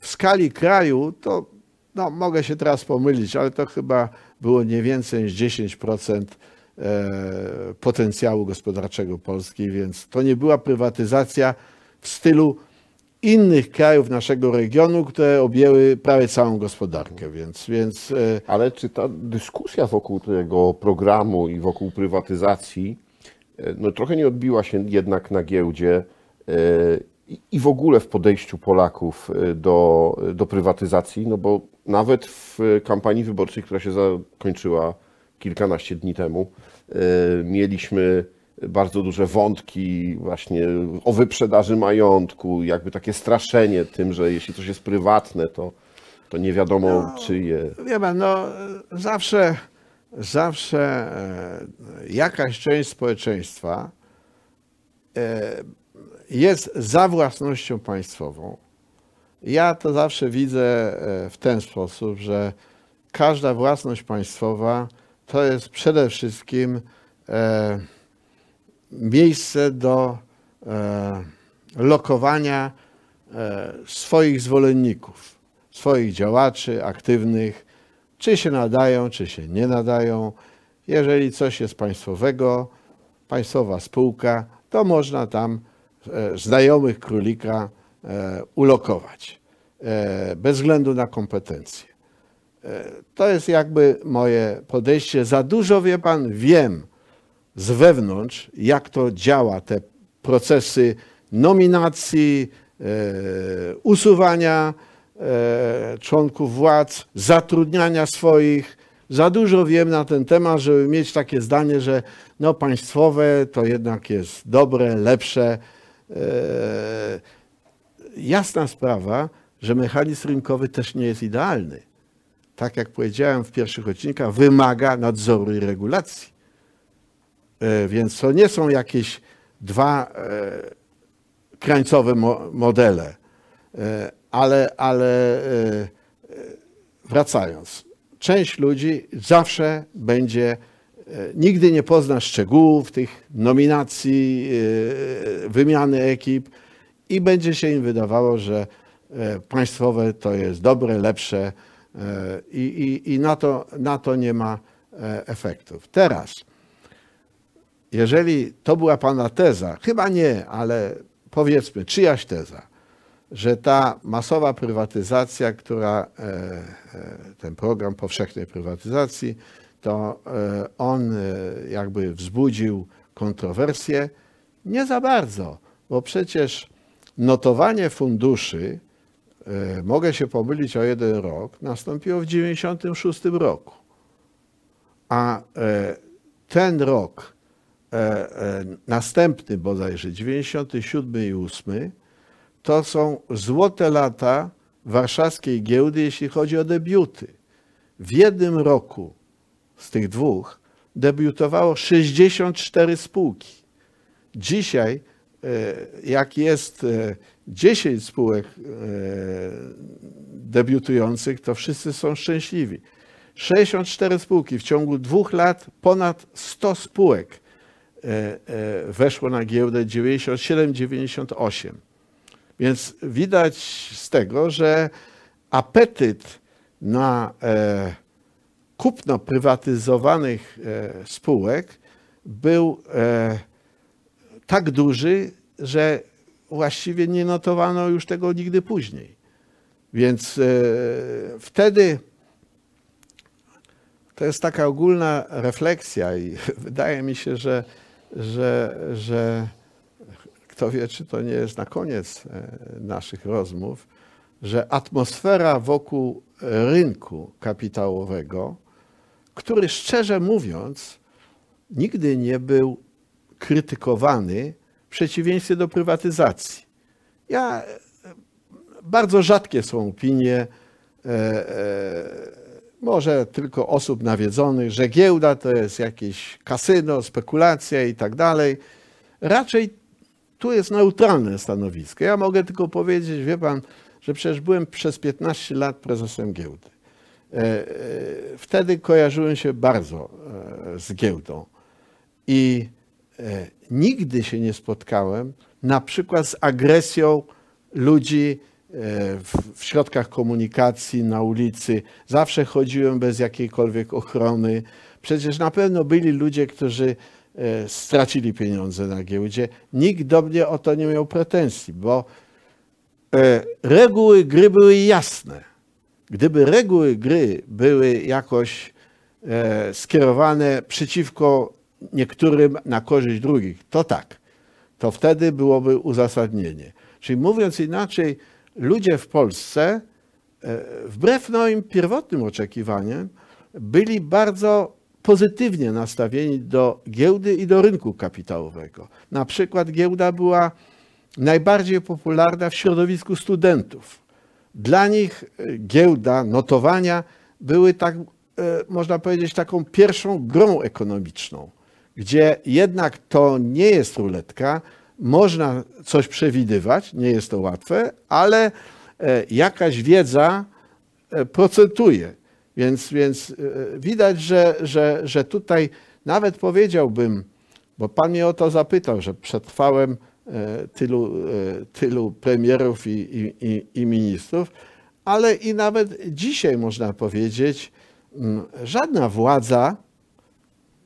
w 0.00 0.06
skali 0.06 0.50
kraju 0.50 1.12
to 1.20 1.46
no, 1.94 2.10
mogę 2.10 2.44
się 2.44 2.56
teraz 2.56 2.84
pomylić, 2.84 3.36
ale 3.36 3.50
to 3.50 3.66
chyba 3.66 4.08
było 4.40 4.64
nie 4.64 4.82
więcej 4.82 5.24
niż 5.24 5.34
10% 5.34 6.24
e, 6.78 7.74
potencjału 7.80 8.46
gospodarczego 8.46 9.18
Polski, 9.18 9.70
więc 9.70 10.08
to 10.08 10.22
nie 10.22 10.36
była 10.36 10.58
prywatyzacja 10.58 11.54
w 12.00 12.08
stylu 12.08 12.56
innych 13.22 13.70
krajów 13.70 14.10
naszego 14.10 14.52
regionu, 14.52 15.04
które 15.04 15.42
objęły 15.42 15.96
prawie 15.96 16.28
całą 16.28 16.58
gospodarkę. 16.58 17.30
Więc, 17.30 17.66
więc 17.68 18.10
e, 18.12 18.40
Ale 18.46 18.70
czy 18.70 18.88
ta 18.88 19.08
dyskusja 19.08 19.86
wokół 19.86 20.20
tego 20.20 20.74
programu 20.74 21.48
i 21.48 21.60
wokół 21.60 21.90
prywatyzacji 21.90 22.98
e, 23.58 23.74
no, 23.78 23.92
trochę 23.92 24.16
nie 24.16 24.26
odbiła 24.28 24.62
się 24.62 24.84
jednak 24.88 25.30
na 25.30 25.42
giełdzie 25.42 26.04
e, 26.48 26.52
i- 27.52 27.60
w 27.60 27.66
ogóle 27.66 28.00
w 28.00 28.08
podejściu 28.08 28.58
Polaków 28.58 29.30
do, 29.54 30.16
do 30.34 30.46
prywatyzacji? 30.46 31.26
No 31.26 31.38
bo 31.38 31.60
nawet 31.86 32.26
w 32.26 32.58
kampanii 32.84 33.24
wyborczej, 33.24 33.62
która 33.62 33.80
się 33.80 33.92
zakończyła 33.92 34.94
kilkanaście 35.38 35.96
dni 35.96 36.14
temu, 36.14 36.50
mieliśmy 37.44 38.24
bardzo 38.62 39.02
duże 39.02 39.26
wątki 39.26 40.14
właśnie 40.14 40.66
o 41.04 41.12
wyprzedaży 41.12 41.76
majątku, 41.76 42.64
jakby 42.64 42.90
takie 42.90 43.12
straszenie 43.12 43.84
tym, 43.84 44.12
że 44.12 44.32
jeśli 44.32 44.54
coś 44.54 44.66
jest 44.66 44.82
prywatne, 44.82 45.48
to, 45.48 45.72
to 46.28 46.38
nie 46.38 46.52
wiadomo 46.52 47.14
czyje. 47.26 47.70
Wie 47.86 48.00
pan, 48.00 48.18
no 48.18 48.44
zawsze, 48.92 49.56
zawsze 50.12 50.80
e, 50.80 51.66
jakaś 52.10 52.58
część 52.58 52.90
społeczeństwa 52.90 53.90
e, 55.16 55.40
jest 56.30 56.70
za 56.74 57.08
własnością 57.08 57.78
państwową. 57.78 58.56
Ja 59.42 59.74
to 59.74 59.92
zawsze 59.92 60.30
widzę 60.30 60.62
e, 61.24 61.30
w 61.30 61.36
ten 61.38 61.60
sposób, 61.60 62.18
że 62.18 62.52
każda 63.12 63.54
własność 63.54 64.02
państwowa 64.02 64.88
to 65.26 65.42
jest 65.42 65.68
przede 65.68 66.08
wszystkim 66.08 66.80
miejsce 68.92 69.70
do 69.70 70.18
e, 70.66 71.22
lokowania 71.76 72.72
e, 73.34 73.72
swoich 73.86 74.40
zwolenników, 74.40 75.38
swoich 75.70 76.12
działaczy 76.12 76.84
aktywnych, 76.84 77.66
czy 78.18 78.36
się 78.36 78.50
nadają, 78.50 79.10
czy 79.10 79.26
się 79.26 79.48
nie 79.48 79.66
nadają. 79.66 80.32
Jeżeli 80.86 81.32
coś 81.32 81.60
jest 81.60 81.74
państwowego, 81.74 82.68
państwowa 83.28 83.80
spółka, 83.80 84.46
to 84.70 84.84
można 84.84 85.26
tam 85.26 85.60
e, 86.12 86.38
znajomych 86.38 86.98
królika 86.98 87.68
ulokować, 88.54 89.40
bez 90.36 90.56
względu 90.56 90.94
na 90.94 91.06
kompetencje. 91.06 91.88
To 93.14 93.28
jest 93.28 93.48
jakby 93.48 94.00
moje 94.04 94.62
podejście. 94.68 95.24
Za 95.24 95.42
dużo, 95.42 95.82
wie 95.82 95.98
pan, 95.98 96.32
wiem 96.32 96.86
z 97.58 97.70
wewnątrz, 97.70 98.50
jak 98.56 98.88
to 98.88 99.12
działa, 99.12 99.60
te 99.60 99.80
procesy 100.22 100.94
nominacji, 101.32 102.50
e, 102.80 102.84
usuwania 103.82 104.74
e, 105.20 105.98
członków 106.00 106.54
władz, 106.54 107.06
zatrudniania 107.14 108.06
swoich. 108.06 108.76
Za 109.10 109.30
dużo 109.30 109.64
wiem 109.64 109.88
na 109.90 110.04
ten 110.04 110.24
temat, 110.24 110.60
żeby 110.60 110.88
mieć 110.88 111.12
takie 111.12 111.40
zdanie, 111.40 111.80
że 111.80 112.02
no 112.40 112.54
państwowe 112.54 113.46
to 113.52 113.64
jednak 113.64 114.10
jest 114.10 114.48
dobre, 114.48 114.96
lepsze. 114.96 115.58
E, 116.10 116.16
jasna 118.16 118.66
sprawa, 118.66 119.28
że 119.62 119.74
mechanizm 119.74 120.28
rynkowy 120.28 120.68
też 120.68 120.94
nie 120.94 121.06
jest 121.06 121.22
idealny. 121.22 121.82
Tak 122.56 122.76
jak 122.76 122.88
powiedziałem 122.88 123.44
w 123.44 123.52
pierwszych 123.52 123.88
odcinkach, 123.88 124.32
wymaga 124.32 124.96
nadzoru 124.96 125.54
i 125.54 125.60
regulacji. 125.60 126.37
E, 127.60 127.88
Więc 127.88 128.20
to 128.20 128.32
nie 128.32 128.48
są 128.48 128.68
jakieś 128.68 129.20
dwa 129.60 130.12
e, 130.14 131.56
krańcowe 131.58 132.14
mo- 132.14 132.50
modele. 132.52 133.16
E, 133.78 134.10
Ale, 134.30 134.74
ale 134.76 135.40
wracając, 137.04 137.84
część 138.18 138.58
ludzi 138.58 139.08
zawsze 139.12 139.84
będzie, 139.94 140.56
nigdy 141.34 141.72
nie 141.72 141.82
pozna 141.82 142.20
szczegółów 142.20 142.92
tych 142.92 143.26
nominacji, 143.34 144.50
wymiany 145.48 146.02
ekip 146.02 146.48
i 147.08 147.20
będzie 147.20 147.54
się 147.54 147.70
im 147.70 147.82
wydawało, 147.82 148.38
że 148.38 148.66
państwowe 149.48 150.12
to 150.14 150.34
jest 150.34 150.60
dobre, 150.60 150.98
lepsze 150.98 151.52
i, 152.52 152.60
i, 153.04 153.14
i 153.14 153.18
na, 153.18 153.36
to, 153.36 153.66
na 153.78 153.98
to 153.98 154.16
nie 154.16 154.34
ma 154.34 154.58
efektów. 155.26 155.88
Teraz, 155.88 156.34
jeżeli 157.92 158.52
to 158.52 158.76
była 158.76 158.96
Pana 158.96 159.28
teza, 159.28 159.76
chyba 159.82 160.08
nie, 160.08 160.46
ale 160.46 160.94
powiedzmy, 161.30 161.84
czyjaś 161.84 162.24
teza, 162.24 162.62
że 163.32 163.56
ta 163.56 164.00
masowa 164.02 164.54
prywatyzacja, 164.54 165.52
która, 165.52 166.06
e, 166.18 166.22
e, 166.22 167.18
ten 167.38 167.56
program 167.56 167.94
powszechnej 167.94 168.46
prywatyzacji, 168.46 169.36
to 169.80 170.20
e, 170.26 170.68
on 170.78 171.14
jakby 171.68 172.14
wzbudził 172.14 172.86
kontrowersje? 173.14 174.10
Nie 174.64 174.86
za 174.86 175.00
bardzo, 175.00 175.58
bo 175.90 176.02
przecież 176.02 176.68
notowanie 177.18 177.90
funduszy, 177.90 178.78
mogę 179.84 180.12
się 180.12 180.26
pomylić 180.26 180.76
o 180.76 180.82
jeden 180.82 181.16
rok, 181.16 181.62
nastąpiło 181.62 182.20
w 182.20 182.26
1996 182.26 183.24
roku. 183.24 183.74
A 185.08 185.42
ten 186.48 186.80
rok, 186.80 187.32
następny 188.86 189.58
bodajże, 189.58 190.12
97 190.12 191.22
i 191.28 191.32
8, 191.32 191.90
to 192.62 192.84
są 192.84 193.20
złote 193.30 193.90
lata 193.90 194.50
warszawskiej 194.84 195.62
giełdy, 195.62 196.00
jeśli 196.00 196.28
chodzi 196.28 196.58
o 196.58 196.64
debiuty. 196.64 197.26
W 197.98 198.12
jednym 198.12 198.58
roku 198.58 199.14
z 199.76 199.90
tych 199.90 200.08
dwóch 200.08 200.60
debiutowało 200.96 201.76
64 201.76 202.96
spółki. 202.96 203.62
Dzisiaj, 204.36 205.00
e, 205.44 205.74
jak 206.04 206.38
jest 206.38 206.84
e, 206.84 207.16
10 207.48 208.04
spółek 208.04 208.46
e, 208.46 208.50
debiutujących, 210.32 211.40
to 211.40 211.54
wszyscy 211.54 211.92
są 211.92 212.14
szczęśliwi. 212.14 212.80
64 213.34 214.18
spółki 214.18 214.58
w 214.58 214.62
ciągu 214.62 214.98
dwóch 214.98 215.32
lat 215.32 215.66
ponad 215.80 216.26
100 216.34 216.74
spółek 216.74 217.28
e, 217.30 217.36
e, 217.36 217.47
weszło 218.88 219.30
na 219.30 219.44
giełdę 219.44 219.84
97-98. 219.84 221.72
Więc 222.60 222.94
widać 223.02 223.56
z 223.92 224.10
tego, 224.10 224.50
że 224.50 224.90
apetyt 225.50 226.38
na 226.82 227.34
e, 227.42 227.94
kupno 228.76 229.18
prywatyzowanych 229.18 230.58
e, 230.64 231.06
spółek 231.06 231.78
był 232.26 232.82
e, 232.94 233.38
tak 234.46 234.70
duży, 234.70 235.30
że 235.58 236.00
właściwie 236.50 237.08
nie 237.08 237.24
notowano 237.24 237.88
już 237.88 238.06
tego 238.06 238.32
nigdy 238.32 238.62
później. 238.62 239.16
Więc 239.92 240.38
e, 240.38 240.42
wtedy 241.40 241.98
to 244.14 244.24
jest 244.24 244.42
taka 244.42 244.66
ogólna 244.66 245.24
refleksja 245.28 246.16
i 246.16 246.36
wydaje 246.66 247.02
mi 247.02 247.14
się, 247.16 247.36
że, 247.36 247.64
że, 248.16 248.80
że 248.94 249.48
kto 250.48 250.70
wie, 250.70 250.88
czy 250.88 251.04
to 251.04 251.20
nie 251.20 251.32
jest 251.32 251.58
na 251.58 251.66
koniec 251.66 252.26
e, 252.26 252.80
naszych 252.80 253.26
rozmów, 253.26 253.86
że 254.42 254.72
atmosfera 254.72 255.60
wokół 255.60 256.22
rynku 256.40 257.30
kapitałowego, 257.40 258.56
który 259.34 259.68
szczerze 259.68 260.20
mówiąc 260.20 260.98
nigdy 261.70 262.16
nie 262.16 262.38
był 262.38 262.76
krytykowany 263.38 264.54
w 264.86 264.90
przeciwieństwie 264.90 265.56
do 265.56 265.68
prywatyzacji. 265.68 266.66
Ja 267.28 267.62
e, 267.62 267.78
bardzo 268.82 269.22
rzadkie 269.22 269.62
są 269.62 269.88
opinie, 269.88 270.46
e, 271.06 271.08
e, 271.08 272.37
może 272.80 273.26
tylko 273.26 273.66
osób 273.66 274.02
nawiedzonych, 274.02 274.70
że 274.70 274.88
giełda 274.88 275.34
to 275.34 275.52
jest 275.52 275.78
jakieś 275.78 276.38
kasyno, 276.44 277.02
spekulacja 277.02 277.84
i 277.84 277.94
tak 277.94 278.14
dalej. 278.14 278.56
Raczej 279.20 279.70
tu 280.38 280.52
jest 280.52 280.70
neutralne 280.70 281.38
stanowisko. 281.38 282.04
Ja 282.04 282.16
mogę 282.16 282.44
tylko 282.44 282.68
powiedzieć, 282.68 283.24
wie 283.24 283.38
pan, 283.38 283.60
że 284.00 284.14
przecież 284.14 284.40
byłem 284.40 284.66
przez 284.66 284.98
15 284.98 285.54
lat 285.54 285.76
prezesem 285.76 286.32
giełdy. 286.32 286.68
E, 287.32 287.36
e, 287.36 287.66
Wtedy 288.38 288.78
kojarzyłem 288.78 289.36
się 289.36 289.52
bardzo 289.52 290.10
e, 290.74 290.78
z 290.78 290.94
giełdą 290.94 291.46
i 292.26 292.68
nigdy 293.70 294.22
się 294.22 294.40
nie 294.40 294.52
spotkałem 294.52 295.32
na 295.62 295.80
przykład 295.80 296.28
z 296.28 296.36
agresją 296.40 297.22
ludzi 297.74 298.40
w 299.54 299.64
środkach 299.64 300.08
komunikacji, 300.08 301.04
na 301.04 301.22
ulicy. 301.22 301.82
Zawsze 302.06 302.44
chodziłem 302.44 302.98
bez 302.98 303.18
jakiejkolwiek 303.18 303.94
ochrony. 303.94 304.62
Przecież 305.02 305.38
na 305.38 305.50
pewno 305.50 305.84
byli 305.84 306.10
ludzie, 306.10 306.46
którzy 306.46 306.96
e, 307.34 307.68
stracili 307.68 308.34
pieniądze 308.34 308.86
na 308.86 309.04
giełdzie. 309.04 309.48
Nikt 309.72 310.02
do 310.02 310.22
mnie 310.22 310.46
o 310.46 310.58
to 310.58 310.74
nie 310.74 310.86
miał 310.86 311.06
pretensji, 311.06 311.74
bo 311.74 312.04
e, 313.14 313.44
reguły 313.62 314.24
gry 314.24 314.50
były 314.50 314.76
jasne. 314.76 315.44
Gdyby 316.10 316.44
reguły 316.44 316.96
gry 316.96 317.42
były 317.46 317.94
jakoś 317.94 318.74
e, 319.26 319.74
skierowane 319.74 320.62
przeciwko 320.68 321.52
niektórym 321.92 322.56
na 322.64 322.80
korzyść 322.80 323.20
drugich, 323.20 323.58
to 323.70 323.84
tak, 323.84 324.18
to 324.78 324.90
wtedy 324.90 325.32
byłoby 325.32 325.78
uzasadnienie. 325.78 326.72
Czyli 327.00 327.16
mówiąc 327.16 327.60
inaczej, 327.60 328.18
ludzie 328.58 328.98
w 328.98 329.08
Polsce, 329.08 329.80
e, 330.42 330.64
wbrew 330.86 331.28
moim 331.28 331.62
pierwotnym 331.62 332.22
oczekiwaniom, 332.22 333.08
byli 333.54 334.00
bardzo 334.00 334.76
pozytywnie 335.02 335.72
nastawieni 335.72 336.40
do 336.40 336.80
giełdy 336.90 337.34
i 337.34 337.46
do 337.46 337.62
rynku 337.62 337.94
kapitałowego. 337.94 338.88
Na 339.10 339.24
przykład 339.24 339.70
giełda 339.70 340.12
była 340.12 340.50
najbardziej 341.18 341.80
popularna 341.80 342.50
w 342.50 342.54
środowisku 342.54 343.16
studentów. 343.16 344.02
Dla 344.54 344.88
nich 344.88 345.24
e, 345.38 345.58
giełda, 345.58 346.24
notowania 346.24 347.04
były 347.40 347.74
tak, 347.74 347.96
e, 347.96 348.00
można 348.68 348.98
powiedzieć, 348.98 349.34
taką 349.34 349.64
pierwszą 349.64 350.26
grą 350.26 350.60
ekonomiczną, 350.60 351.50
gdzie 351.96 352.36
jednak 352.46 352.98
to 352.98 353.38
nie 353.38 353.70
jest 353.70 353.96
ruletka, 353.96 354.60
można 354.98 355.64
coś 355.84 356.08
przewidywać, 356.08 356.94
nie 356.94 357.10
jest 357.10 357.30
to 357.30 357.40
łatwe, 357.40 357.92
ale 358.08 358.50
e, 359.00 359.24
jakaś 359.30 359.82
wiedza 359.82 360.44
e, 361.10 361.26
procentuje. 361.26 362.14
Więc, 362.56 362.92
więc 362.92 363.30
e, 363.30 363.34
widać, 363.78 364.20
że, 364.20 364.54
że, 364.60 365.00
że 365.04 365.24
tutaj 365.24 365.70
nawet 366.06 366.38
powiedziałbym, 366.38 367.24
bo 367.78 367.88
Pan 367.88 368.10
mnie 368.10 368.26
o 368.26 368.32
to 368.32 368.50
zapytał, 368.50 369.00
że 369.00 369.14
przetrwałem 369.14 369.96
tylu, 370.72 371.12
tylu 371.72 372.10
premierów 372.12 372.86
i, 372.86 372.90
i, 372.90 373.34
i, 373.40 373.66
i 373.74 373.86
ministrów, 373.86 374.52
ale 375.04 375.34
i 375.34 375.54
nawet 375.54 375.96
dzisiaj 376.06 376.58
można 376.58 376.92
powiedzieć, 376.92 377.72
mm, 378.14 378.42
żadna 378.64 379.08
władza 379.08 379.76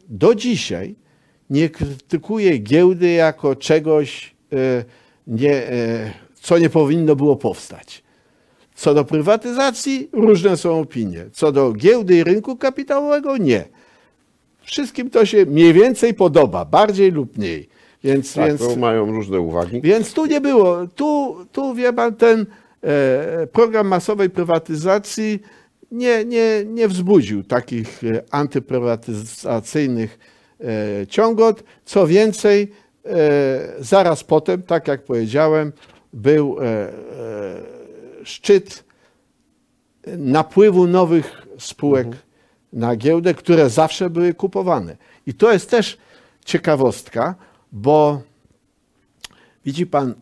do 0.08 0.34
dzisiaj 0.34 0.94
nie 1.52 1.68
krytykuje 1.68 2.58
giełdy 2.58 3.10
jako 3.10 3.56
czegoś, 3.56 4.34
e, 4.52 4.84
nie, 5.26 5.54
e, 5.68 6.12
co 6.34 6.58
nie 6.58 6.70
powinno 6.70 7.16
było 7.16 7.36
powstać. 7.36 8.02
Co 8.74 8.94
do 8.94 9.04
prywatyzacji, 9.04 10.08
różne 10.12 10.56
są 10.56 10.80
opinie. 10.80 11.24
Co 11.32 11.52
do 11.52 11.72
giełdy 11.72 12.16
i 12.16 12.24
rynku 12.24 12.56
kapitałowego, 12.56 13.36
nie. 13.36 13.64
Wszystkim 14.62 15.10
to 15.10 15.26
się 15.26 15.46
mniej 15.46 15.72
więcej 15.72 16.14
podoba, 16.14 16.64
bardziej 16.64 17.10
lub 17.10 17.38
mniej. 17.38 17.68
Więc, 18.04 18.34
Tak, 18.34 18.46
więc, 18.46 18.60
to 18.60 18.76
mają 18.76 19.06
różne 19.12 19.40
uwagi. 19.40 19.80
więc 19.80 20.12
tu 20.12 20.26
nie 20.26 20.40
było. 20.40 20.86
Tu, 20.86 21.36
tu 21.52 21.74
wie 21.74 21.92
pan, 21.92 22.14
ten 22.14 22.46
e, 22.82 23.46
program 23.46 23.88
masowej 23.88 24.30
prywatyzacji 24.30 25.42
nie, 25.90 26.24
nie, 26.24 26.64
nie 26.66 26.88
wzbudził 26.88 27.42
takich 27.42 28.00
antyprywatyzacyjnych 28.30 30.18
ciągot. 31.08 31.64
Co 31.84 32.06
więcej, 32.06 32.72
e, 33.04 33.74
zaraz 33.78 34.24
potem, 34.24 34.62
tak 34.62 34.88
jak 34.88 35.04
powiedziałem, 35.04 35.72
był 36.12 36.56
e, 36.60 36.64
e, 36.64 36.92
szczyt 38.24 38.84
napływu 40.06 40.86
nowych 40.86 41.46
spółek 41.58 42.08
na 42.72 42.96
giełdę, 42.96 43.34
które 43.34 43.70
zawsze 43.70 44.10
były 44.10 44.34
kupowane. 44.34 44.96
I 45.26 45.34
to 45.34 45.52
jest 45.52 45.70
też 45.70 45.98
ciekawostka, 46.44 47.34
bo 47.72 48.22
widzi 49.64 49.86
pan, 49.86 50.14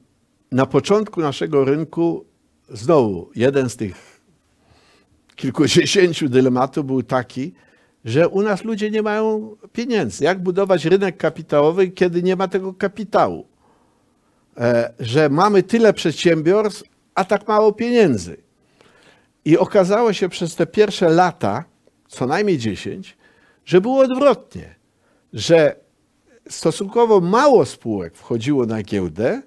na 0.52 0.66
początku 0.66 1.20
naszego 1.20 1.64
rynku 1.64 2.24
znowu 2.68 3.30
jeden 3.34 3.70
z 3.70 3.76
tych 3.76 4.20
kilkudziesięciu 5.36 6.28
dylematów 6.28 6.86
był 6.86 7.02
taki, 7.02 7.52
że 8.04 8.28
u 8.28 8.42
nas 8.42 8.64
ludzie 8.64 8.90
nie 8.90 9.02
mają 9.02 9.56
pieniędzy. 9.72 10.24
Jak 10.24 10.42
budować 10.42 10.84
rynek 10.84 11.16
kapitałowy, 11.16 11.88
kiedy 11.88 12.22
nie 12.22 12.36
ma 12.36 12.48
tego 12.48 12.74
kapitału? 12.74 13.46
E, 14.56 14.92
że 15.00 15.28
mamy 15.28 15.62
tyle 15.62 15.92
przedsiębiorstw, 15.92 16.82
a 17.14 17.24
tak 17.24 17.48
mało 17.48 17.72
pieniędzy. 17.72 18.36
I 19.44 19.58
okazało 19.58 20.12
się 20.12 20.28
przez 20.28 20.56
te 20.56 20.66
pierwsze 20.66 21.08
lata, 21.08 21.64
co 22.08 22.26
najmniej 22.26 22.58
10, 22.58 23.16
że 23.64 23.80
było 23.80 24.00
odwrotnie, 24.00 24.74
że 25.32 25.76
stosunkowo 26.48 27.20
mało 27.20 27.66
spółek 27.66 28.16
wchodziło 28.16 28.66
na 28.66 28.82
giełdę 28.82 29.42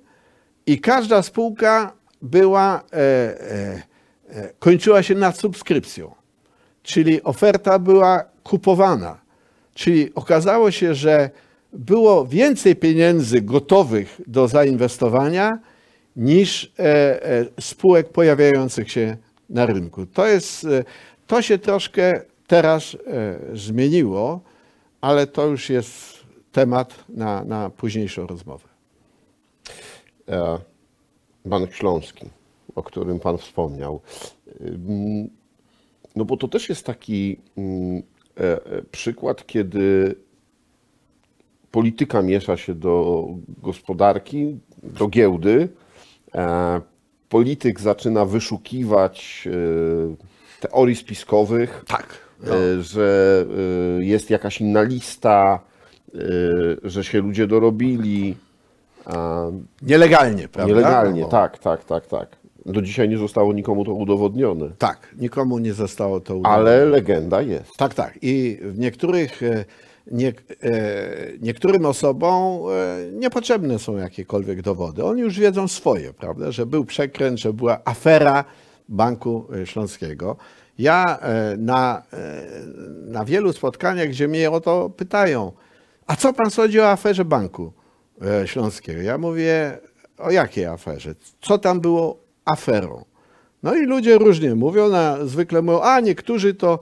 i 0.66 0.80
każda 0.80 1.22
spółka 1.22 1.94
była, 2.22 2.84
e, 2.94 2.98
e, 2.98 3.82
e, 4.30 4.54
kończyła 4.60 5.04
się 5.04 5.16
nad 5.16 5.38
subskrypcją, 5.38 6.16
czyli 6.84 7.24
oferta 7.24 7.80
była 7.80 8.33
kupowana. 8.44 9.18
Czyli 9.74 10.16
okazało 10.16 10.72
się, 10.72 10.96
że 10.96 11.30
było 11.74 12.26
więcej 12.26 12.76
pieniędzy 12.76 13.42
gotowych 13.42 14.22
do 14.28 14.48
zainwestowania 14.48 15.52
niż 16.16 16.74
e, 16.80 16.84
e, 17.26 17.46
spółek 17.60 18.10
pojawiających 18.10 18.92
się 18.92 19.18
na 19.50 19.66
rynku. 19.66 20.06
To, 20.06 20.28
jest, 20.28 20.66
e, 20.66 20.84
to 21.28 21.42
się 21.42 21.58
troszkę 21.58 22.22
teraz 22.48 22.98
zmieniło, 23.54 24.42
ale 25.02 25.28
to 25.28 25.48
już 25.48 25.70
jest 25.70 26.20
temat 26.52 27.04
na, 27.10 27.44
na 27.44 27.70
późniejszą 27.70 28.28
rozmowę. 28.28 28.68
Bank 31.46 31.74
Śląski, 31.74 32.26
o 32.76 32.84
którym 32.84 33.20
Pan 33.20 33.38
wspomniał. 33.38 34.02
No 36.16 36.26
bo 36.26 36.38
to 36.38 36.48
też 36.48 36.70
jest 36.70 36.86
taki 36.86 37.38
mm, 37.58 38.04
przykład, 38.92 39.48
kiedy 39.48 40.16
polityka 41.72 42.22
miesza 42.22 42.58
się 42.58 42.76
do 42.76 43.26
gospodarki, 43.48 44.60
do 44.84 45.08
giełdy. 45.08 45.70
E, 46.36 46.82
Polityk 47.34 47.80
zaczyna 47.80 48.26
wyszukiwać 48.26 49.48
e, 49.48 50.62
teorii 50.68 50.96
spiskowych. 50.96 51.84
Tak. 51.88 52.18
e, 52.48 52.82
że 52.82 53.46
e, 54.00 54.04
jest 54.04 54.30
jakaś 54.30 54.62
inna 54.62 54.82
lista, 54.82 55.60
e, 56.16 56.20
że 56.84 57.04
się 57.04 57.22
ludzie 57.22 57.48
dorobili. 57.48 58.36
Nielegalnie, 59.82 60.48
prawda? 60.48 60.74
Nielegalnie, 60.74 61.22
No 61.22 61.28
tak, 61.28 61.60
tak, 61.60 61.86
tak, 61.86 62.08
tak. 62.08 62.43
Do 62.66 62.82
dzisiaj 62.82 63.10
nie 63.10 63.18
zostało 63.18 63.54
nikomu 63.54 63.86
to 63.86 63.94
udowodnione. 63.94 64.70
Tak, 64.78 65.16
nikomu 65.18 65.60
nie 65.60 65.74
zostało 65.74 66.20
to 66.20 66.38
udane. 66.38 66.56
Ale 66.56 66.86
legenda 66.86 67.42
jest. 67.42 67.78
Tak, 67.78 67.94
tak. 67.94 68.20
I 68.22 68.60
w 68.62 68.80
niektórych, 68.80 69.44
e, 69.44 69.66
nie, 70.12 70.28
e, 70.28 70.34
niektórym 71.42 71.86
osobom 71.86 72.62
e, 72.72 73.12
niepotrzebne 73.12 73.80
są 73.80 73.98
jakiekolwiek 73.98 74.62
dowody. 74.62 75.04
Oni 75.04 75.22
już 75.22 75.40
wiedzą 75.40 75.68
swoje, 75.68 76.14
prawda? 76.14 76.52
Że 76.52 76.66
był 76.66 76.86
przekręt, 76.86 77.40
że 77.40 77.54
była 77.54 77.82
afera 77.86 78.46
Banku 78.90 79.48
Śląskiego. 79.66 80.38
Ja 80.78 81.20
na, 81.58 82.04
na 83.06 83.26
wielu 83.26 83.54
spotkaniach, 83.54 84.10
gdzie 84.10 84.28
mnie 84.28 84.52
o 84.52 84.62
to 84.62 84.90
pytają, 84.90 85.52
a 86.08 86.16
co 86.16 86.34
pan 86.34 86.52
sądzi 86.52 86.80
o 86.80 86.90
aferze 86.90 87.26
Banku 87.26 87.74
Śląskiego? 88.46 89.02
Ja 89.02 89.18
mówię, 89.18 89.78
o 90.18 90.32
jakiej 90.32 90.66
aferze? 90.66 91.16
Co 91.42 91.58
tam 91.58 91.82
było 91.82 92.23
aferą? 92.46 93.06
No 93.64 93.76
i 93.76 93.86
ludzie 93.86 94.18
różnie 94.18 94.56
mówią, 94.56 94.90
na, 94.90 95.26
zwykle 95.26 95.62
mówią, 95.62 95.82
a 95.82 96.00
niektórzy 96.00 96.54
to, 96.54 96.80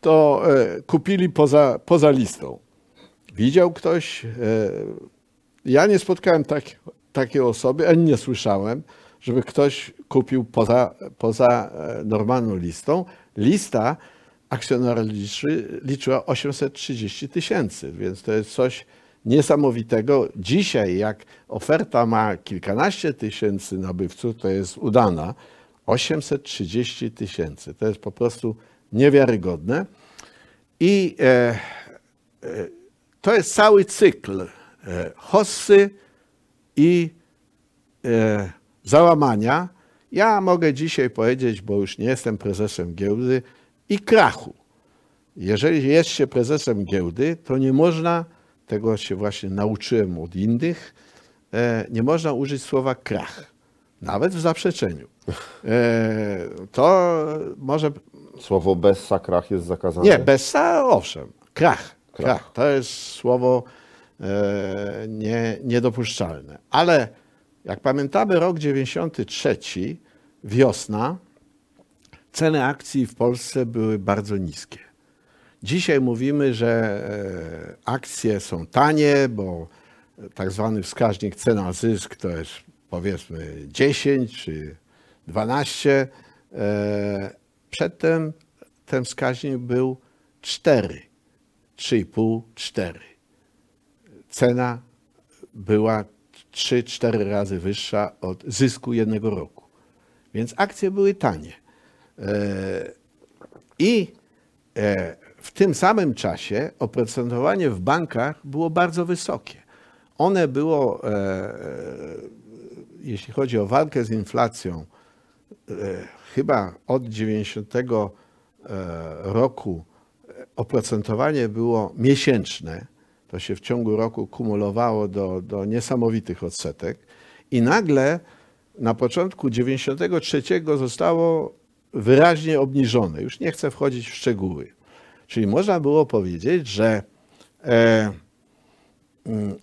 to 0.00 0.42
e, 0.46 0.82
kupili 0.82 1.28
poza, 1.28 1.80
poza 1.84 2.10
listą. 2.10 2.58
Widział 3.34 3.72
ktoś, 3.72 4.24
e, 4.24 4.28
ja 5.64 5.86
nie 5.86 5.98
spotkałem 5.98 6.44
tak, 6.44 6.64
takiej 7.12 7.42
osoby, 7.42 7.88
ani 7.88 8.04
nie 8.04 8.16
słyszałem, 8.16 8.82
żeby 9.20 9.42
ktoś 9.42 9.92
kupił 10.08 10.44
poza, 10.44 10.94
poza 11.18 11.70
e, 11.70 12.04
normalną 12.04 12.56
listą. 12.56 13.04
Lista 13.36 13.96
akcjonariuszy 14.48 15.80
liczyła 15.84 16.26
830 16.26 17.28
tysięcy, 17.28 17.92
więc 17.92 18.22
to 18.22 18.32
jest 18.32 18.50
coś 18.50 18.86
niesamowitego. 19.24 20.28
Dzisiaj, 20.36 20.96
jak 20.96 21.24
oferta 21.48 22.06
ma 22.06 22.36
kilkanaście 22.36 23.14
tysięcy 23.14 23.78
nabywców, 23.78 24.36
to 24.36 24.48
jest 24.48 24.78
udana. 24.78 25.34
830 25.86 27.10
tysięcy. 27.10 27.74
To 27.74 27.88
jest 27.88 28.00
po 28.00 28.12
prostu 28.12 28.56
niewiarygodne. 28.92 29.86
I 30.80 31.16
e, 31.20 31.24
e, 31.24 31.58
to 33.20 33.34
jest 33.34 33.54
cały 33.54 33.84
cykl 33.84 34.40
e, 34.40 34.46
hossy 35.16 35.90
i 36.76 37.10
e, 38.04 38.52
załamania. 38.84 39.68
Ja 40.12 40.40
mogę 40.40 40.74
dzisiaj 40.74 41.10
powiedzieć, 41.10 41.62
bo 41.62 41.76
już 41.76 41.98
nie 41.98 42.06
jestem 42.06 42.38
prezesem 42.38 42.94
giełdy, 42.94 43.42
i 43.88 43.98
krachu. 43.98 44.54
Jeżeli 45.36 45.88
jest 45.88 46.10
się 46.10 46.26
prezesem 46.26 46.84
giełdy, 46.84 47.36
to 47.44 47.58
nie 47.58 47.72
można, 47.72 48.24
tego 48.68 48.96
się 48.96 49.16
właśnie 49.16 49.50
nauczyłem 49.50 50.18
od 50.18 50.36
innych, 50.36 50.94
e, 51.54 51.86
nie 51.90 52.02
można 52.02 52.32
użyć 52.32 52.62
słowa 52.62 52.94
krach, 52.94 53.52
nawet 54.02 54.34
w 54.34 54.40
zaprzeczeniu. 54.40 55.08
E, 55.64 56.38
to 56.72 57.14
może 57.56 57.90
Słowo 58.40 58.76
bez 58.76 59.06
sakrach 59.06 59.50
jest 59.50 59.64
zakazane. 59.66 60.06
nie, 60.06 60.18
bessa, 60.18 60.84
owszem. 60.84 61.32
Krach. 61.54 61.96
Krach. 62.12 62.52
To 62.52 62.66
jest 62.68 62.90
słowo 62.90 63.62
e, 64.20 65.06
nie, 65.08 65.58
niedopuszczalne. 65.64 66.58
Ale 66.70 67.08
jak 67.64 67.80
pamiętamy 67.80 68.40
rok 68.40 68.58
93, 68.58 69.56
wiosna, 70.44 71.16
ceny 72.32 72.64
akcji 72.64 73.06
w 73.06 73.14
Polsce 73.14 73.66
były 73.66 73.98
bardzo 73.98 74.36
niskie. 74.36 74.78
Dzisiaj 75.62 76.00
mówimy, 76.00 76.54
że 76.54 76.70
e, 77.84 77.90
akcje 77.90 78.40
są 78.40 78.66
tanie, 78.66 79.28
bo 79.28 79.68
tak 80.34 80.50
zwany 80.50 80.82
wskaźnik 80.82 81.36
cena 81.36 81.72
zysk 81.72 82.16
to 82.16 82.28
jest 82.28 82.50
powiedzmy 82.90 83.54
10 83.66 84.36
czy 84.44 84.76
12. 85.26 86.08
E, 86.52 87.38
Przedtem 87.70 88.32
ten 88.86 89.04
wskaźnik 89.04 89.56
był 89.56 89.96
4, 90.40 91.02
3,5, 91.76 92.40
4. 92.54 93.00
Cena 94.30 94.82
była 95.54 96.04
3-4 96.52 97.30
razy 97.30 97.58
wyższa 97.58 98.12
od 98.20 98.44
zysku 98.46 98.92
jednego 98.92 99.30
roku. 99.30 99.64
Więc 100.34 100.54
akcje 100.56 100.90
były 100.90 101.14
tanie. 101.14 101.52
E, 102.18 102.92
I 103.78 104.12
w 105.48 105.52
tym 105.52 105.74
samym 105.74 106.14
czasie 106.14 106.70
oprocentowanie 106.78 107.70
w 107.70 107.80
bankach 107.80 108.40
było 108.44 108.70
bardzo 108.70 109.06
wysokie. 109.06 109.62
One 110.18 110.48
było, 110.48 111.10
e, 111.10 111.54
jeśli 113.00 113.32
chodzi 113.32 113.58
o 113.58 113.66
walkę 113.66 114.04
z 114.04 114.10
inflacją, 114.10 114.84
chyba 116.34 116.74
od 116.86 117.04
90 117.04 117.74
roku 119.22 119.84
oprocentowanie 120.56 121.48
było 121.48 121.92
miesięczne. 121.96 122.86
To 123.28 123.38
się 123.38 123.56
w 123.56 123.60
ciągu 123.60 123.96
roku 123.96 124.26
kumulowało 124.26 125.08
do, 125.08 125.42
do 125.42 125.64
niesamowitych 125.64 126.44
odsetek. 126.44 126.98
I 127.50 127.62
nagle 127.62 128.20
na 128.78 128.94
początku 128.94 129.50
93 129.50 130.42
zostało 130.78 131.54
wyraźnie 131.92 132.60
obniżone. 132.60 133.22
Już 133.22 133.40
nie 133.40 133.52
chcę 133.52 133.70
wchodzić 133.70 134.10
w 134.10 134.14
szczegóły. 134.14 134.77
Czyli 135.28 135.46
można 135.46 135.80
było 135.80 136.06
powiedzieć, 136.06 136.66
że 136.66 137.02
e, 137.64 138.12
mm, 139.26 139.56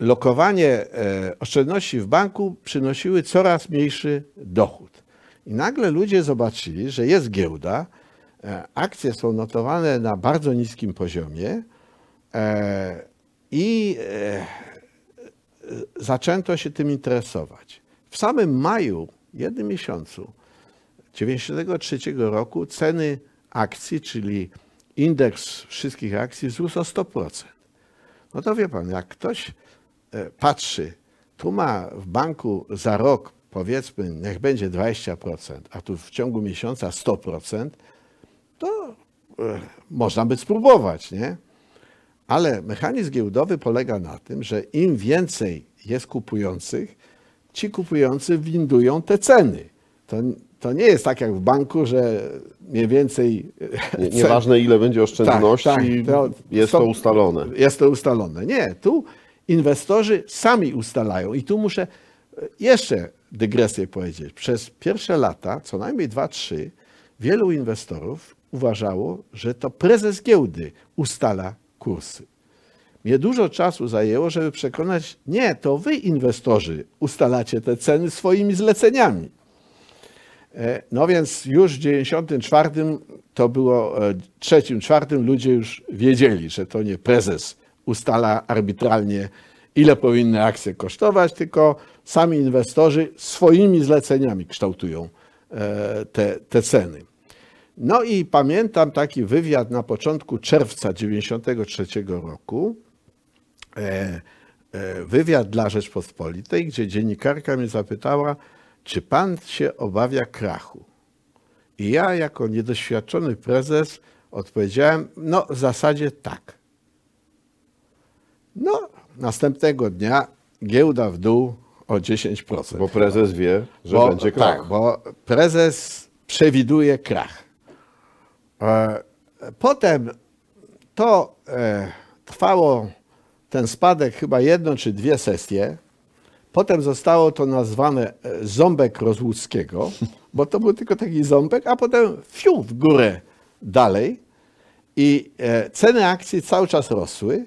lokowanie 0.00 0.68
e, 0.68 1.38
oszczędności 1.38 2.00
w 2.00 2.06
banku 2.06 2.56
przynosiły 2.64 3.22
coraz 3.22 3.68
mniejszy 3.68 4.24
dochód. 4.36 5.02
I 5.46 5.54
nagle 5.54 5.90
ludzie 5.90 6.22
zobaczyli, 6.22 6.90
że 6.90 7.06
jest 7.06 7.30
giełda, 7.30 7.86
e, 8.44 8.64
akcje 8.74 9.12
są 9.12 9.32
notowane 9.32 9.98
na 9.98 10.16
bardzo 10.16 10.52
niskim 10.52 10.94
poziomie 10.94 11.62
e, 12.34 13.10
i 13.50 13.98
zaczęto 15.96 16.56
się 16.56 16.70
tym 16.70 16.90
interesować. 16.90 17.82
W 18.10 18.16
samym 18.16 18.60
maju, 18.60 19.08
jednym 19.34 19.68
miesiącu 19.68 20.32
1993 21.12 22.12
roku 22.16 22.66
ceny 22.66 23.18
akcji, 23.50 24.00
czyli 24.00 24.50
indeks 25.04 25.62
wszystkich 25.62 26.14
akcji 26.14 26.48
wzrósł 26.48 26.80
o 26.80 26.82
100%. 26.82 27.44
No 28.34 28.42
to 28.42 28.54
wie 28.54 28.68
pan, 28.68 28.90
jak 28.90 29.08
ktoś 29.08 29.52
e, 30.12 30.30
patrzy, 30.30 30.92
tu 31.36 31.52
ma 31.52 31.88
w 31.92 32.06
banku 32.06 32.66
za 32.70 32.96
rok 32.96 33.32
powiedzmy, 33.50 34.10
niech 34.10 34.38
będzie 34.38 34.70
20%, 34.70 35.60
a 35.70 35.80
tu 35.80 35.96
w 35.96 36.10
ciągu 36.10 36.42
miesiąca 36.42 36.88
100%, 36.88 37.70
to 38.58 38.96
e, 39.38 39.60
można 39.90 40.26
by 40.26 40.36
spróbować, 40.36 41.10
nie? 41.10 41.36
Ale 42.26 42.62
mechanizm 42.62 43.10
giełdowy 43.10 43.58
polega 43.58 43.98
na 43.98 44.18
tym, 44.18 44.42
że 44.42 44.60
im 44.60 44.96
więcej 44.96 45.66
jest 45.86 46.06
kupujących, 46.06 46.96
ci 47.52 47.70
kupujący 47.70 48.38
windują 48.38 49.02
te 49.02 49.18
ceny. 49.18 49.68
To, 50.06 50.16
to 50.60 50.72
nie 50.72 50.84
jest 50.84 51.04
tak 51.04 51.20
jak 51.20 51.34
w 51.34 51.40
banku, 51.40 51.86
że 51.86 52.20
mniej 52.68 52.88
więcej. 52.88 53.52
Nie, 53.98 54.08
nieważne 54.18 54.60
ile 54.60 54.78
będzie 54.78 55.02
oszczędności, 55.02 55.64
Tak, 55.64 55.84
tak, 55.84 56.06
to 56.06 56.30
jest 56.50 56.72
to 56.72 56.84
ustalone. 56.84 57.46
Jest 57.56 57.78
to 57.78 57.90
ustalone. 57.90 58.46
Nie, 58.46 58.74
tu 58.74 59.04
inwestorzy 59.48 60.24
sami 60.26 60.74
ustalają. 60.74 61.34
I 61.34 61.42
tu 61.42 61.58
muszę 61.58 61.86
jeszcze 62.60 63.08
dygresję 63.32 63.86
powiedzieć. 63.86 64.32
Przez 64.32 64.70
pierwsze 64.70 65.16
lata, 65.16 65.60
co 65.60 65.78
najmniej 65.78 66.08
dwa, 66.08 66.28
trzy, 66.28 66.70
wielu 67.20 67.52
inwestorów 67.52 68.36
uważało, 68.50 69.18
że 69.32 69.54
to 69.54 69.70
prezes 69.70 70.22
giełdy 70.22 70.72
ustala 70.96 71.54
kursy. 71.78 72.26
Mnie 73.04 73.18
dużo 73.18 73.48
czasu 73.48 73.88
zajęło, 73.88 74.30
żeby 74.30 74.52
przekonać, 74.52 75.18
nie, 75.26 75.54
to 75.54 75.78
wy 75.78 75.94
inwestorzy 75.94 76.84
ustalacie 77.00 77.60
te 77.60 77.76
ceny 77.76 78.10
swoimi 78.10 78.54
zleceniami. 78.54 79.30
E, 80.54 80.82
No 80.92 81.06
więc 81.06 81.44
już 81.44 81.76
w 81.76 81.78
94 81.78 82.70
to 83.34 83.48
było, 83.48 84.08
e, 84.08 84.14
trzecim, 84.38 84.80
czwartym 84.80 85.26
ludzie 85.26 85.52
już 85.52 85.82
wiedzieli, 85.92 86.50
że 86.50 86.66
to 86.66 86.82
nie 86.82 86.98
prezes 86.98 87.56
ustala 87.86 88.46
arbitralnie, 88.46 89.28
ile 89.74 89.96
powinny 89.96 90.44
akcje 90.44 90.74
kosztować, 90.74 91.32
tylko 91.32 91.76
sami 92.04 92.36
inwestorzy 92.38 93.12
swoimi 93.16 93.84
zleceniami 93.84 94.46
kształtują 94.46 95.08
e, 95.50 96.04
te, 96.04 96.38
te 96.48 96.62
ceny. 96.62 97.02
No 97.76 98.02
i 98.02 98.24
pamiętam 98.24 98.90
taki 98.90 99.24
wywiad 99.24 99.70
na 99.70 99.82
początku 99.82 100.38
czerwca 100.38 100.92
93 100.92 101.86
roku, 102.06 102.76
wywiad 105.06 105.50
dla 105.50 105.68
Rzeczpospolitej, 105.68 106.66
gdzie 106.66 106.86
dziennikarka 106.86 107.56
mnie 107.56 107.68
zapytała, 107.68 108.36
czy 108.84 109.02
pan 109.02 109.36
się 109.46 109.76
obawia 109.76 110.24
krachu? 110.26 110.84
I 111.78 111.90
ja, 111.90 112.14
jako 112.14 112.48
niedoświadczony 112.48 113.36
prezes, 113.36 114.00
odpowiedziałem, 114.30 115.08
no 115.16 115.46
w 115.50 115.58
zasadzie 115.58 116.10
tak. 116.10 116.58
No, 118.56 118.88
następnego 119.16 119.90
dnia 119.90 120.26
giełda 120.64 121.10
w 121.10 121.18
dół 121.18 121.54
o 121.88 121.94
10%. 121.94 122.76
Bo 122.78 122.88
prezes 122.88 123.32
wie, 123.32 123.66
że 123.84 123.96
Bo- 123.96 124.08
będzie 124.08 124.32
krach. 124.32 124.58
Tak, 124.58 124.68
bo 124.68 125.02
prezes 125.24 126.08
przewiduje 126.26 126.98
krach. 126.98 127.44
E, 128.62 129.02
Potem 129.58 130.10
to 130.94 131.36
e, 131.48 131.92
trwało, 132.24 132.90
ten 133.50 133.66
spadek 133.66 134.14
chyba 134.14 134.40
jedną 134.40 134.76
czy 134.76 134.92
dwie 134.92 135.18
sesje. 135.18 135.76
Potem 136.52 136.82
zostało 136.82 137.32
to 137.32 137.46
nazwane 137.46 138.12
e, 138.22 138.46
ząbek 138.46 139.00
Rozłuckiego, 139.00 139.90
bo 140.34 140.46
to 140.46 140.60
był 140.60 140.74
tylko 140.74 140.96
taki 140.96 141.24
ząbek, 141.24 141.66
a 141.66 141.76
potem 141.76 142.16
fiu 142.28 142.62
w 142.62 142.72
górę 142.72 143.20
dalej. 143.62 144.22
I 144.96 145.30
e, 145.38 145.70
ceny 145.70 146.06
akcji 146.06 146.42
cały 146.42 146.68
czas 146.68 146.90
rosły. 146.90 147.46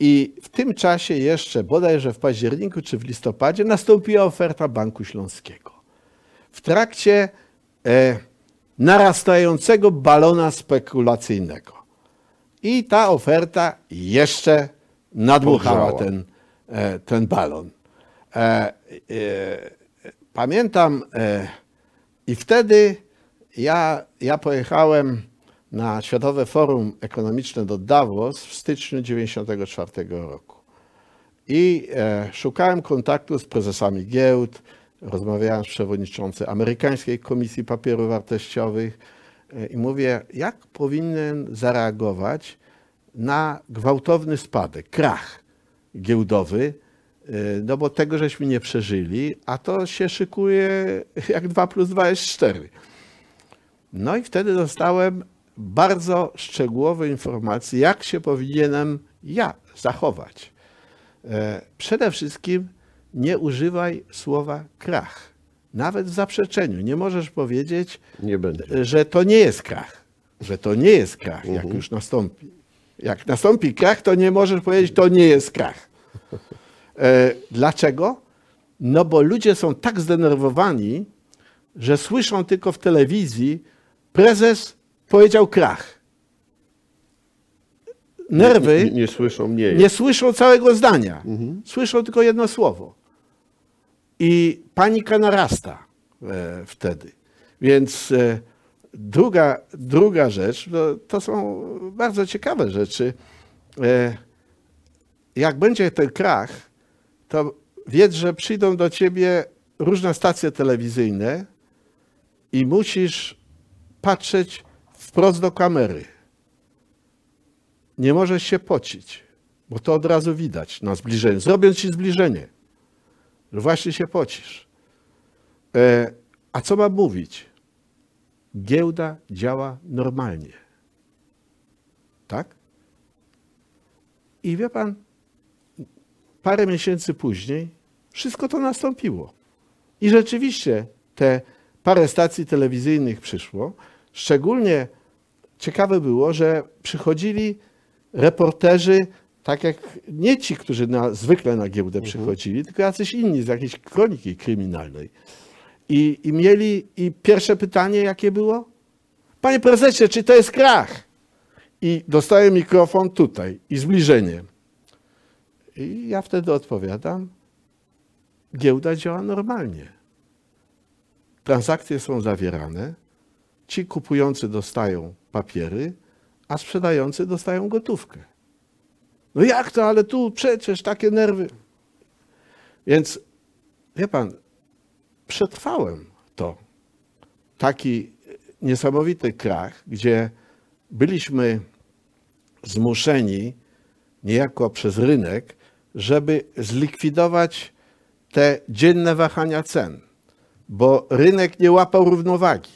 I 0.00 0.34
w 0.42 0.48
tym 0.48 0.74
czasie 0.74 1.14
jeszcze, 1.14 1.64
bodajże 1.64 2.12
w 2.12 2.18
październiku 2.18 2.82
czy 2.82 2.98
w 2.98 3.04
listopadzie, 3.04 3.64
nastąpiła 3.64 4.24
oferta 4.24 4.68
Banku 4.68 5.04
Śląskiego. 5.04 5.72
W 6.52 6.60
trakcie 6.60 7.28
e, 7.86 8.18
narastającego 8.78 9.90
balona 9.90 10.50
spekulacyjnego. 10.50 11.72
I 12.62 12.84
ta 12.84 13.10
oferta 13.10 13.74
jeszcze 13.90 14.68
nadmuchała 15.14 15.92
ten, 15.92 16.24
e, 16.68 16.98
ten 16.98 17.26
balon. 17.26 17.70
E, 18.36 18.72
e, 19.10 19.70
pamiętam 20.32 21.02
e, 21.14 21.48
i 22.26 22.34
wtedy 22.34 22.96
ja, 23.56 24.04
ja 24.20 24.38
pojechałem 24.38 25.22
na 25.72 26.02
Światowe 26.02 26.46
Forum 26.46 26.96
Ekonomiczne 27.00 27.66
do 27.66 27.78
Davos 27.78 28.46
w 28.46 28.54
styczniu 28.54 29.02
1994 29.02 30.08
roku. 30.08 30.56
I 31.48 31.88
szukałem 32.32 32.82
kontaktu 32.82 33.38
z 33.38 33.44
prezesami 33.44 34.06
giełd, 34.06 34.62
rozmawiałem 35.00 35.64
z 35.64 35.68
przewodniczącym 35.68 36.48
amerykańskiej 36.48 37.18
Komisji 37.18 37.64
Papierów 37.64 38.08
Wartościowych 38.08 38.98
i 39.70 39.76
mówię, 39.76 40.20
jak 40.34 40.56
powinien 40.56 41.46
zareagować 41.50 42.58
na 43.14 43.60
gwałtowny 43.68 44.36
spadek, 44.36 44.90
krach 44.90 45.40
giełdowy, 45.96 46.74
no 47.64 47.76
bo 47.76 47.90
tego 47.90 48.18
żeśmy 48.18 48.46
nie 48.46 48.60
przeżyli, 48.60 49.34
a 49.46 49.58
to 49.58 49.86
się 49.86 50.08
szykuje 50.08 51.02
jak 51.28 51.48
2 51.48 51.66
plus 51.66 51.88
2 51.88 52.08
jest 52.08 52.22
4. 52.22 52.68
No 53.92 54.16
i 54.16 54.22
wtedy 54.22 54.54
dostałem 54.54 55.24
bardzo 55.56 56.32
szczegółowe 56.36 57.08
informacje, 57.08 57.78
jak 57.78 58.02
się 58.02 58.20
powinienem 58.20 58.98
ja 59.24 59.54
zachować. 59.76 60.52
E, 61.24 61.60
Przede 61.78 62.10
wszystkim 62.10 62.68
nie 63.14 63.38
używaj 63.38 64.04
słowa 64.12 64.64
krach. 64.78 65.32
Nawet 65.74 66.06
w 66.06 66.14
zaprzeczeniu. 66.14 66.80
Nie 66.80 66.96
możesz 66.96 67.30
powiedzieć, 67.30 68.00
Nie 68.22 68.38
że 68.82 69.04
to 69.04 69.22
nie 69.22 69.36
jest 69.36 69.62
krach. 69.62 70.04
Że 70.40 70.58
to 70.58 70.74
nie 70.74 70.90
jest 70.90 71.16
krach, 71.16 71.44
jak 71.44 71.74
już 71.74 71.90
nastąpi. 71.90 72.50
Jak 72.98 73.26
nastąpi 73.26 73.74
krach, 73.74 74.02
to 74.02 74.14
nie 74.14 74.30
możesz 74.30 74.60
powiedzieć, 74.60 74.94
to 74.94 75.08
nie 75.08 75.26
jest 75.26 75.50
krach. 75.50 75.88
E, 76.98 77.34
Dlaczego? 77.50 78.20
No 78.80 79.04
bo 79.04 79.22
ludzie 79.22 79.54
są 79.54 79.74
tak 79.74 80.00
zdenerwowani, 80.00 81.04
że 81.76 81.96
słyszą 81.96 82.44
tylko 82.44 82.72
w 82.72 82.78
telewizji, 82.78 83.62
prezes 84.12 84.76
powiedział 85.08 85.46
krach. 85.46 85.98
Nerwy 88.30 88.84
Nie, 88.84 88.90
nie 88.90 89.06
słyszą 89.06 89.48
mnie. 89.48 89.72
nie 89.72 89.88
słyszą 89.88 90.32
całego 90.32 90.74
zdania. 90.74 91.22
Słyszą 91.64 92.04
tylko 92.04 92.22
jedno 92.22 92.48
słowo. 92.48 92.94
I 94.18 94.62
panika 94.74 95.18
narasta 95.18 95.86
e, 96.22 96.62
wtedy. 96.66 97.12
Więc 97.60 98.12
e, 98.12 98.40
druga, 98.94 99.60
druga 99.74 100.30
rzecz, 100.30 100.68
no, 100.72 100.78
to 101.08 101.20
są 101.20 101.62
bardzo 101.92 102.26
ciekawe 102.26 102.70
rzeczy. 102.70 103.12
Jak 105.36 105.58
będzie 105.58 105.90
ten 105.90 106.10
krach, 106.10 106.50
to 107.32 107.54
wiedz, 107.86 108.14
że 108.14 108.34
przyjdą 108.34 108.76
do 108.76 108.90
ciebie 108.90 109.44
różne 109.78 110.14
stacje 110.14 110.52
telewizyjne 110.52 111.46
i 112.52 112.66
musisz 112.66 113.40
patrzeć 114.00 114.64
wprost 114.94 115.40
do 115.40 115.50
kamery. 115.52 116.04
Nie 117.98 118.14
możesz 118.14 118.42
się 118.42 118.58
pocić, 118.58 119.24
bo 119.68 119.78
to 119.78 119.94
od 119.94 120.04
razu 120.04 120.34
widać 120.34 120.82
na 120.82 120.94
zbliżeniu. 120.94 121.40
Zrobiąc 121.40 121.76
ci 121.76 121.88
zbliżenie, 121.88 122.48
że 123.52 123.60
właśnie 123.60 123.92
się 123.92 124.06
pocisz. 124.06 124.68
E, 125.76 126.12
a 126.52 126.60
co 126.60 126.76
mam 126.76 126.92
mówić? 126.92 127.46
Giełda 128.62 129.16
działa 129.30 129.78
normalnie. 129.84 130.52
Tak? 132.26 132.54
I 134.42 134.56
wie 134.56 134.70
pan, 134.70 134.94
parę 136.42 136.66
miesięcy 136.66 137.14
później 137.14 137.68
wszystko 138.10 138.48
to 138.48 138.58
nastąpiło. 138.58 139.32
I 140.00 140.10
rzeczywiście 140.10 140.86
te 141.14 141.40
parę 141.82 142.08
stacji 142.08 142.46
telewizyjnych 142.46 143.20
przyszło. 143.20 143.72
Szczególnie 144.12 144.86
ciekawe 145.58 146.00
było, 146.00 146.32
że 146.32 146.62
przychodzili 146.82 147.58
reporterzy, 148.12 148.98
tak 149.42 149.64
jak 149.64 149.76
nie 150.08 150.36
ci, 150.36 150.56
którzy 150.56 150.86
na, 150.86 151.14
zwykle 151.14 151.56
na 151.56 151.68
giełdę 151.68 152.00
przychodzili, 152.00 152.64
tylko 152.64 152.82
jacyś 152.82 153.12
inni 153.12 153.42
z 153.42 153.46
jakiejś 153.46 153.78
kroniki 153.78 154.36
kryminalnej. 154.36 155.10
I, 155.88 156.20
I 156.24 156.32
mieli, 156.32 156.86
i 156.96 157.12
pierwsze 157.22 157.56
pytanie 157.56 157.98
jakie 157.98 158.32
było? 158.32 158.68
Panie 159.40 159.60
prezesie, 159.60 160.08
czy 160.08 160.24
to 160.24 160.34
jest 160.34 160.50
krach? 160.50 161.04
I 161.82 162.04
dostaję 162.08 162.50
mikrofon 162.50 163.10
tutaj 163.10 163.60
i 163.70 163.76
zbliżenie. 163.76 164.44
I 165.76 166.08
ja 166.08 166.22
wtedy 166.22 166.52
odpowiadam, 166.52 167.28
giełda 168.56 168.96
działa 168.96 169.22
normalnie. 169.22 169.92
Transakcje 171.44 172.00
są 172.00 172.20
zawierane, 172.20 172.94
ci 173.66 173.86
kupujący 173.86 174.48
dostają 174.48 175.14
papiery, 175.32 175.92
a 176.48 176.58
sprzedający 176.58 177.26
dostają 177.26 177.68
gotówkę. 177.68 178.20
No 179.34 179.42
jak 179.42 179.70
to, 179.70 179.84
ale 179.84 180.04
tu 180.04 180.30
przecież 180.30 180.82
takie 180.82 181.10
nerwy. 181.10 181.48
Więc 182.86 183.18
wie 183.96 184.08
pan, 184.08 184.32
przetrwałem 185.26 186.06
to. 186.36 186.56
Taki 187.58 188.12
niesamowity 188.62 189.32
krach, 189.32 189.82
gdzie 189.86 190.30
byliśmy 190.90 191.60
zmuszeni 192.62 193.54
niejako 194.24 194.70
przez 194.70 194.98
rynek, 194.98 195.56
żeby 195.94 196.44
zlikwidować 196.56 197.72
te 198.32 198.60
dzienne 198.68 199.14
wahania 199.14 199.62
cen, 199.62 200.00
bo 200.68 201.06
rynek 201.10 201.60
nie 201.60 201.72
łapał 201.72 202.04
równowagi. 202.04 202.70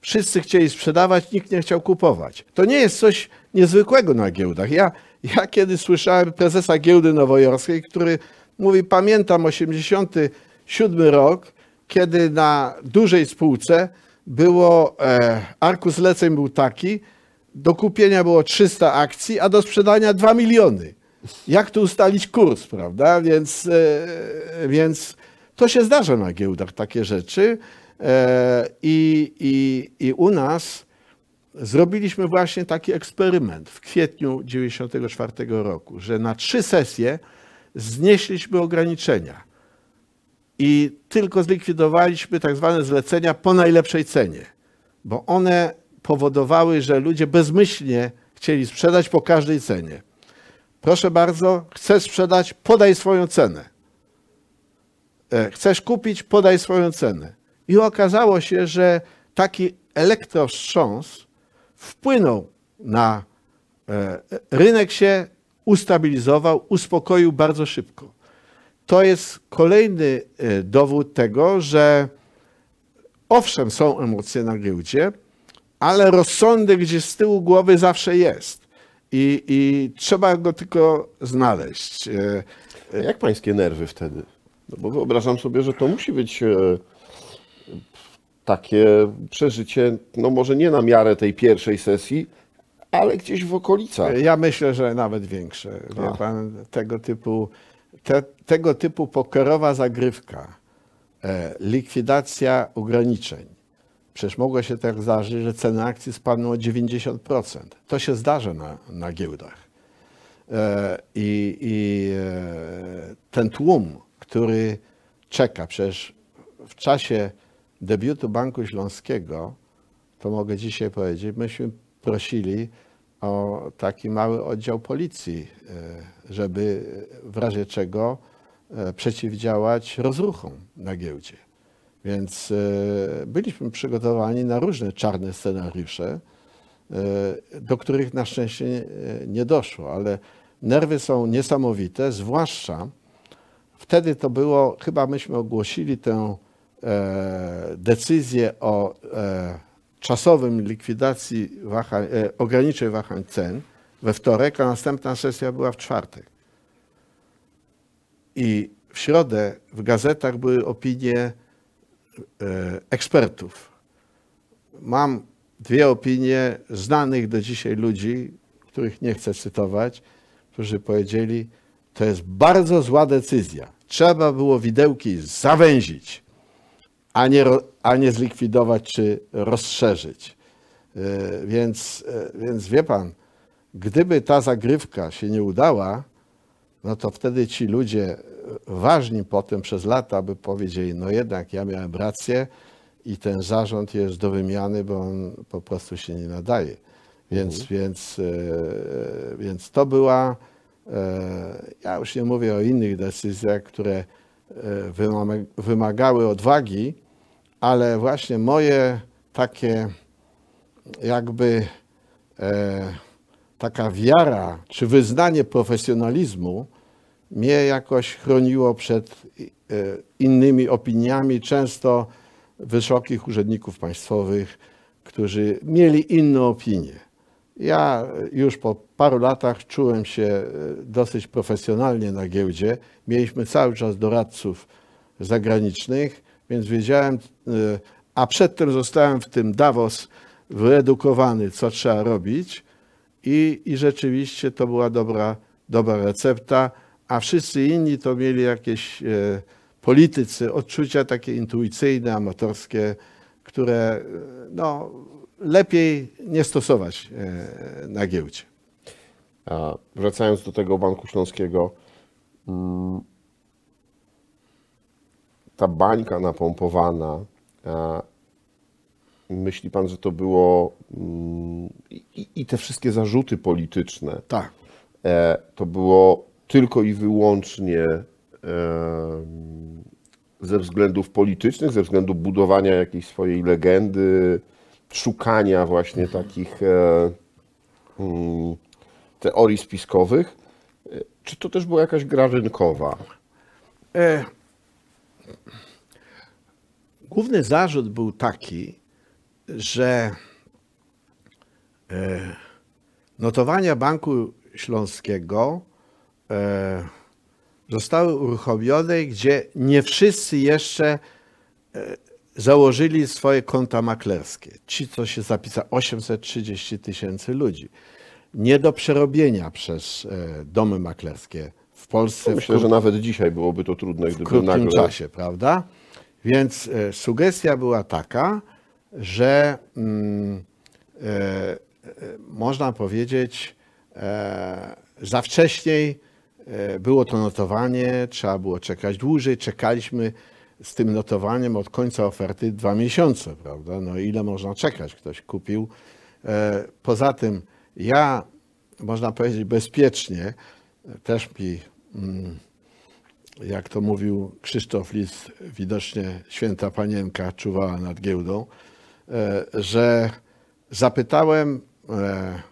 Wszyscy 0.00 0.40
chcieli 0.40 0.70
sprzedawać, 0.70 1.32
nikt 1.32 1.50
nie 1.50 1.60
chciał 1.60 1.80
kupować. 1.80 2.44
To 2.54 2.64
nie 2.64 2.76
jest 2.76 2.98
coś 2.98 3.30
niezwykłego 3.54 4.14
na 4.14 4.30
giełdach. 4.30 4.70
Ja, 4.70 4.92
ja 5.36 5.46
kiedy 5.46 5.78
słyszałem 5.78 6.32
prezesa 6.32 6.78
giełdy 6.78 7.12
nowojorskiej, 7.12 7.82
który 7.82 8.18
mówi, 8.58 8.84
pamiętam 8.84 9.46
87 9.46 11.02
rok, 11.02 11.52
kiedy 11.88 12.30
na 12.30 12.74
dużej 12.84 13.26
spółce 13.26 13.88
było, 14.26 14.96
e, 15.00 15.40
arkus 15.60 15.94
zleceń 15.94 16.34
był 16.34 16.48
taki, 16.48 17.00
do 17.54 17.74
kupienia 17.74 18.24
było 18.24 18.42
300 18.42 18.92
akcji, 18.92 19.40
a 19.40 19.48
do 19.48 19.62
sprzedania 19.62 20.14
2 20.14 20.34
miliony. 20.34 20.94
Jak 21.48 21.70
tu 21.70 21.80
ustalić 21.82 22.28
kurs, 22.28 22.66
prawda? 22.66 23.20
Więc, 23.20 23.66
e, 23.66 24.68
więc 24.68 25.16
to 25.56 25.68
się 25.68 25.84
zdarza 25.84 26.16
na 26.16 26.32
giełdach, 26.32 26.72
takie 26.72 27.04
rzeczy. 27.04 27.58
E, 28.00 28.68
I, 28.82 29.32
i, 29.40 29.90
I 30.06 30.12
u 30.12 30.30
nas 30.30 30.86
zrobiliśmy 31.54 32.28
właśnie 32.28 32.64
taki 32.64 32.92
eksperyment 32.92 33.70
w 33.70 33.80
kwietniu 33.80 34.42
1994 34.44 35.62
roku, 35.62 36.00
że 36.00 36.18
na 36.18 36.34
trzy 36.34 36.62
sesje 36.62 37.18
znieśliśmy 37.74 38.60
ograniczenia 38.60 39.44
i 40.58 40.98
tylko 41.08 41.42
zlikwidowaliśmy 41.42 42.40
tak 42.40 42.56
zwane 42.56 42.84
zlecenia 42.84 43.34
po 43.34 43.54
najlepszej 43.54 44.04
cenie, 44.04 44.46
bo 45.04 45.26
one 45.26 45.74
powodowały, 46.02 46.82
że 46.82 47.00
ludzie 47.00 47.26
bezmyślnie 47.26 48.10
chcieli 48.34 48.66
sprzedać 48.66 49.08
po 49.08 49.20
każdej 49.20 49.60
cenie. 49.60 50.02
Proszę 50.82 51.10
bardzo, 51.10 51.64
chcesz 51.74 52.02
sprzedać, 52.02 52.54
podaj 52.54 52.94
swoją 52.94 53.26
cenę. 53.26 53.68
E, 55.32 55.50
Chcesz 55.50 55.80
kupić, 55.80 56.22
podaj 56.22 56.58
swoją 56.58 56.92
cenę. 56.92 57.34
I 57.68 57.78
okazało 57.78 58.40
się, 58.40 58.66
że 58.66 59.00
taki 59.34 59.74
elektrowstrząs 59.94 61.26
wpłynął 61.74 62.46
na 62.78 63.24
e, 63.88 64.22
rynek 64.50 64.92
się 64.92 65.26
ustabilizował, 65.64 66.66
uspokoił 66.68 67.32
bardzo 67.32 67.66
szybko. 67.66 68.12
to 68.86 69.02
jest 69.02 69.40
kolejny 69.48 70.22
e, 70.38 70.62
dowód 70.62 71.14
tego, 71.14 71.60
że 71.60 72.08
owszem, 73.28 73.70
są 73.70 74.00
emocje 74.00 74.42
na 74.42 74.58
giełdzie, 74.58 75.12
ale 75.80 76.10
rozsądek 76.10 76.80
gdzieś 76.80 77.04
z 77.04 77.16
tyłu 77.16 77.42
głowy 77.42 77.78
zawsze 77.78 78.16
jest. 78.16 78.61
I, 79.12 79.42
i 79.48 79.90
trzeba 79.96 80.36
go 80.36 80.52
tylko 80.52 81.08
znaleźć. 81.20 82.08
E, 82.08 83.02
Jak 83.02 83.18
pańskie 83.18 83.54
nerwy 83.54 83.86
wtedy? 83.86 84.22
No 84.68 84.76
bo 84.78 84.90
wyobrażam 84.90 85.38
sobie, 85.38 85.62
że 85.62 85.72
to 85.72 85.88
musi 85.88 86.12
być 86.12 86.42
e, 86.42 86.48
takie 88.44 88.86
przeżycie, 89.30 89.96
no 90.16 90.30
może 90.30 90.56
nie 90.56 90.70
na 90.70 90.82
miarę 90.82 91.16
tej 91.16 91.34
pierwszej 91.34 91.78
sesji, 91.78 92.26
ale 92.90 93.16
gdzieś 93.16 93.44
w 93.44 93.54
okolicach. 93.54 94.18
Ja 94.20 94.36
myślę, 94.36 94.74
że 94.74 94.94
nawet 94.94 95.26
większe. 95.26 95.80
Wie 95.96 96.12
pan, 96.18 96.64
tego 96.70 96.98
typu, 96.98 97.48
te, 98.02 98.22
tego 98.46 98.74
typu 98.74 99.06
pokerowa 99.06 99.74
zagrywka, 99.74 100.56
e, 101.24 101.54
likwidacja 101.60 102.68
ograniczeń. 102.74 103.46
Przecież 104.14 104.38
mogło 104.38 104.62
się 104.62 104.78
tak 104.78 105.02
zdarzyć, 105.02 105.42
że 105.42 105.54
ceny 105.54 105.84
akcji 105.84 106.12
spadną 106.12 106.50
o 106.50 106.54
90%. 106.54 107.58
To 107.88 107.98
się 107.98 108.14
zdarza 108.14 108.54
na, 108.54 108.78
na 108.88 109.12
giełdach. 109.12 109.56
E, 110.52 110.98
I, 111.14 111.58
i 111.60 112.10
e, 112.16 113.14
ten 113.30 113.50
tłum, 113.50 113.98
który 114.18 114.78
czeka, 115.28 115.66
przecież 115.66 116.14
w 116.68 116.74
czasie 116.74 117.30
debiutu 117.80 118.28
Banku 118.28 118.66
Śląskiego, 118.66 119.54
to 120.18 120.30
mogę 120.30 120.56
dzisiaj 120.56 120.90
powiedzieć, 120.90 121.36
myśmy 121.36 121.70
prosili 122.02 122.68
o 123.20 123.62
taki 123.78 124.10
mały 124.10 124.44
oddział 124.44 124.80
policji, 124.80 125.48
e, 125.68 126.32
żeby 126.32 126.84
w 127.22 127.36
razie 127.36 127.66
czego 127.66 128.18
przeciwdziałać 128.96 129.98
rozruchom 129.98 130.52
na 130.76 130.96
giełdzie. 130.96 131.36
Więc 132.04 132.52
e, 132.52 133.26
byliśmy 133.26 133.70
przygotowani 133.70 134.44
na 134.44 134.58
różne 134.58 134.92
czarne 134.92 135.32
scenariusze, 135.32 136.20
e, 136.90 137.60
do 137.60 137.76
których 137.76 138.14
na 138.14 138.24
szczęście 138.24 138.84
nie, 139.26 139.44
doszło, 139.44 139.94
ale 139.94 140.18
nerwy 140.62 140.98
są 140.98 141.26
niesamowite, 141.26 142.12
zwłaszcza 142.12 142.88
wtedy 143.78 144.16
to 144.16 144.30
było, 144.30 144.76
chyba 144.80 145.06
myśmy 145.06 145.36
ogłosili 145.36 145.98
tę 145.98 146.36
e, 146.82 147.74
decyzję 147.76 148.52
o 148.60 148.94
czasowym 150.00 150.62
likwidacji 150.62 151.50
wahań, 151.62 152.06
ograniczeń 152.38 152.90
wahań 152.90 153.24
cen 153.24 153.60
we 154.02 154.12
wtorek, 154.12 154.60
a 154.60 154.64
następna 154.64 155.16
sesja 155.16 155.52
była 155.52 155.72
w 155.72 155.76
czwartek. 155.76 156.26
I 158.36 158.70
w 158.88 158.98
środę 158.98 159.54
w 159.72 159.82
gazetach 159.82 160.36
były 160.36 160.66
opinie 160.66 161.32
ekspertów. 162.90 163.72
Mam 164.80 165.22
dwie 165.60 165.88
opinie 165.88 166.58
znanych 166.70 167.28
do 167.28 167.40
dzisiaj 167.40 167.76
ludzi, 167.76 168.32
których 168.60 169.02
nie 169.02 169.14
chcę 169.14 169.34
cytować, 169.34 170.02
którzy 170.52 170.80
powiedzieli, 170.80 171.48
to 171.94 172.04
jest 172.04 172.22
bardzo 172.22 172.82
zła 172.82 173.06
decyzja. 173.06 173.72
Trzeba 173.86 174.32
było 174.32 174.60
widełki 174.60 175.16
zawęzić, 175.20 176.22
a 177.12 177.26
nie, 177.28 177.44
a 177.82 177.96
nie 177.96 178.12
zlikwidować 178.12 178.92
czy 178.92 179.20
rozszerzyć. 179.32 180.36
E, 180.96 181.00
Więc, 181.46 182.04
e, 182.08 182.38
więc 182.38 182.68
wie 182.68 182.82
pan, 182.82 183.12
gdyby 183.74 184.20
ta 184.20 184.40
zagrywka 184.40 185.10
się 185.10 185.28
nie 185.30 185.42
udała, 185.42 186.04
no 186.84 186.96
to 186.96 187.10
wtedy 187.10 187.46
ci 187.46 187.66
ludzie 187.66 188.16
ważni 188.66 189.24
potem 189.24 189.62
przez 189.62 189.84
lata 189.84 190.22
by 190.22 190.36
powiedzieli, 190.36 190.94
no 190.94 191.10
jednak 191.10 191.52
ja 191.52 191.64
miałem 191.64 191.94
rację 191.94 192.46
i 193.04 193.16
ten 193.16 193.42
zarząd 193.42 193.94
jest 193.94 194.16
do 194.16 194.30
wymiany, 194.30 194.84
bo 194.84 195.00
on 195.00 195.44
po 195.48 195.60
prostu 195.60 195.96
się 195.96 196.14
nie 196.14 196.28
nadaje. 196.28 196.76
Więc, 197.30 197.64
więc, 197.64 198.18
e, 198.18 199.36
więc 199.36 199.70
to 199.70 199.86
była, 199.86 200.36
e, 200.92 201.72
ja 201.84 201.96
już 201.96 202.16
nie 202.16 202.24
mówię 202.24 202.54
o 202.54 202.60
innych 202.60 202.96
decyzjach, 202.96 203.62
które 203.62 203.92
e, 203.94 204.04
wymag- 204.90 205.44
wymagały 205.58 206.28
odwagi, 206.28 206.94
ale 207.60 207.98
właśnie 207.98 208.38
moje 208.38 209.00
takie 209.32 209.88
jakby 211.02 211.66
e, 212.38 212.94
taka 213.62 213.90
wiara 213.90 214.58
czy 214.68 214.86
wyznanie 214.86 215.44
profesjonalizmu 215.44 216.66
mnie 217.30 217.64
jakoś 217.64 218.14
chroniło 218.14 218.74
przed 218.74 219.10
e, 219.10 219.46
innymi 220.18 220.68
opiniami, 220.68 221.40
często 221.40 222.06
wysokich 222.58 223.28
urzędników 223.28 223.78
państwowych, 223.78 224.58
którzy 225.04 225.58
mieli 225.62 226.14
inne 226.14 226.42
opinie. 226.42 226.92
Ja 227.56 228.06
już 228.32 228.58
po 228.58 228.74
paru 228.74 229.18
latach 229.18 229.66
czułem 229.66 230.04
się 230.04 230.22
e, 230.22 230.44
dosyć 230.82 231.26
profesjonalnie 231.26 232.12
na 232.12 232.28
giełdzie. 232.28 232.78
Mieliśmy 233.08 233.46
cały 233.46 233.74
czas 233.74 233.98
doradców 233.98 234.68
zagranicznych, 235.20 236.22
więc 236.50 236.66
wiedziałem, 236.66 237.18
e, 237.46 237.50
a 238.14 238.26
przedtem 238.26 238.72
zostałem 238.72 239.20
w 239.20 239.28
tym 239.28 239.52
Davos 239.52 240.08
wyedukowany, 240.50 241.50
co 241.50 241.70
trzeba 241.70 242.02
robić 242.02 242.64
i, 243.24 243.62
i 243.64 243.76
rzeczywiście 243.76 244.50
to 244.50 244.66
była 244.66 244.90
dobra, 244.90 245.36
dobra 245.68 245.96
recepta, 245.96 246.70
a 247.08 247.20
wszyscy 247.20 247.66
inni 247.66 247.98
to 247.98 248.16
mieli 248.16 248.42
jakieś 248.42 249.02
e, 249.02 249.42
politycy, 249.80 250.52
odczucia 250.52 251.04
takie 251.04 251.36
intuicyjne, 251.36 252.14
amatorskie, 252.14 252.96
które 253.44 253.74
e, 253.74 254.04
no, 254.50 254.90
lepiej 255.38 256.14
nie 256.26 256.44
stosować 256.44 257.10
e, 257.12 257.88
na 257.88 258.06
giełdzie. 258.06 258.42
A 259.44 259.78
wracając 259.96 260.42
do 260.42 260.52
tego 260.52 260.78
Banku 260.78 261.06
Śląskiego, 261.06 261.70
mm, 262.48 263.00
ta 265.56 265.68
bańka 265.68 266.20
napompowana, 266.20 267.24
a 267.64 268.02
myśli 269.32 269.70
pan, 269.70 269.88
że 269.88 269.98
to 269.98 270.12
było 270.12 270.72
mm, 270.96 271.68
i, 271.90 272.28
i 272.36 272.46
te 272.46 272.56
wszystkie 272.56 272.92
zarzuty 272.92 273.36
polityczne, 273.38 274.20
Tak. 274.28 274.50
e, 275.04 275.38
to 275.54 275.66
było 275.66 276.24
tylko 276.48 276.82
i 276.82 276.94
wyłącznie 276.94 277.84
e, 277.84 278.04
ze 280.40 280.58
względów 280.58 281.10
politycznych, 281.10 281.72
ze 281.72 281.82
względu 281.82 282.14
budowania 282.14 282.74
jakiejś 282.74 283.06
swojej 283.06 283.42
legendy, 283.42 284.40
szukania 284.92 285.66
właśnie 285.66 286.08
takich 286.08 286.62
e, 286.62 287.10
mm, 288.00 288.56
teorii 289.20 289.58
spiskowych, 289.58 290.36
czy 291.24 291.36
to 291.36 291.48
też 291.48 291.66
była 291.66 291.80
jakaś 291.80 292.04
gra 292.04 292.26
rynkowa? 292.26 292.98
Główny 297.10 297.42
zarzut 297.42 297.88
był 297.88 298.12
taki, 298.12 298.74
że 299.48 300.10
e, 301.90 302.36
notowania 303.18 303.76
Banku 303.76 304.32
Śląskiego 304.54 305.60
e, 306.30 306.88
zostały 307.68 308.14
uruchomione, 308.16 309.04
gdzie 309.04 309.46
nie 309.54 309.82
wszyscy 309.82 310.38
jeszcze 310.38 310.98
e, 311.74 311.96
założyli 312.36 313.06
swoje 313.06 313.42
konta 313.42 313.82
maklerskie. 313.82 314.50
Ci, 314.66 314.88
co 314.88 315.06
się 315.06 315.22
zapisali, 315.22 315.68
830 315.70 316.78
tysięcy 316.78 317.34
ludzi. 317.34 317.68
Nie 318.34 318.58
do 318.58 318.72
przerobienia 318.72 319.50
przez 319.50 320.06
domy 320.44 320.78
maklerskie 320.78 321.52
w 321.72 321.86
Polsce. 321.86 322.32
w 322.32 322.34
Myślę, 322.34 322.58
że 322.58 322.68
nawet 322.68 323.00
dzisiaj 323.00 323.30
byłoby 323.30 323.64
to 323.64 323.76
trudne, 323.76 324.06
w 324.06 324.14
gdyby 324.14 324.24
krótkim 324.24 324.46
nagle... 324.46 324.70
czasie, 324.70 325.08
prawda? 325.08 325.62
Więc 326.24 326.70
sugestia 326.92 327.56
była 327.56 327.84
taka, 327.84 328.42
że 328.92 329.58
mm, 329.76 330.44
e, 331.02 331.06
e, 331.06 331.58
można 332.28 332.72
powiedzieć, 332.72 333.56
e, 333.96 334.76
za 335.02 335.22
wcześniej 335.22 336.00
e, 336.46 336.80
było 336.80 337.04
to 337.04 337.18
notowanie, 337.18 338.08
trzeba 338.10 338.38
było 338.38 338.60
czekać 338.60 338.96
dłużej. 338.96 339.36
Czekaliśmy 339.36 340.12
z 340.62 340.74
tym 340.74 340.92
notowaniem 340.92 341.56
od 341.56 341.70
końca 341.70 342.06
oferty 342.06 342.52
dwa 342.52 342.74
miesiące, 342.74 343.36
prawda? 343.36 343.80
No 343.80 343.98
ile 343.98 344.22
można 344.22 344.54
czekać? 344.54 344.94
Ktoś 344.94 345.22
kupił. 345.22 345.68
E, 346.24 346.64
Poza 346.82 347.12
tym 347.12 347.42
ja, 347.76 348.22
można 348.80 349.12
powiedzieć 349.12 349.44
bezpiecznie, 349.44 350.34
też 351.04 351.28
mi 351.38 351.60
mm, 351.94 352.38
jak 353.40 353.68
to 353.68 353.80
mówił 353.80 354.32
Krzysztof 354.42 354.92
Lis, 354.92 355.30
widocznie 355.40 356.20
święta 356.28 356.70
panienka 356.70 357.32
czuwała 357.32 357.76
nad 357.78 358.00
giełdą, 358.00 358.46
że 359.54 360.10
zapytałem 360.70 361.60
e, 361.88 362.42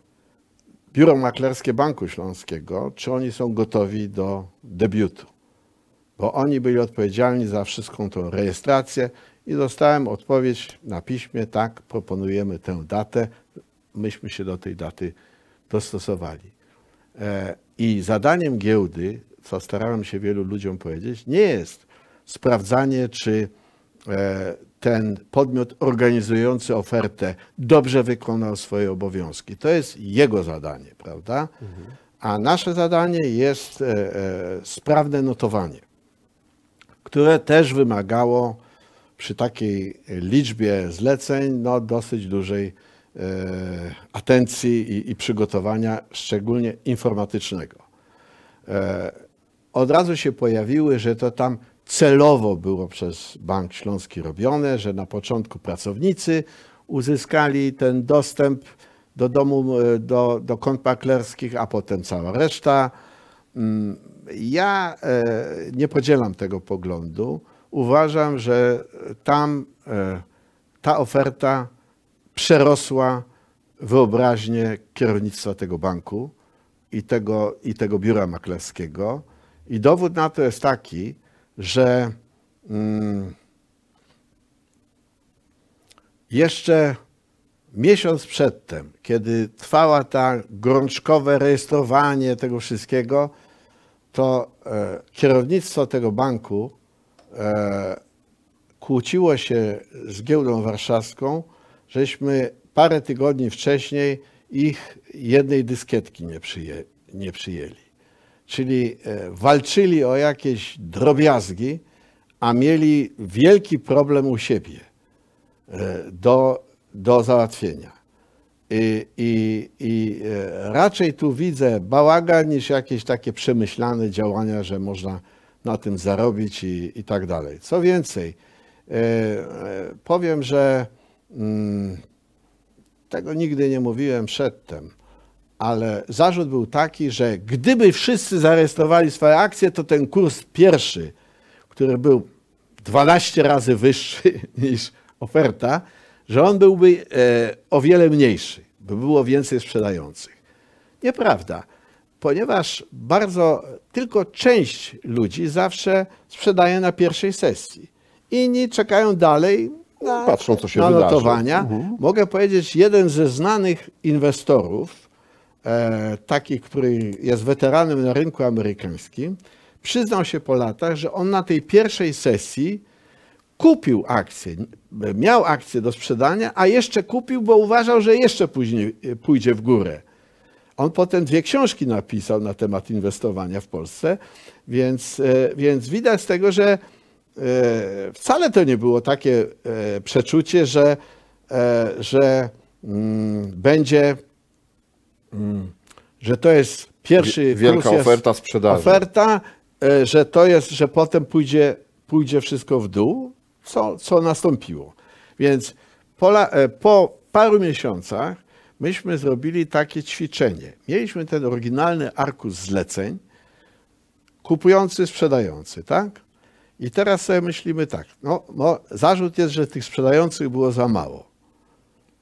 biuro 0.93 1.17
maklerskie 1.17 1.75
Banku 1.75 2.09
Śląskiego, 2.09 2.93
czy 2.95 3.13
oni 3.13 3.33
są 3.33 3.55
gotowi 3.55 4.09
do 4.09 4.47
debiutu. 4.65 5.27
bo 6.19 6.33
oni 6.33 6.61
byli 6.61 6.79
odpowiedzialni 6.79 7.47
za 7.47 7.65
wszystką 7.65 8.11
tą 8.11 8.31
rejestrację 8.31 9.11
i 9.47 9.55
dostałem 9.55 10.09
odpowiedź 10.09 10.79
na 10.83 11.01
piśmie, 11.01 11.47
tak, 11.47 11.83
proponujemy 11.83 12.59
tę 12.59 12.85
datę. 12.87 13.29
Myśmy 13.95 14.31
się 14.31 14.45
do 14.45 14.59
tej 14.59 14.77
daty 14.77 15.13
dostosowali. 15.71 16.51
E, 17.19 17.57
I 17.79 18.01
zadaniem 18.01 18.59
giełdy, 18.59 19.21
co 19.43 19.61
starałem 19.61 20.05
się 20.05 20.21
wielu 20.21 20.45
ludziom 20.45 20.79
powiedzieć, 20.79 21.27
nie 21.27 21.41
jest 21.41 21.87
sprawdzanie, 22.25 23.09
czy 23.09 23.49
e, 24.09 24.57
ten 24.81 25.17
podmiot 25.31 25.75
organizujący 25.81 26.77
ofertę 26.77 27.35
dobrze 27.59 28.03
wykonał 28.03 28.57
swoje 28.57 28.93
obowiązki. 28.93 29.57
To 29.57 29.69
jest 29.69 30.01
jego 30.01 30.43
zadanie, 30.43 30.95
prawda? 30.99 31.49
A 32.21 32.39
nasze 32.39 32.75
zadanie 32.75 33.29
jest 33.29 33.83
e, 33.83 33.87
e, 33.87 34.61
sprawne 34.65 35.23
notowanie, 35.23 35.81
które 37.03 37.39
też 37.39 37.75
wymagało 37.75 38.57
przy 39.17 39.35
takiej 39.35 40.01
liczbie 40.09 40.93
zleceń 40.93 41.53
no, 41.53 41.81
dosyć 41.81 42.27
dużej 42.27 42.75
e, 43.17 43.21
atencji 44.13 44.93
i, 44.93 45.11
i 45.11 45.17
przygotowania, 45.17 46.01
szczególnie 46.11 46.77
informatycznego. 46.85 47.77
Od 49.73 49.91
razu 49.91 50.17
się 50.17 50.33
pojawiły, 50.33 50.99
że 50.99 51.17
to 51.17 51.31
tam 51.31 51.59
celowo 51.91 52.57
było 52.57 52.89
przez 52.89 53.37
Bank 53.41 53.73
Śląski 53.73 54.23
robione, 54.23 54.79
że 54.79 54.93
na 54.93 55.07
początku 55.07 55.59
pracownicy 55.59 56.45
uzyskali 56.87 57.73
ten 57.73 58.07
dostęp 58.07 58.65
do 59.17 59.29
domu, 59.29 59.81
e, 59.81 59.99
do, 59.99 60.41
do 60.43 60.59
kont 60.59 60.85
maklerskich, 60.85 61.57
a 61.57 61.67
potem 61.67 62.03
cała 62.03 62.33
reszta. 62.33 62.91
Mm, 63.57 63.97
Ja 64.35 64.95
e, 65.03 65.25
nie 65.73 65.89
podzielam 65.89 66.35
tego 66.35 66.61
poglądu. 66.61 67.41
Uważam, 67.71 68.39
że 68.39 68.85
tam 69.25 69.67
e, 69.87 70.23
ta 70.83 70.99
oferta 70.99 71.69
przerosła 72.35 73.23
wyobraźnię 73.81 74.79
kierownictwa 74.95 75.55
tego 75.55 75.79
banku 75.79 76.31
i 76.93 77.03
tego, 77.03 77.57
i 77.65 77.75
tego 77.75 77.99
biura 77.99 78.27
maklerskiego. 78.27 79.23
I 79.67 79.81
dowód 79.81 80.17
na 80.17 80.31
to 80.31 80.43
jest 80.43 80.63
taki, 80.63 81.15
że 81.61 82.13
mm, 82.71 83.35
jeszcze 86.31 86.97
miesiąc 87.75 88.27
przedtem, 88.27 88.93
kiedy 89.03 89.49
trwała 89.49 90.05
ta 90.05 90.37
gorączkowe 90.51 91.39
rejestrowanie 91.39 92.37
tego 92.37 92.61
wszystkiego, 92.61 93.31
to 94.13 94.51
e, 94.67 95.03
kierownictwo 95.13 95.87
tego 95.87 96.13
banku 96.13 96.71
e, 97.33 98.01
kłóciło 98.81 99.37
się 99.37 99.81
z 100.07 100.23
giełdą 100.23 100.63
warszawską, 100.63 101.43
żeśmy 101.89 102.51
parę 102.75 103.01
tygodni 103.01 103.51
wcześniej 103.51 104.23
ich 104.51 104.99
jednej 105.15 105.65
dyskietki 105.65 106.25
nie, 106.25 106.41
przyję, 106.41 106.85
nie 107.15 107.33
przyjęli. 107.33 107.90
Czyli 108.51 108.97
e, 109.05 109.31
walczyli 109.31 110.05
o 110.05 110.17
jakieś 110.17 110.77
drobiazgi, 110.79 111.79
a 112.41 112.53
mieli 112.53 113.13
wielki 113.19 113.79
problem 113.79 114.27
u 114.27 114.39
siebie 114.39 114.81
e, 115.69 116.05
do, 116.13 116.65
do 116.95 117.23
załatwienia. 117.23 117.93
I, 118.71 119.07
i, 119.17 119.71
I 119.81 120.21
e, 120.25 120.73
raczej 120.73 121.15
tu 121.15 121.33
widzę 121.33 121.81
bałagan 121.81 122.49
niż 122.49 122.71
jakieś 122.71 123.05
takie 123.05 123.33
przemyślane 123.33 124.11
działania, 124.11 124.63
że 124.63 124.79
można 124.79 125.21
na 125.65 125.77
tym 125.77 125.99
zarobić 125.99 126.65
i, 126.65 126.93
i 126.99 127.05
tak 127.05 127.27
dalej. 127.27 127.61
Co 127.61 127.81
więcej, 127.81 128.35
powiem, 130.05 130.43
że 130.43 130.87
mm, 131.31 131.97
tego 133.09 133.35
nigdy 133.35 133.69
nie 133.69 133.81
mówiłem 133.81 134.27
przedtem, 134.27 134.91
ale 135.61 136.03
zarzut 136.09 136.49
był 136.49 136.67
taki, 136.67 137.11
że 137.11 137.39
gdyby 137.39 137.93
wszyscy 137.93 138.39
zarejestrowali 138.39 139.11
swoje 139.11 139.37
akcje, 139.37 139.71
to 139.71 139.85
ten 139.85 140.07
kurs 140.07 140.43
pierwszy, 140.53 141.13
który 141.69 141.99
był 141.99 142.29
12 142.85 143.43
razy 143.43 143.77
wyższy 143.77 144.41
niż 144.59 144.93
oferta, 145.21 145.81
że 146.29 146.43
on 146.43 146.59
byłby 146.59 147.05
e, 147.13 147.57
o 147.71 147.81
wiele 147.81 148.11
mniejszy, 148.11 148.61
by 148.81 148.97
było 148.97 149.25
więcej 149.25 149.61
sprzedających. 149.61 150.43
Nieprawda, 151.03 151.63
ponieważ 152.21 152.85
bardzo 152.93 153.65
tylko 153.93 154.25
część 154.25 154.97
ludzi 155.05 155.49
zawsze 155.49 156.07
sprzedaje 156.29 156.81
na 156.81 156.93
pierwszej 156.93 157.33
sesji. 157.33 157.91
Inni 158.31 158.69
czekają 158.69 159.17
dalej 159.17 159.71
na, 160.03 160.27
Patrzą, 160.27 160.57
co 160.57 160.69
się 160.69 160.81
na 160.81 160.91
notowania. 160.91 161.67
Mogę 161.99 162.27
powiedzieć, 162.27 162.77
jeden 162.77 163.09
ze 163.09 163.29
znanych 163.29 163.91
inwestorów, 164.05 165.10
taki, 166.27 166.61
który 166.61 167.13
jest 167.23 167.45
weteranem 167.45 168.05
na 168.05 168.13
rynku 168.13 168.45
amerykańskim, 168.45 169.37
przyznał 169.83 170.25
się 170.25 170.41
po 170.41 170.55
latach, 170.55 170.97
że 170.97 171.13
on 171.13 171.31
na 171.31 171.43
tej 171.43 171.63
pierwszej 171.63 172.15
sesji 172.15 172.85
kupił 173.61 174.05
akcję, 174.09 174.57
miał 175.15 175.45
akcję 175.45 175.81
do 175.81 175.93
sprzedania, 175.93 176.51
a 176.55 176.67
jeszcze 176.67 177.03
kupił, 177.03 177.43
bo 177.43 177.57
uważał, 177.57 178.01
że 178.01 178.17
jeszcze 178.17 178.49
później 178.49 178.97
e, 179.05 179.17
pójdzie 179.17 179.55
w 179.55 179.61
górę. 179.61 180.03
On 180.77 180.91
potem 180.91 181.25
dwie 181.25 181.43
książki 181.43 181.87
napisał 181.87 182.41
na 182.41 182.55
temat 182.55 182.91
inwestowania 182.91 183.61
w 183.61 183.67
Polsce, 183.67 184.19
więc, 184.69 185.21
e, 185.21 185.57
więc 185.57 185.89
widać 185.89 186.21
z 186.21 186.27
tego, 186.27 186.53
że 186.53 186.65
e, 186.73 186.79
wcale 188.15 188.51
to 188.51 188.65
nie 188.65 188.79
było 188.79 189.01
takie 189.01 189.47
e, 189.97 190.01
przeczucie, 190.01 190.67
że, 190.67 190.97
e, 191.51 191.91
że 191.99 192.49
mm, 192.85 193.53
będzie, 193.57 194.17
że 196.21 196.37
to 196.37 196.51
jest 196.51 196.89
pierwszy 197.03 197.55
Wielka 197.55 197.91
oferta 197.91 198.35
sprzedaży. 198.35 198.81
Oferta, 198.81 199.41
e, 199.85 200.07
że 200.07 200.25
to 200.25 200.47
jest, 200.47 200.71
że 200.71 200.89
potem 200.89 201.25
pójdzie, 201.27 201.77
pójdzie 202.07 202.41
wszystko 202.41 202.81
w 202.81 202.89
dół, 202.89 203.33
co, 203.65 203.97
co 203.97 204.21
nastąpiło. 204.21 204.95
Więc 205.39 205.75
po, 206.17 206.29
la- 206.31 206.49
e, 206.49 206.69
po 206.69 207.19
paru 207.33 207.61
miesiącach 207.61 208.37
myśmy 208.81 209.19
zrobili 209.19 209.67
takie 209.67 210.03
ćwiczenie. 210.03 210.73
Mieliśmy 210.89 211.25
ten 211.25 211.45
oryginalny 211.45 212.15
arkusz 212.15 212.53
zleceń, 212.55 213.19
kupujący, 214.43 215.07
sprzedający, 215.07 215.85
tak? 215.85 216.21
I 216.81 216.91
teraz 216.91 217.23
sobie 217.23 217.41
myślimy 217.41 217.87
tak, 217.87 218.07
no, 218.23 218.43
no 218.55 218.79
zarzut 218.91 219.39
jest, 219.39 219.55
że 219.55 219.67
tych 219.67 219.85
sprzedających 219.85 220.49
było 220.49 220.73
za 220.73 220.89
mało. 220.89 221.31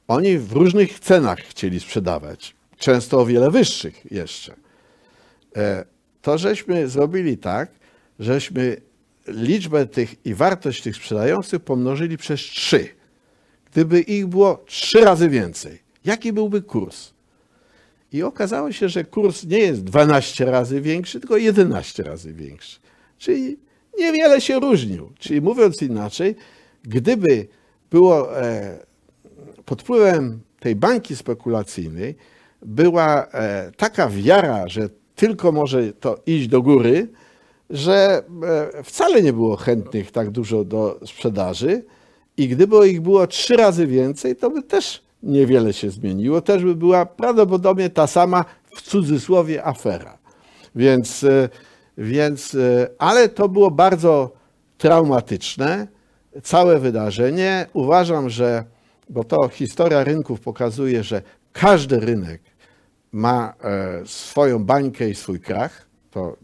Oni 0.08 0.38
w 0.38 0.52
różnych 0.52 1.00
cenach 1.00 1.38
chcieli 1.38 1.80
sprzedawać, 1.80 2.54
często 2.78 3.20
o 3.20 3.26
wiele 3.26 3.50
wyższych 3.50 4.12
jeszcze. 4.12 4.54
E, 5.56 5.84
To 6.22 6.38
żeśmy 6.38 6.88
zrobili 6.88 7.38
tak, 7.38 7.70
żeśmy 8.18 8.76
liczbę 9.26 9.86
tych 9.86 10.26
i 10.26 10.34
wartość 10.34 10.82
tych 10.82 10.96
sprzedających 10.96 11.60
pomnożyli 11.60 12.16
przez 12.16 12.40
trzy. 12.40 12.88
Gdyby 13.72 14.00
ich 14.00 14.26
było 14.26 14.64
trzy 14.66 15.00
razy 15.00 15.28
więcej, 15.28 15.78
jaki 16.04 16.32
byłby 16.32 16.62
kurs? 16.62 17.10
I 18.12 18.22
okazało 18.22 18.72
się, 18.72 18.88
że 18.88 19.04
kurs 19.04 19.44
nie 19.44 19.58
jest 19.58 19.84
12 19.84 20.44
razy 20.44 20.80
większy, 20.80 21.20
tylko 21.20 21.36
11 21.36 22.02
razy 22.02 22.32
większy. 22.32 22.80
Czyli 23.18 23.58
niewiele 23.98 24.40
się 24.40 24.60
różnił. 24.60 25.12
Czyli 25.18 25.40
mówiąc 25.40 25.82
inaczej, 25.82 26.36
gdyby 26.82 27.48
było 27.90 28.42
e, 28.42 28.78
pod 29.64 29.82
wpływem 29.82 30.40
tej 30.60 30.76
bańki 30.76 31.16
spekulacyjnej 31.16 32.14
była 32.62 33.26
e, 33.26 33.72
taka 33.76 34.08
wiara, 34.08 34.68
że 34.68 34.88
tylko 35.14 35.52
może 35.52 35.92
to 35.92 36.18
iść 36.26 36.48
do 36.48 36.62
góry, 36.62 37.08
że 37.70 38.22
e, 38.76 38.82
wcale 38.82 39.22
nie 39.22 39.32
było 39.32 39.56
chętnych 39.56 40.10
tak 40.10 40.30
dużo 40.30 40.64
do 40.64 41.00
sprzedaży 41.06 41.84
i 42.36 42.48
gdyby 42.48 42.88
ich 42.88 43.00
było 43.00 43.26
trzy 43.26 43.56
razy 43.56 43.86
więcej, 43.86 44.36
to 44.36 44.50
by 44.50 44.62
też 44.62 45.02
niewiele 45.22 45.72
się 45.72 45.90
zmieniło. 45.90 46.40
Też 46.40 46.64
by 46.64 46.74
była 46.74 47.06
prawdopodobnie 47.06 47.90
ta 47.90 48.06
sama 48.06 48.44
w 48.74 48.82
cudzysłowie 48.82 49.66
afera. 49.66 50.18
Więc, 50.74 51.24
e, 51.24 51.48
więc 51.98 52.56
ale 52.98 53.28
to 53.28 53.48
było 53.48 53.70
bardzo 53.70 54.32
traumatyczne, 54.78 55.86
całe 56.42 56.78
wydarzenie. 56.78 57.66
Uważam, 57.72 58.30
że, 58.30 58.64
bo 59.08 59.24
to 59.24 59.48
historia 59.48 60.04
rynków 60.04 60.40
pokazuje, 60.40 61.02
że 61.02 61.22
każdy 61.52 62.00
rynek 62.00 62.40
ma 63.12 63.54
e, 63.60 64.06
swoją 64.06 64.64
bańkę 64.64 65.10
i 65.10 65.14
swój 65.14 65.40
krach, 65.40 65.88
to, 66.10 66.20
e, 66.30 66.36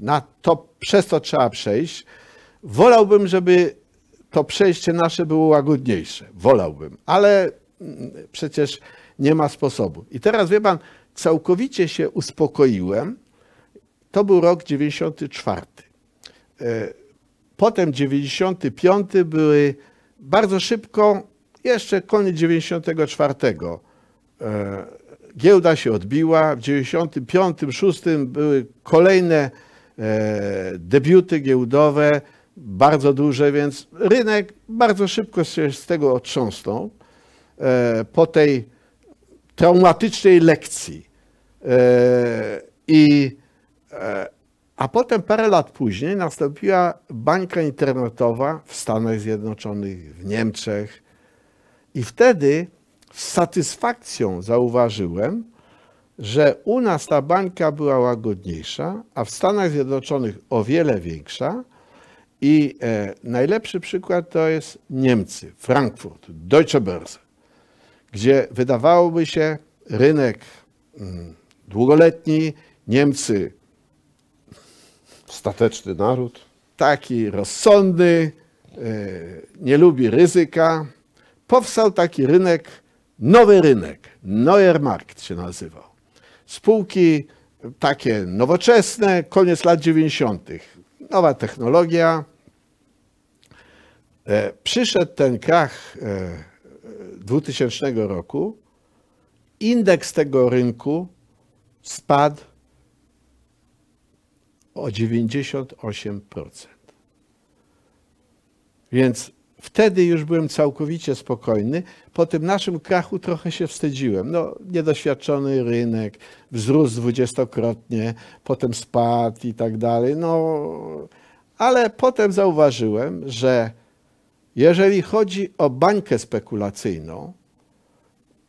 na 0.00 0.22
to 0.42 0.68
przez 0.78 1.06
to 1.06 1.20
trzeba 1.20 1.50
przejść. 1.50 2.06
Wolałbym, 2.62 3.26
żeby 3.26 3.76
to 4.30 4.44
przejście 4.44 4.92
nasze 4.92 5.26
było 5.26 5.46
łagodniejsze. 5.46 6.24
Wolałbym, 6.34 6.96
ale 7.06 7.50
mm, 7.80 8.10
przecież 8.32 8.80
nie 9.18 9.34
ma 9.34 9.48
sposobu. 9.48 10.04
I 10.10 10.20
teraz 10.20 10.50
wie 10.50 10.60
pan, 10.60 10.78
całkowicie 11.14 11.88
się 11.88 12.10
uspokoiłem. 12.10 13.18
To 14.10 14.24
był 14.24 14.40
rok 14.40 14.64
94. 14.64 15.62
e, 16.60 16.94
potem 17.56 17.92
95 17.92 19.10
były 19.24 19.74
bardzo 20.18 20.60
szybko, 20.60 21.22
jeszcze 21.64 22.02
koniec 22.02 22.36
94. 22.36 23.34
Giełda 25.38 25.76
się 25.76 25.92
odbiła. 25.92 26.56
W 26.56 26.60
95, 26.60 27.58
6 27.70 28.02
były 28.26 28.66
kolejne 28.82 29.50
e, 29.98 30.72
debiuty 30.78 31.38
giełdowe, 31.38 32.20
bardzo 32.56 33.12
duże, 33.12 33.52
więc 33.52 33.88
rynek 33.92 34.52
bardzo 34.68 35.08
szybko 35.08 35.44
się 35.44 35.72
z 35.72 35.86
tego 35.86 36.14
otrząsnął. 36.14 36.90
E, 37.58 38.04
po 38.12 38.26
tej 38.26 38.68
traumatycznej 39.56 40.40
lekcji. 40.40 41.06
E, 41.64 42.62
I, 42.88 43.36
a 44.76 44.88
potem 44.88 45.22
parę 45.22 45.48
lat 45.48 45.70
później 45.70 46.16
nastąpiła 46.16 46.94
bańka 47.10 47.62
internetowa 47.62 48.60
w 48.64 48.76
Stanach 48.76 49.20
Zjednoczonych, 49.20 50.16
w 50.16 50.24
Niemczech. 50.24 51.02
I 51.94 52.02
wtedy 52.02 52.66
z 53.16 53.28
satysfakcją 53.28 54.42
zauważyłem, 54.42 55.44
że 56.18 56.56
u 56.64 56.80
nas 56.80 57.06
ta 57.06 57.22
bańka 57.22 57.72
była 57.72 57.98
łagodniejsza, 57.98 59.02
a 59.14 59.24
w 59.24 59.30
Stanach 59.30 59.70
Zjednoczonych 59.70 60.38
o 60.50 60.64
wiele 60.64 61.00
większa. 61.00 61.64
I 62.40 62.78
e, 62.82 63.14
najlepszy 63.22 63.80
przykład 63.80 64.30
to 64.30 64.48
jest 64.48 64.78
Niemcy, 64.90 65.52
Frankfurt, 65.56 66.26
Deutsche 66.28 66.80
Börse 66.80 67.18
gdzie 68.16 68.48
wydawałoby 68.50 69.26
się 69.26 69.58
rynek 69.90 70.38
mm, 70.98 71.34
długoletni, 71.68 72.52
Niemcy 72.88 73.52
Stateczny 75.26 75.94
naród. 75.94 76.40
taki 76.76 77.30
rozsądny, 77.30 78.32
e, 78.72 78.78
nie 79.60 79.78
lubi 79.78 80.10
ryzyka. 80.10 80.86
Powstał 81.46 81.90
taki 81.90 82.26
rynek, 82.26 82.68
nowy 83.18 83.60
rynek, 83.60 84.08
Neuer 84.22 84.80
Markt 84.80 85.22
się 85.22 85.34
nazywał. 85.34 85.82
Spółki 86.46 87.26
takie 87.78 88.24
nowoczesne, 88.26 89.24
koniec 89.24 89.64
lat 89.64 89.80
90. 89.80 90.48
Nowa 91.10 91.34
technologia. 91.34 92.24
E, 94.26 94.52
Przyszedł 94.52 95.12
ten 95.12 95.38
krach 95.38 95.96
e, 96.02 96.44
2000 97.16 97.92
roku, 97.94 98.56
indeks 99.60 100.12
tego 100.12 100.50
rynku 100.50 101.08
spadł 101.82 102.42
o 104.74 104.86
98%. 104.86 106.66
Więc 108.92 109.30
wtedy 109.60 110.04
już 110.04 110.24
byłem 110.24 110.48
całkowicie 110.48 111.14
spokojny. 111.14 111.82
Po 112.12 112.26
tym 112.26 112.46
naszym 112.46 112.80
krachu 112.80 113.18
trochę 113.18 113.52
się 113.52 113.66
wstydziłem. 113.66 114.30
No, 114.30 114.54
niedoświadczony 114.70 115.64
rynek, 115.64 116.18
wzrósł 116.52 116.96
dwudziestokrotnie, 116.96 118.14
potem 118.44 118.74
spadł 118.74 119.46
i 119.46 119.54
tak 119.54 119.78
dalej. 119.78 120.16
No, 120.16 120.58
ale 121.58 121.90
potem 121.90 122.32
zauważyłem, 122.32 123.22
że 123.26 123.70
jeżeli 124.56 125.02
chodzi 125.02 125.52
o 125.58 125.70
bańkę 125.70 126.18
spekulacyjną, 126.18 127.32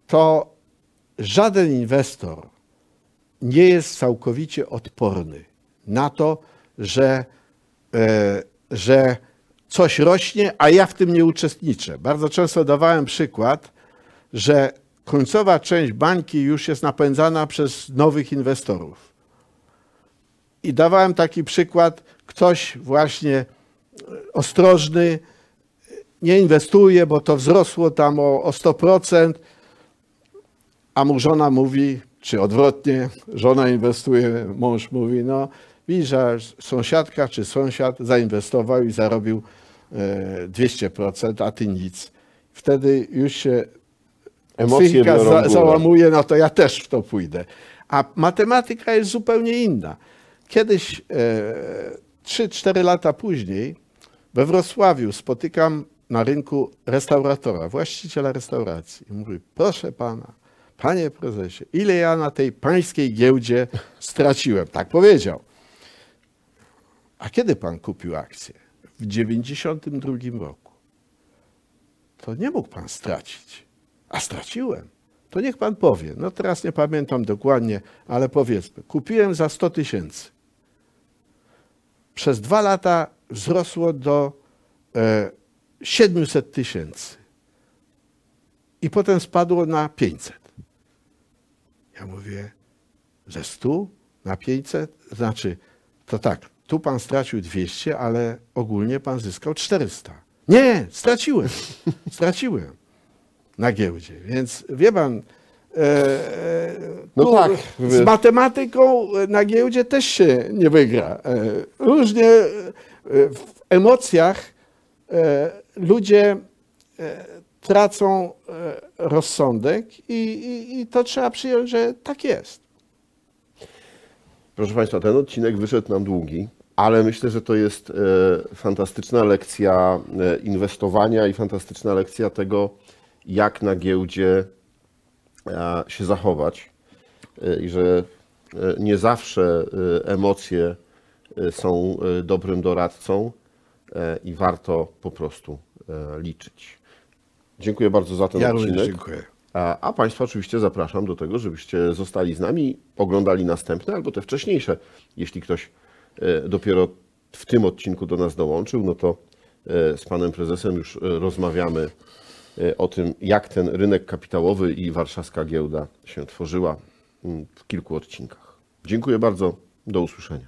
to 0.08 0.54
żaden 1.20 1.72
inwestor 1.72 2.48
nie 3.42 3.70
jest 3.70 4.00
całkowicie 4.00 4.70
odporny 4.70 5.46
na 5.88 6.10
to, 6.10 6.38
że, 6.78 7.26
e, 7.94 8.44
że 8.72 9.18
coś 9.68 10.00
rośnie, 10.00 10.54
a 10.58 10.70
ja 10.70 10.86
w 10.86 10.94
tym 10.94 11.14
nie 11.14 11.26
uczestniczę. 11.26 11.98
Bardzo 11.98 12.30
często 12.30 12.66
dawałem 12.66 13.06
przykład, 13.06 13.72
że 14.34 14.72
końcowa 15.06 15.60
część 15.60 15.94
bańki 15.94 16.42
już 16.42 16.68
jest 16.68 16.84
napędzana 16.84 17.48
przez 17.48 17.90
nowych 17.90 18.32
inwestorów. 18.32 19.14
I 20.64 20.74
dawałem 20.74 21.14
taki 21.14 21.44
przykład, 21.44 22.04
ktoś 22.26 22.78
właśnie 22.78 23.36
e, 23.38 23.46
ostrożny, 24.34 25.20
nie 26.22 26.40
inwestuje, 26.40 27.06
bo 27.06 27.22
to 27.22 27.38
wzrosło 27.38 27.92
tam 27.92 28.20
o, 28.20 28.44
o 28.44 28.52
100%, 28.52 29.34
a 30.96 31.06
mu 31.06 31.20
żona 31.20 31.52
mówi, 31.52 32.00
czy 32.22 32.42
odwrotnie, 32.42 33.10
żona 33.34 33.70
inwestuje, 33.70 34.46
mąż 34.58 34.92
mówi, 34.92 35.24
no 35.24 35.48
widzisz, 35.88 36.08
że 36.08 36.38
sąsiadka 36.62 37.28
czy 37.28 37.46
sąsiad 37.46 37.96
zainwestował 38.00 38.84
i 38.84 38.92
zarobił 38.92 39.44
e, 39.92 40.48
200%, 40.48 41.44
a 41.44 41.52
ty 41.52 41.68
nic. 41.68 42.12
Wtedy 42.54 43.08
już 43.12 43.34
się 43.34 43.64
Emocje 44.58 44.88
psychika 44.88 45.20
za, 45.20 45.50
załamuje, 45.50 46.10
no 46.10 46.24
to 46.24 46.36
ja 46.36 46.50
też 46.50 46.80
w 46.80 46.88
to 46.88 47.02
pójdę. 47.02 47.46
A 47.88 48.04
matematyka 48.16 48.94
jest 48.94 49.10
zupełnie 49.10 49.64
inna. 49.64 49.98
Kiedyś, 50.48 51.02
e, 51.12 52.24
3-4 52.26 52.84
lata 52.84 53.14
później, 53.14 53.76
we 54.34 54.46
Wrocławiu 54.46 55.12
spotykam 55.12 55.86
na 56.10 56.24
rynku 56.24 56.72
restauratora, 56.86 57.70
właściciela 57.70 58.32
restauracji. 58.32 59.06
I 59.10 59.14
mówi, 59.14 59.40
proszę 59.56 59.92
pana, 59.92 60.34
panie 60.78 61.12
prezesie, 61.12 61.66
ile 61.74 61.96
ja 61.96 62.18
na 62.18 62.32
tej 62.32 62.52
pańskiej 62.52 63.14
giełdzie 63.14 63.68
straciłem? 64.00 64.68
Tak 64.68 64.90
powiedział. 64.90 65.40
A 67.20 67.30
kiedy 67.30 67.56
pan 67.56 67.80
kupił 67.80 68.16
akcję? 68.16 68.56
W 69.00 69.06
92 69.06 70.14
roku. 70.40 70.74
To 72.18 72.36
nie 72.36 72.50
mógł 72.50 72.70
pan 72.70 72.90
stracić. 72.90 73.66
A 74.10 74.20
straciłem. 74.20 74.90
To 75.30 75.42
niech 75.42 75.58
pan 75.58 75.76
powie. 75.76 76.14
No 76.18 76.32
teraz 76.32 76.64
nie 76.64 76.72
pamiętam 76.72 77.26
dokładnie, 77.26 77.82
ale 78.08 78.30
powiedzmy. 78.30 78.84
Kupiłem 78.84 79.36
za 79.36 79.50
100 79.50 79.70
tysięcy. 79.70 80.32
Przez 82.16 82.42
dwa 82.42 82.62
lata 82.62 83.08
wzrosło 83.30 83.94
do 83.94 84.42
e, 84.96 85.32
700 85.82 86.52
tysięcy. 86.52 87.18
I 88.82 88.90
potem 88.90 89.20
spadło 89.20 89.66
na 89.66 89.90
500. 89.90 90.40
Ja 92.00 92.06
mówię, 92.06 92.52
ze 93.28 93.44
100 93.44 93.88
na 94.26 94.38
500? 94.38 94.98
Znaczy, 95.12 95.58
to 96.06 96.20
tak, 96.20 96.50
tu 96.68 96.80
pan 96.80 97.00
stracił 97.00 97.42
200, 97.42 97.98
ale 97.98 98.38
ogólnie 98.56 99.00
pan 99.00 99.20
zyskał 99.20 99.54
400. 99.54 100.12
Nie, 100.48 100.86
straciłem. 100.90 101.50
Straciłem 102.12 102.72
na 103.58 103.72
giełdzie. 103.72 104.14
Więc 104.26 104.64
wie 104.70 104.92
pan, 104.92 105.22
e, 105.78 105.82
e, 105.82 106.76
No 107.16 107.26
tu 107.26 107.34
tak. 107.34 107.52
z 107.92 108.02
matematyką 108.06 109.08
na 109.28 109.46
giełdzie 109.46 109.86
też 109.86 110.06
się 110.06 110.50
nie 110.54 110.70
wygra. 110.70 111.06
E, 111.06 111.46
Różnie 111.80 112.26
e, 112.30 112.50
w 113.10 113.46
emocjach 113.70 114.46
e, 115.12 115.52
ludzie 115.76 116.38
e, 117.00 117.26
tracą 117.62 118.32
e, 118.50 118.82
rozsądek 118.98 120.10
i, 120.10 120.14
i, 120.14 120.80
i 120.80 120.88
to 120.88 121.04
trzeba 121.04 121.30
przyjąć, 121.30 121.70
że 121.70 121.94
tak 121.94 122.24
jest. 122.24 122.62
Proszę 124.56 124.74
Państwa, 124.74 125.00
ten 125.00 125.18
odcinek 125.18 125.58
wyszedł 125.58 125.90
nam 125.94 126.04
długi, 126.04 126.48
ale 126.78 127.04
myślę, 127.04 127.30
że 127.30 127.42
to 127.42 127.56
jest 127.56 127.90
e, 127.90 127.94
fantastyczna 128.56 129.24
lekcja 129.24 130.00
e, 130.20 130.38
inwestowania 130.38 131.28
i 131.28 131.34
fantastyczna 131.34 131.94
lekcja 131.94 132.30
tego, 132.30 132.70
jak 133.26 133.62
na 133.62 133.76
giełdzie 133.76 134.46
e, 135.48 135.84
się 135.88 136.06
zachować. 136.06 136.70
I 137.62 137.70
że 137.70 138.04
nie 138.80 138.98
zawsze 138.98 139.66
emocje 140.06 140.76
są 141.52 141.98
dobrym 142.24 142.62
doradcą 142.62 143.32
i 144.24 144.34
warto 144.34 144.88
po 145.02 145.12
prostu 145.12 145.58
liczyć. 146.18 146.80
Dziękuję 147.60 147.90
bardzo 147.90 148.16
za 148.16 148.28
ten 148.28 148.42
Ja 148.42 148.54
odcinek. 148.54 148.86
dziękuję. 148.86 149.24
A, 149.54 149.80
a 149.80 149.94
Państwa 149.94 150.24
oczywiście 150.24 150.60
zapraszam 150.60 151.06
do 151.06 151.16
tego, 151.16 151.40
żebyście 151.40 151.94
zostali 151.94 152.34
z 152.34 152.40
nami, 152.40 152.78
oglądali 152.98 153.46
następne 153.46 153.94
albo 153.94 154.12
te 154.12 154.22
wcześniejsze. 154.22 154.78
Jeśli 155.18 155.42
ktoś 155.42 155.70
dopiero 156.48 156.88
w 157.32 157.46
tym 157.46 157.66
odcinku 157.66 158.06
do 158.06 158.18
nas 158.18 158.36
dołączył, 158.36 158.84
no 158.84 158.96
to 158.96 159.18
e, 159.68 159.98
z 159.98 160.06
Panem 160.06 160.32
Prezesem 160.32 160.76
już 160.76 160.96
e, 160.96 161.00
rozmawiamy 161.02 161.90
e, 162.58 162.78
o 162.78 162.88
tym, 162.88 163.14
jak 163.22 163.48
ten 163.48 163.68
rynek 163.68 164.06
kapitałowy 164.06 164.74
i 164.74 164.92
warszawska 164.92 165.46
giełda 165.46 165.88
się 166.06 166.26
tworzyła 166.26 166.76
mm, 167.26 167.46
w 167.56 167.68
kilku 167.68 167.96
odcinkach. 167.96 168.58
Dziękuję 168.86 169.20
bardzo, 169.20 169.56
do 169.88 170.02
usłyszenia. 170.02 170.48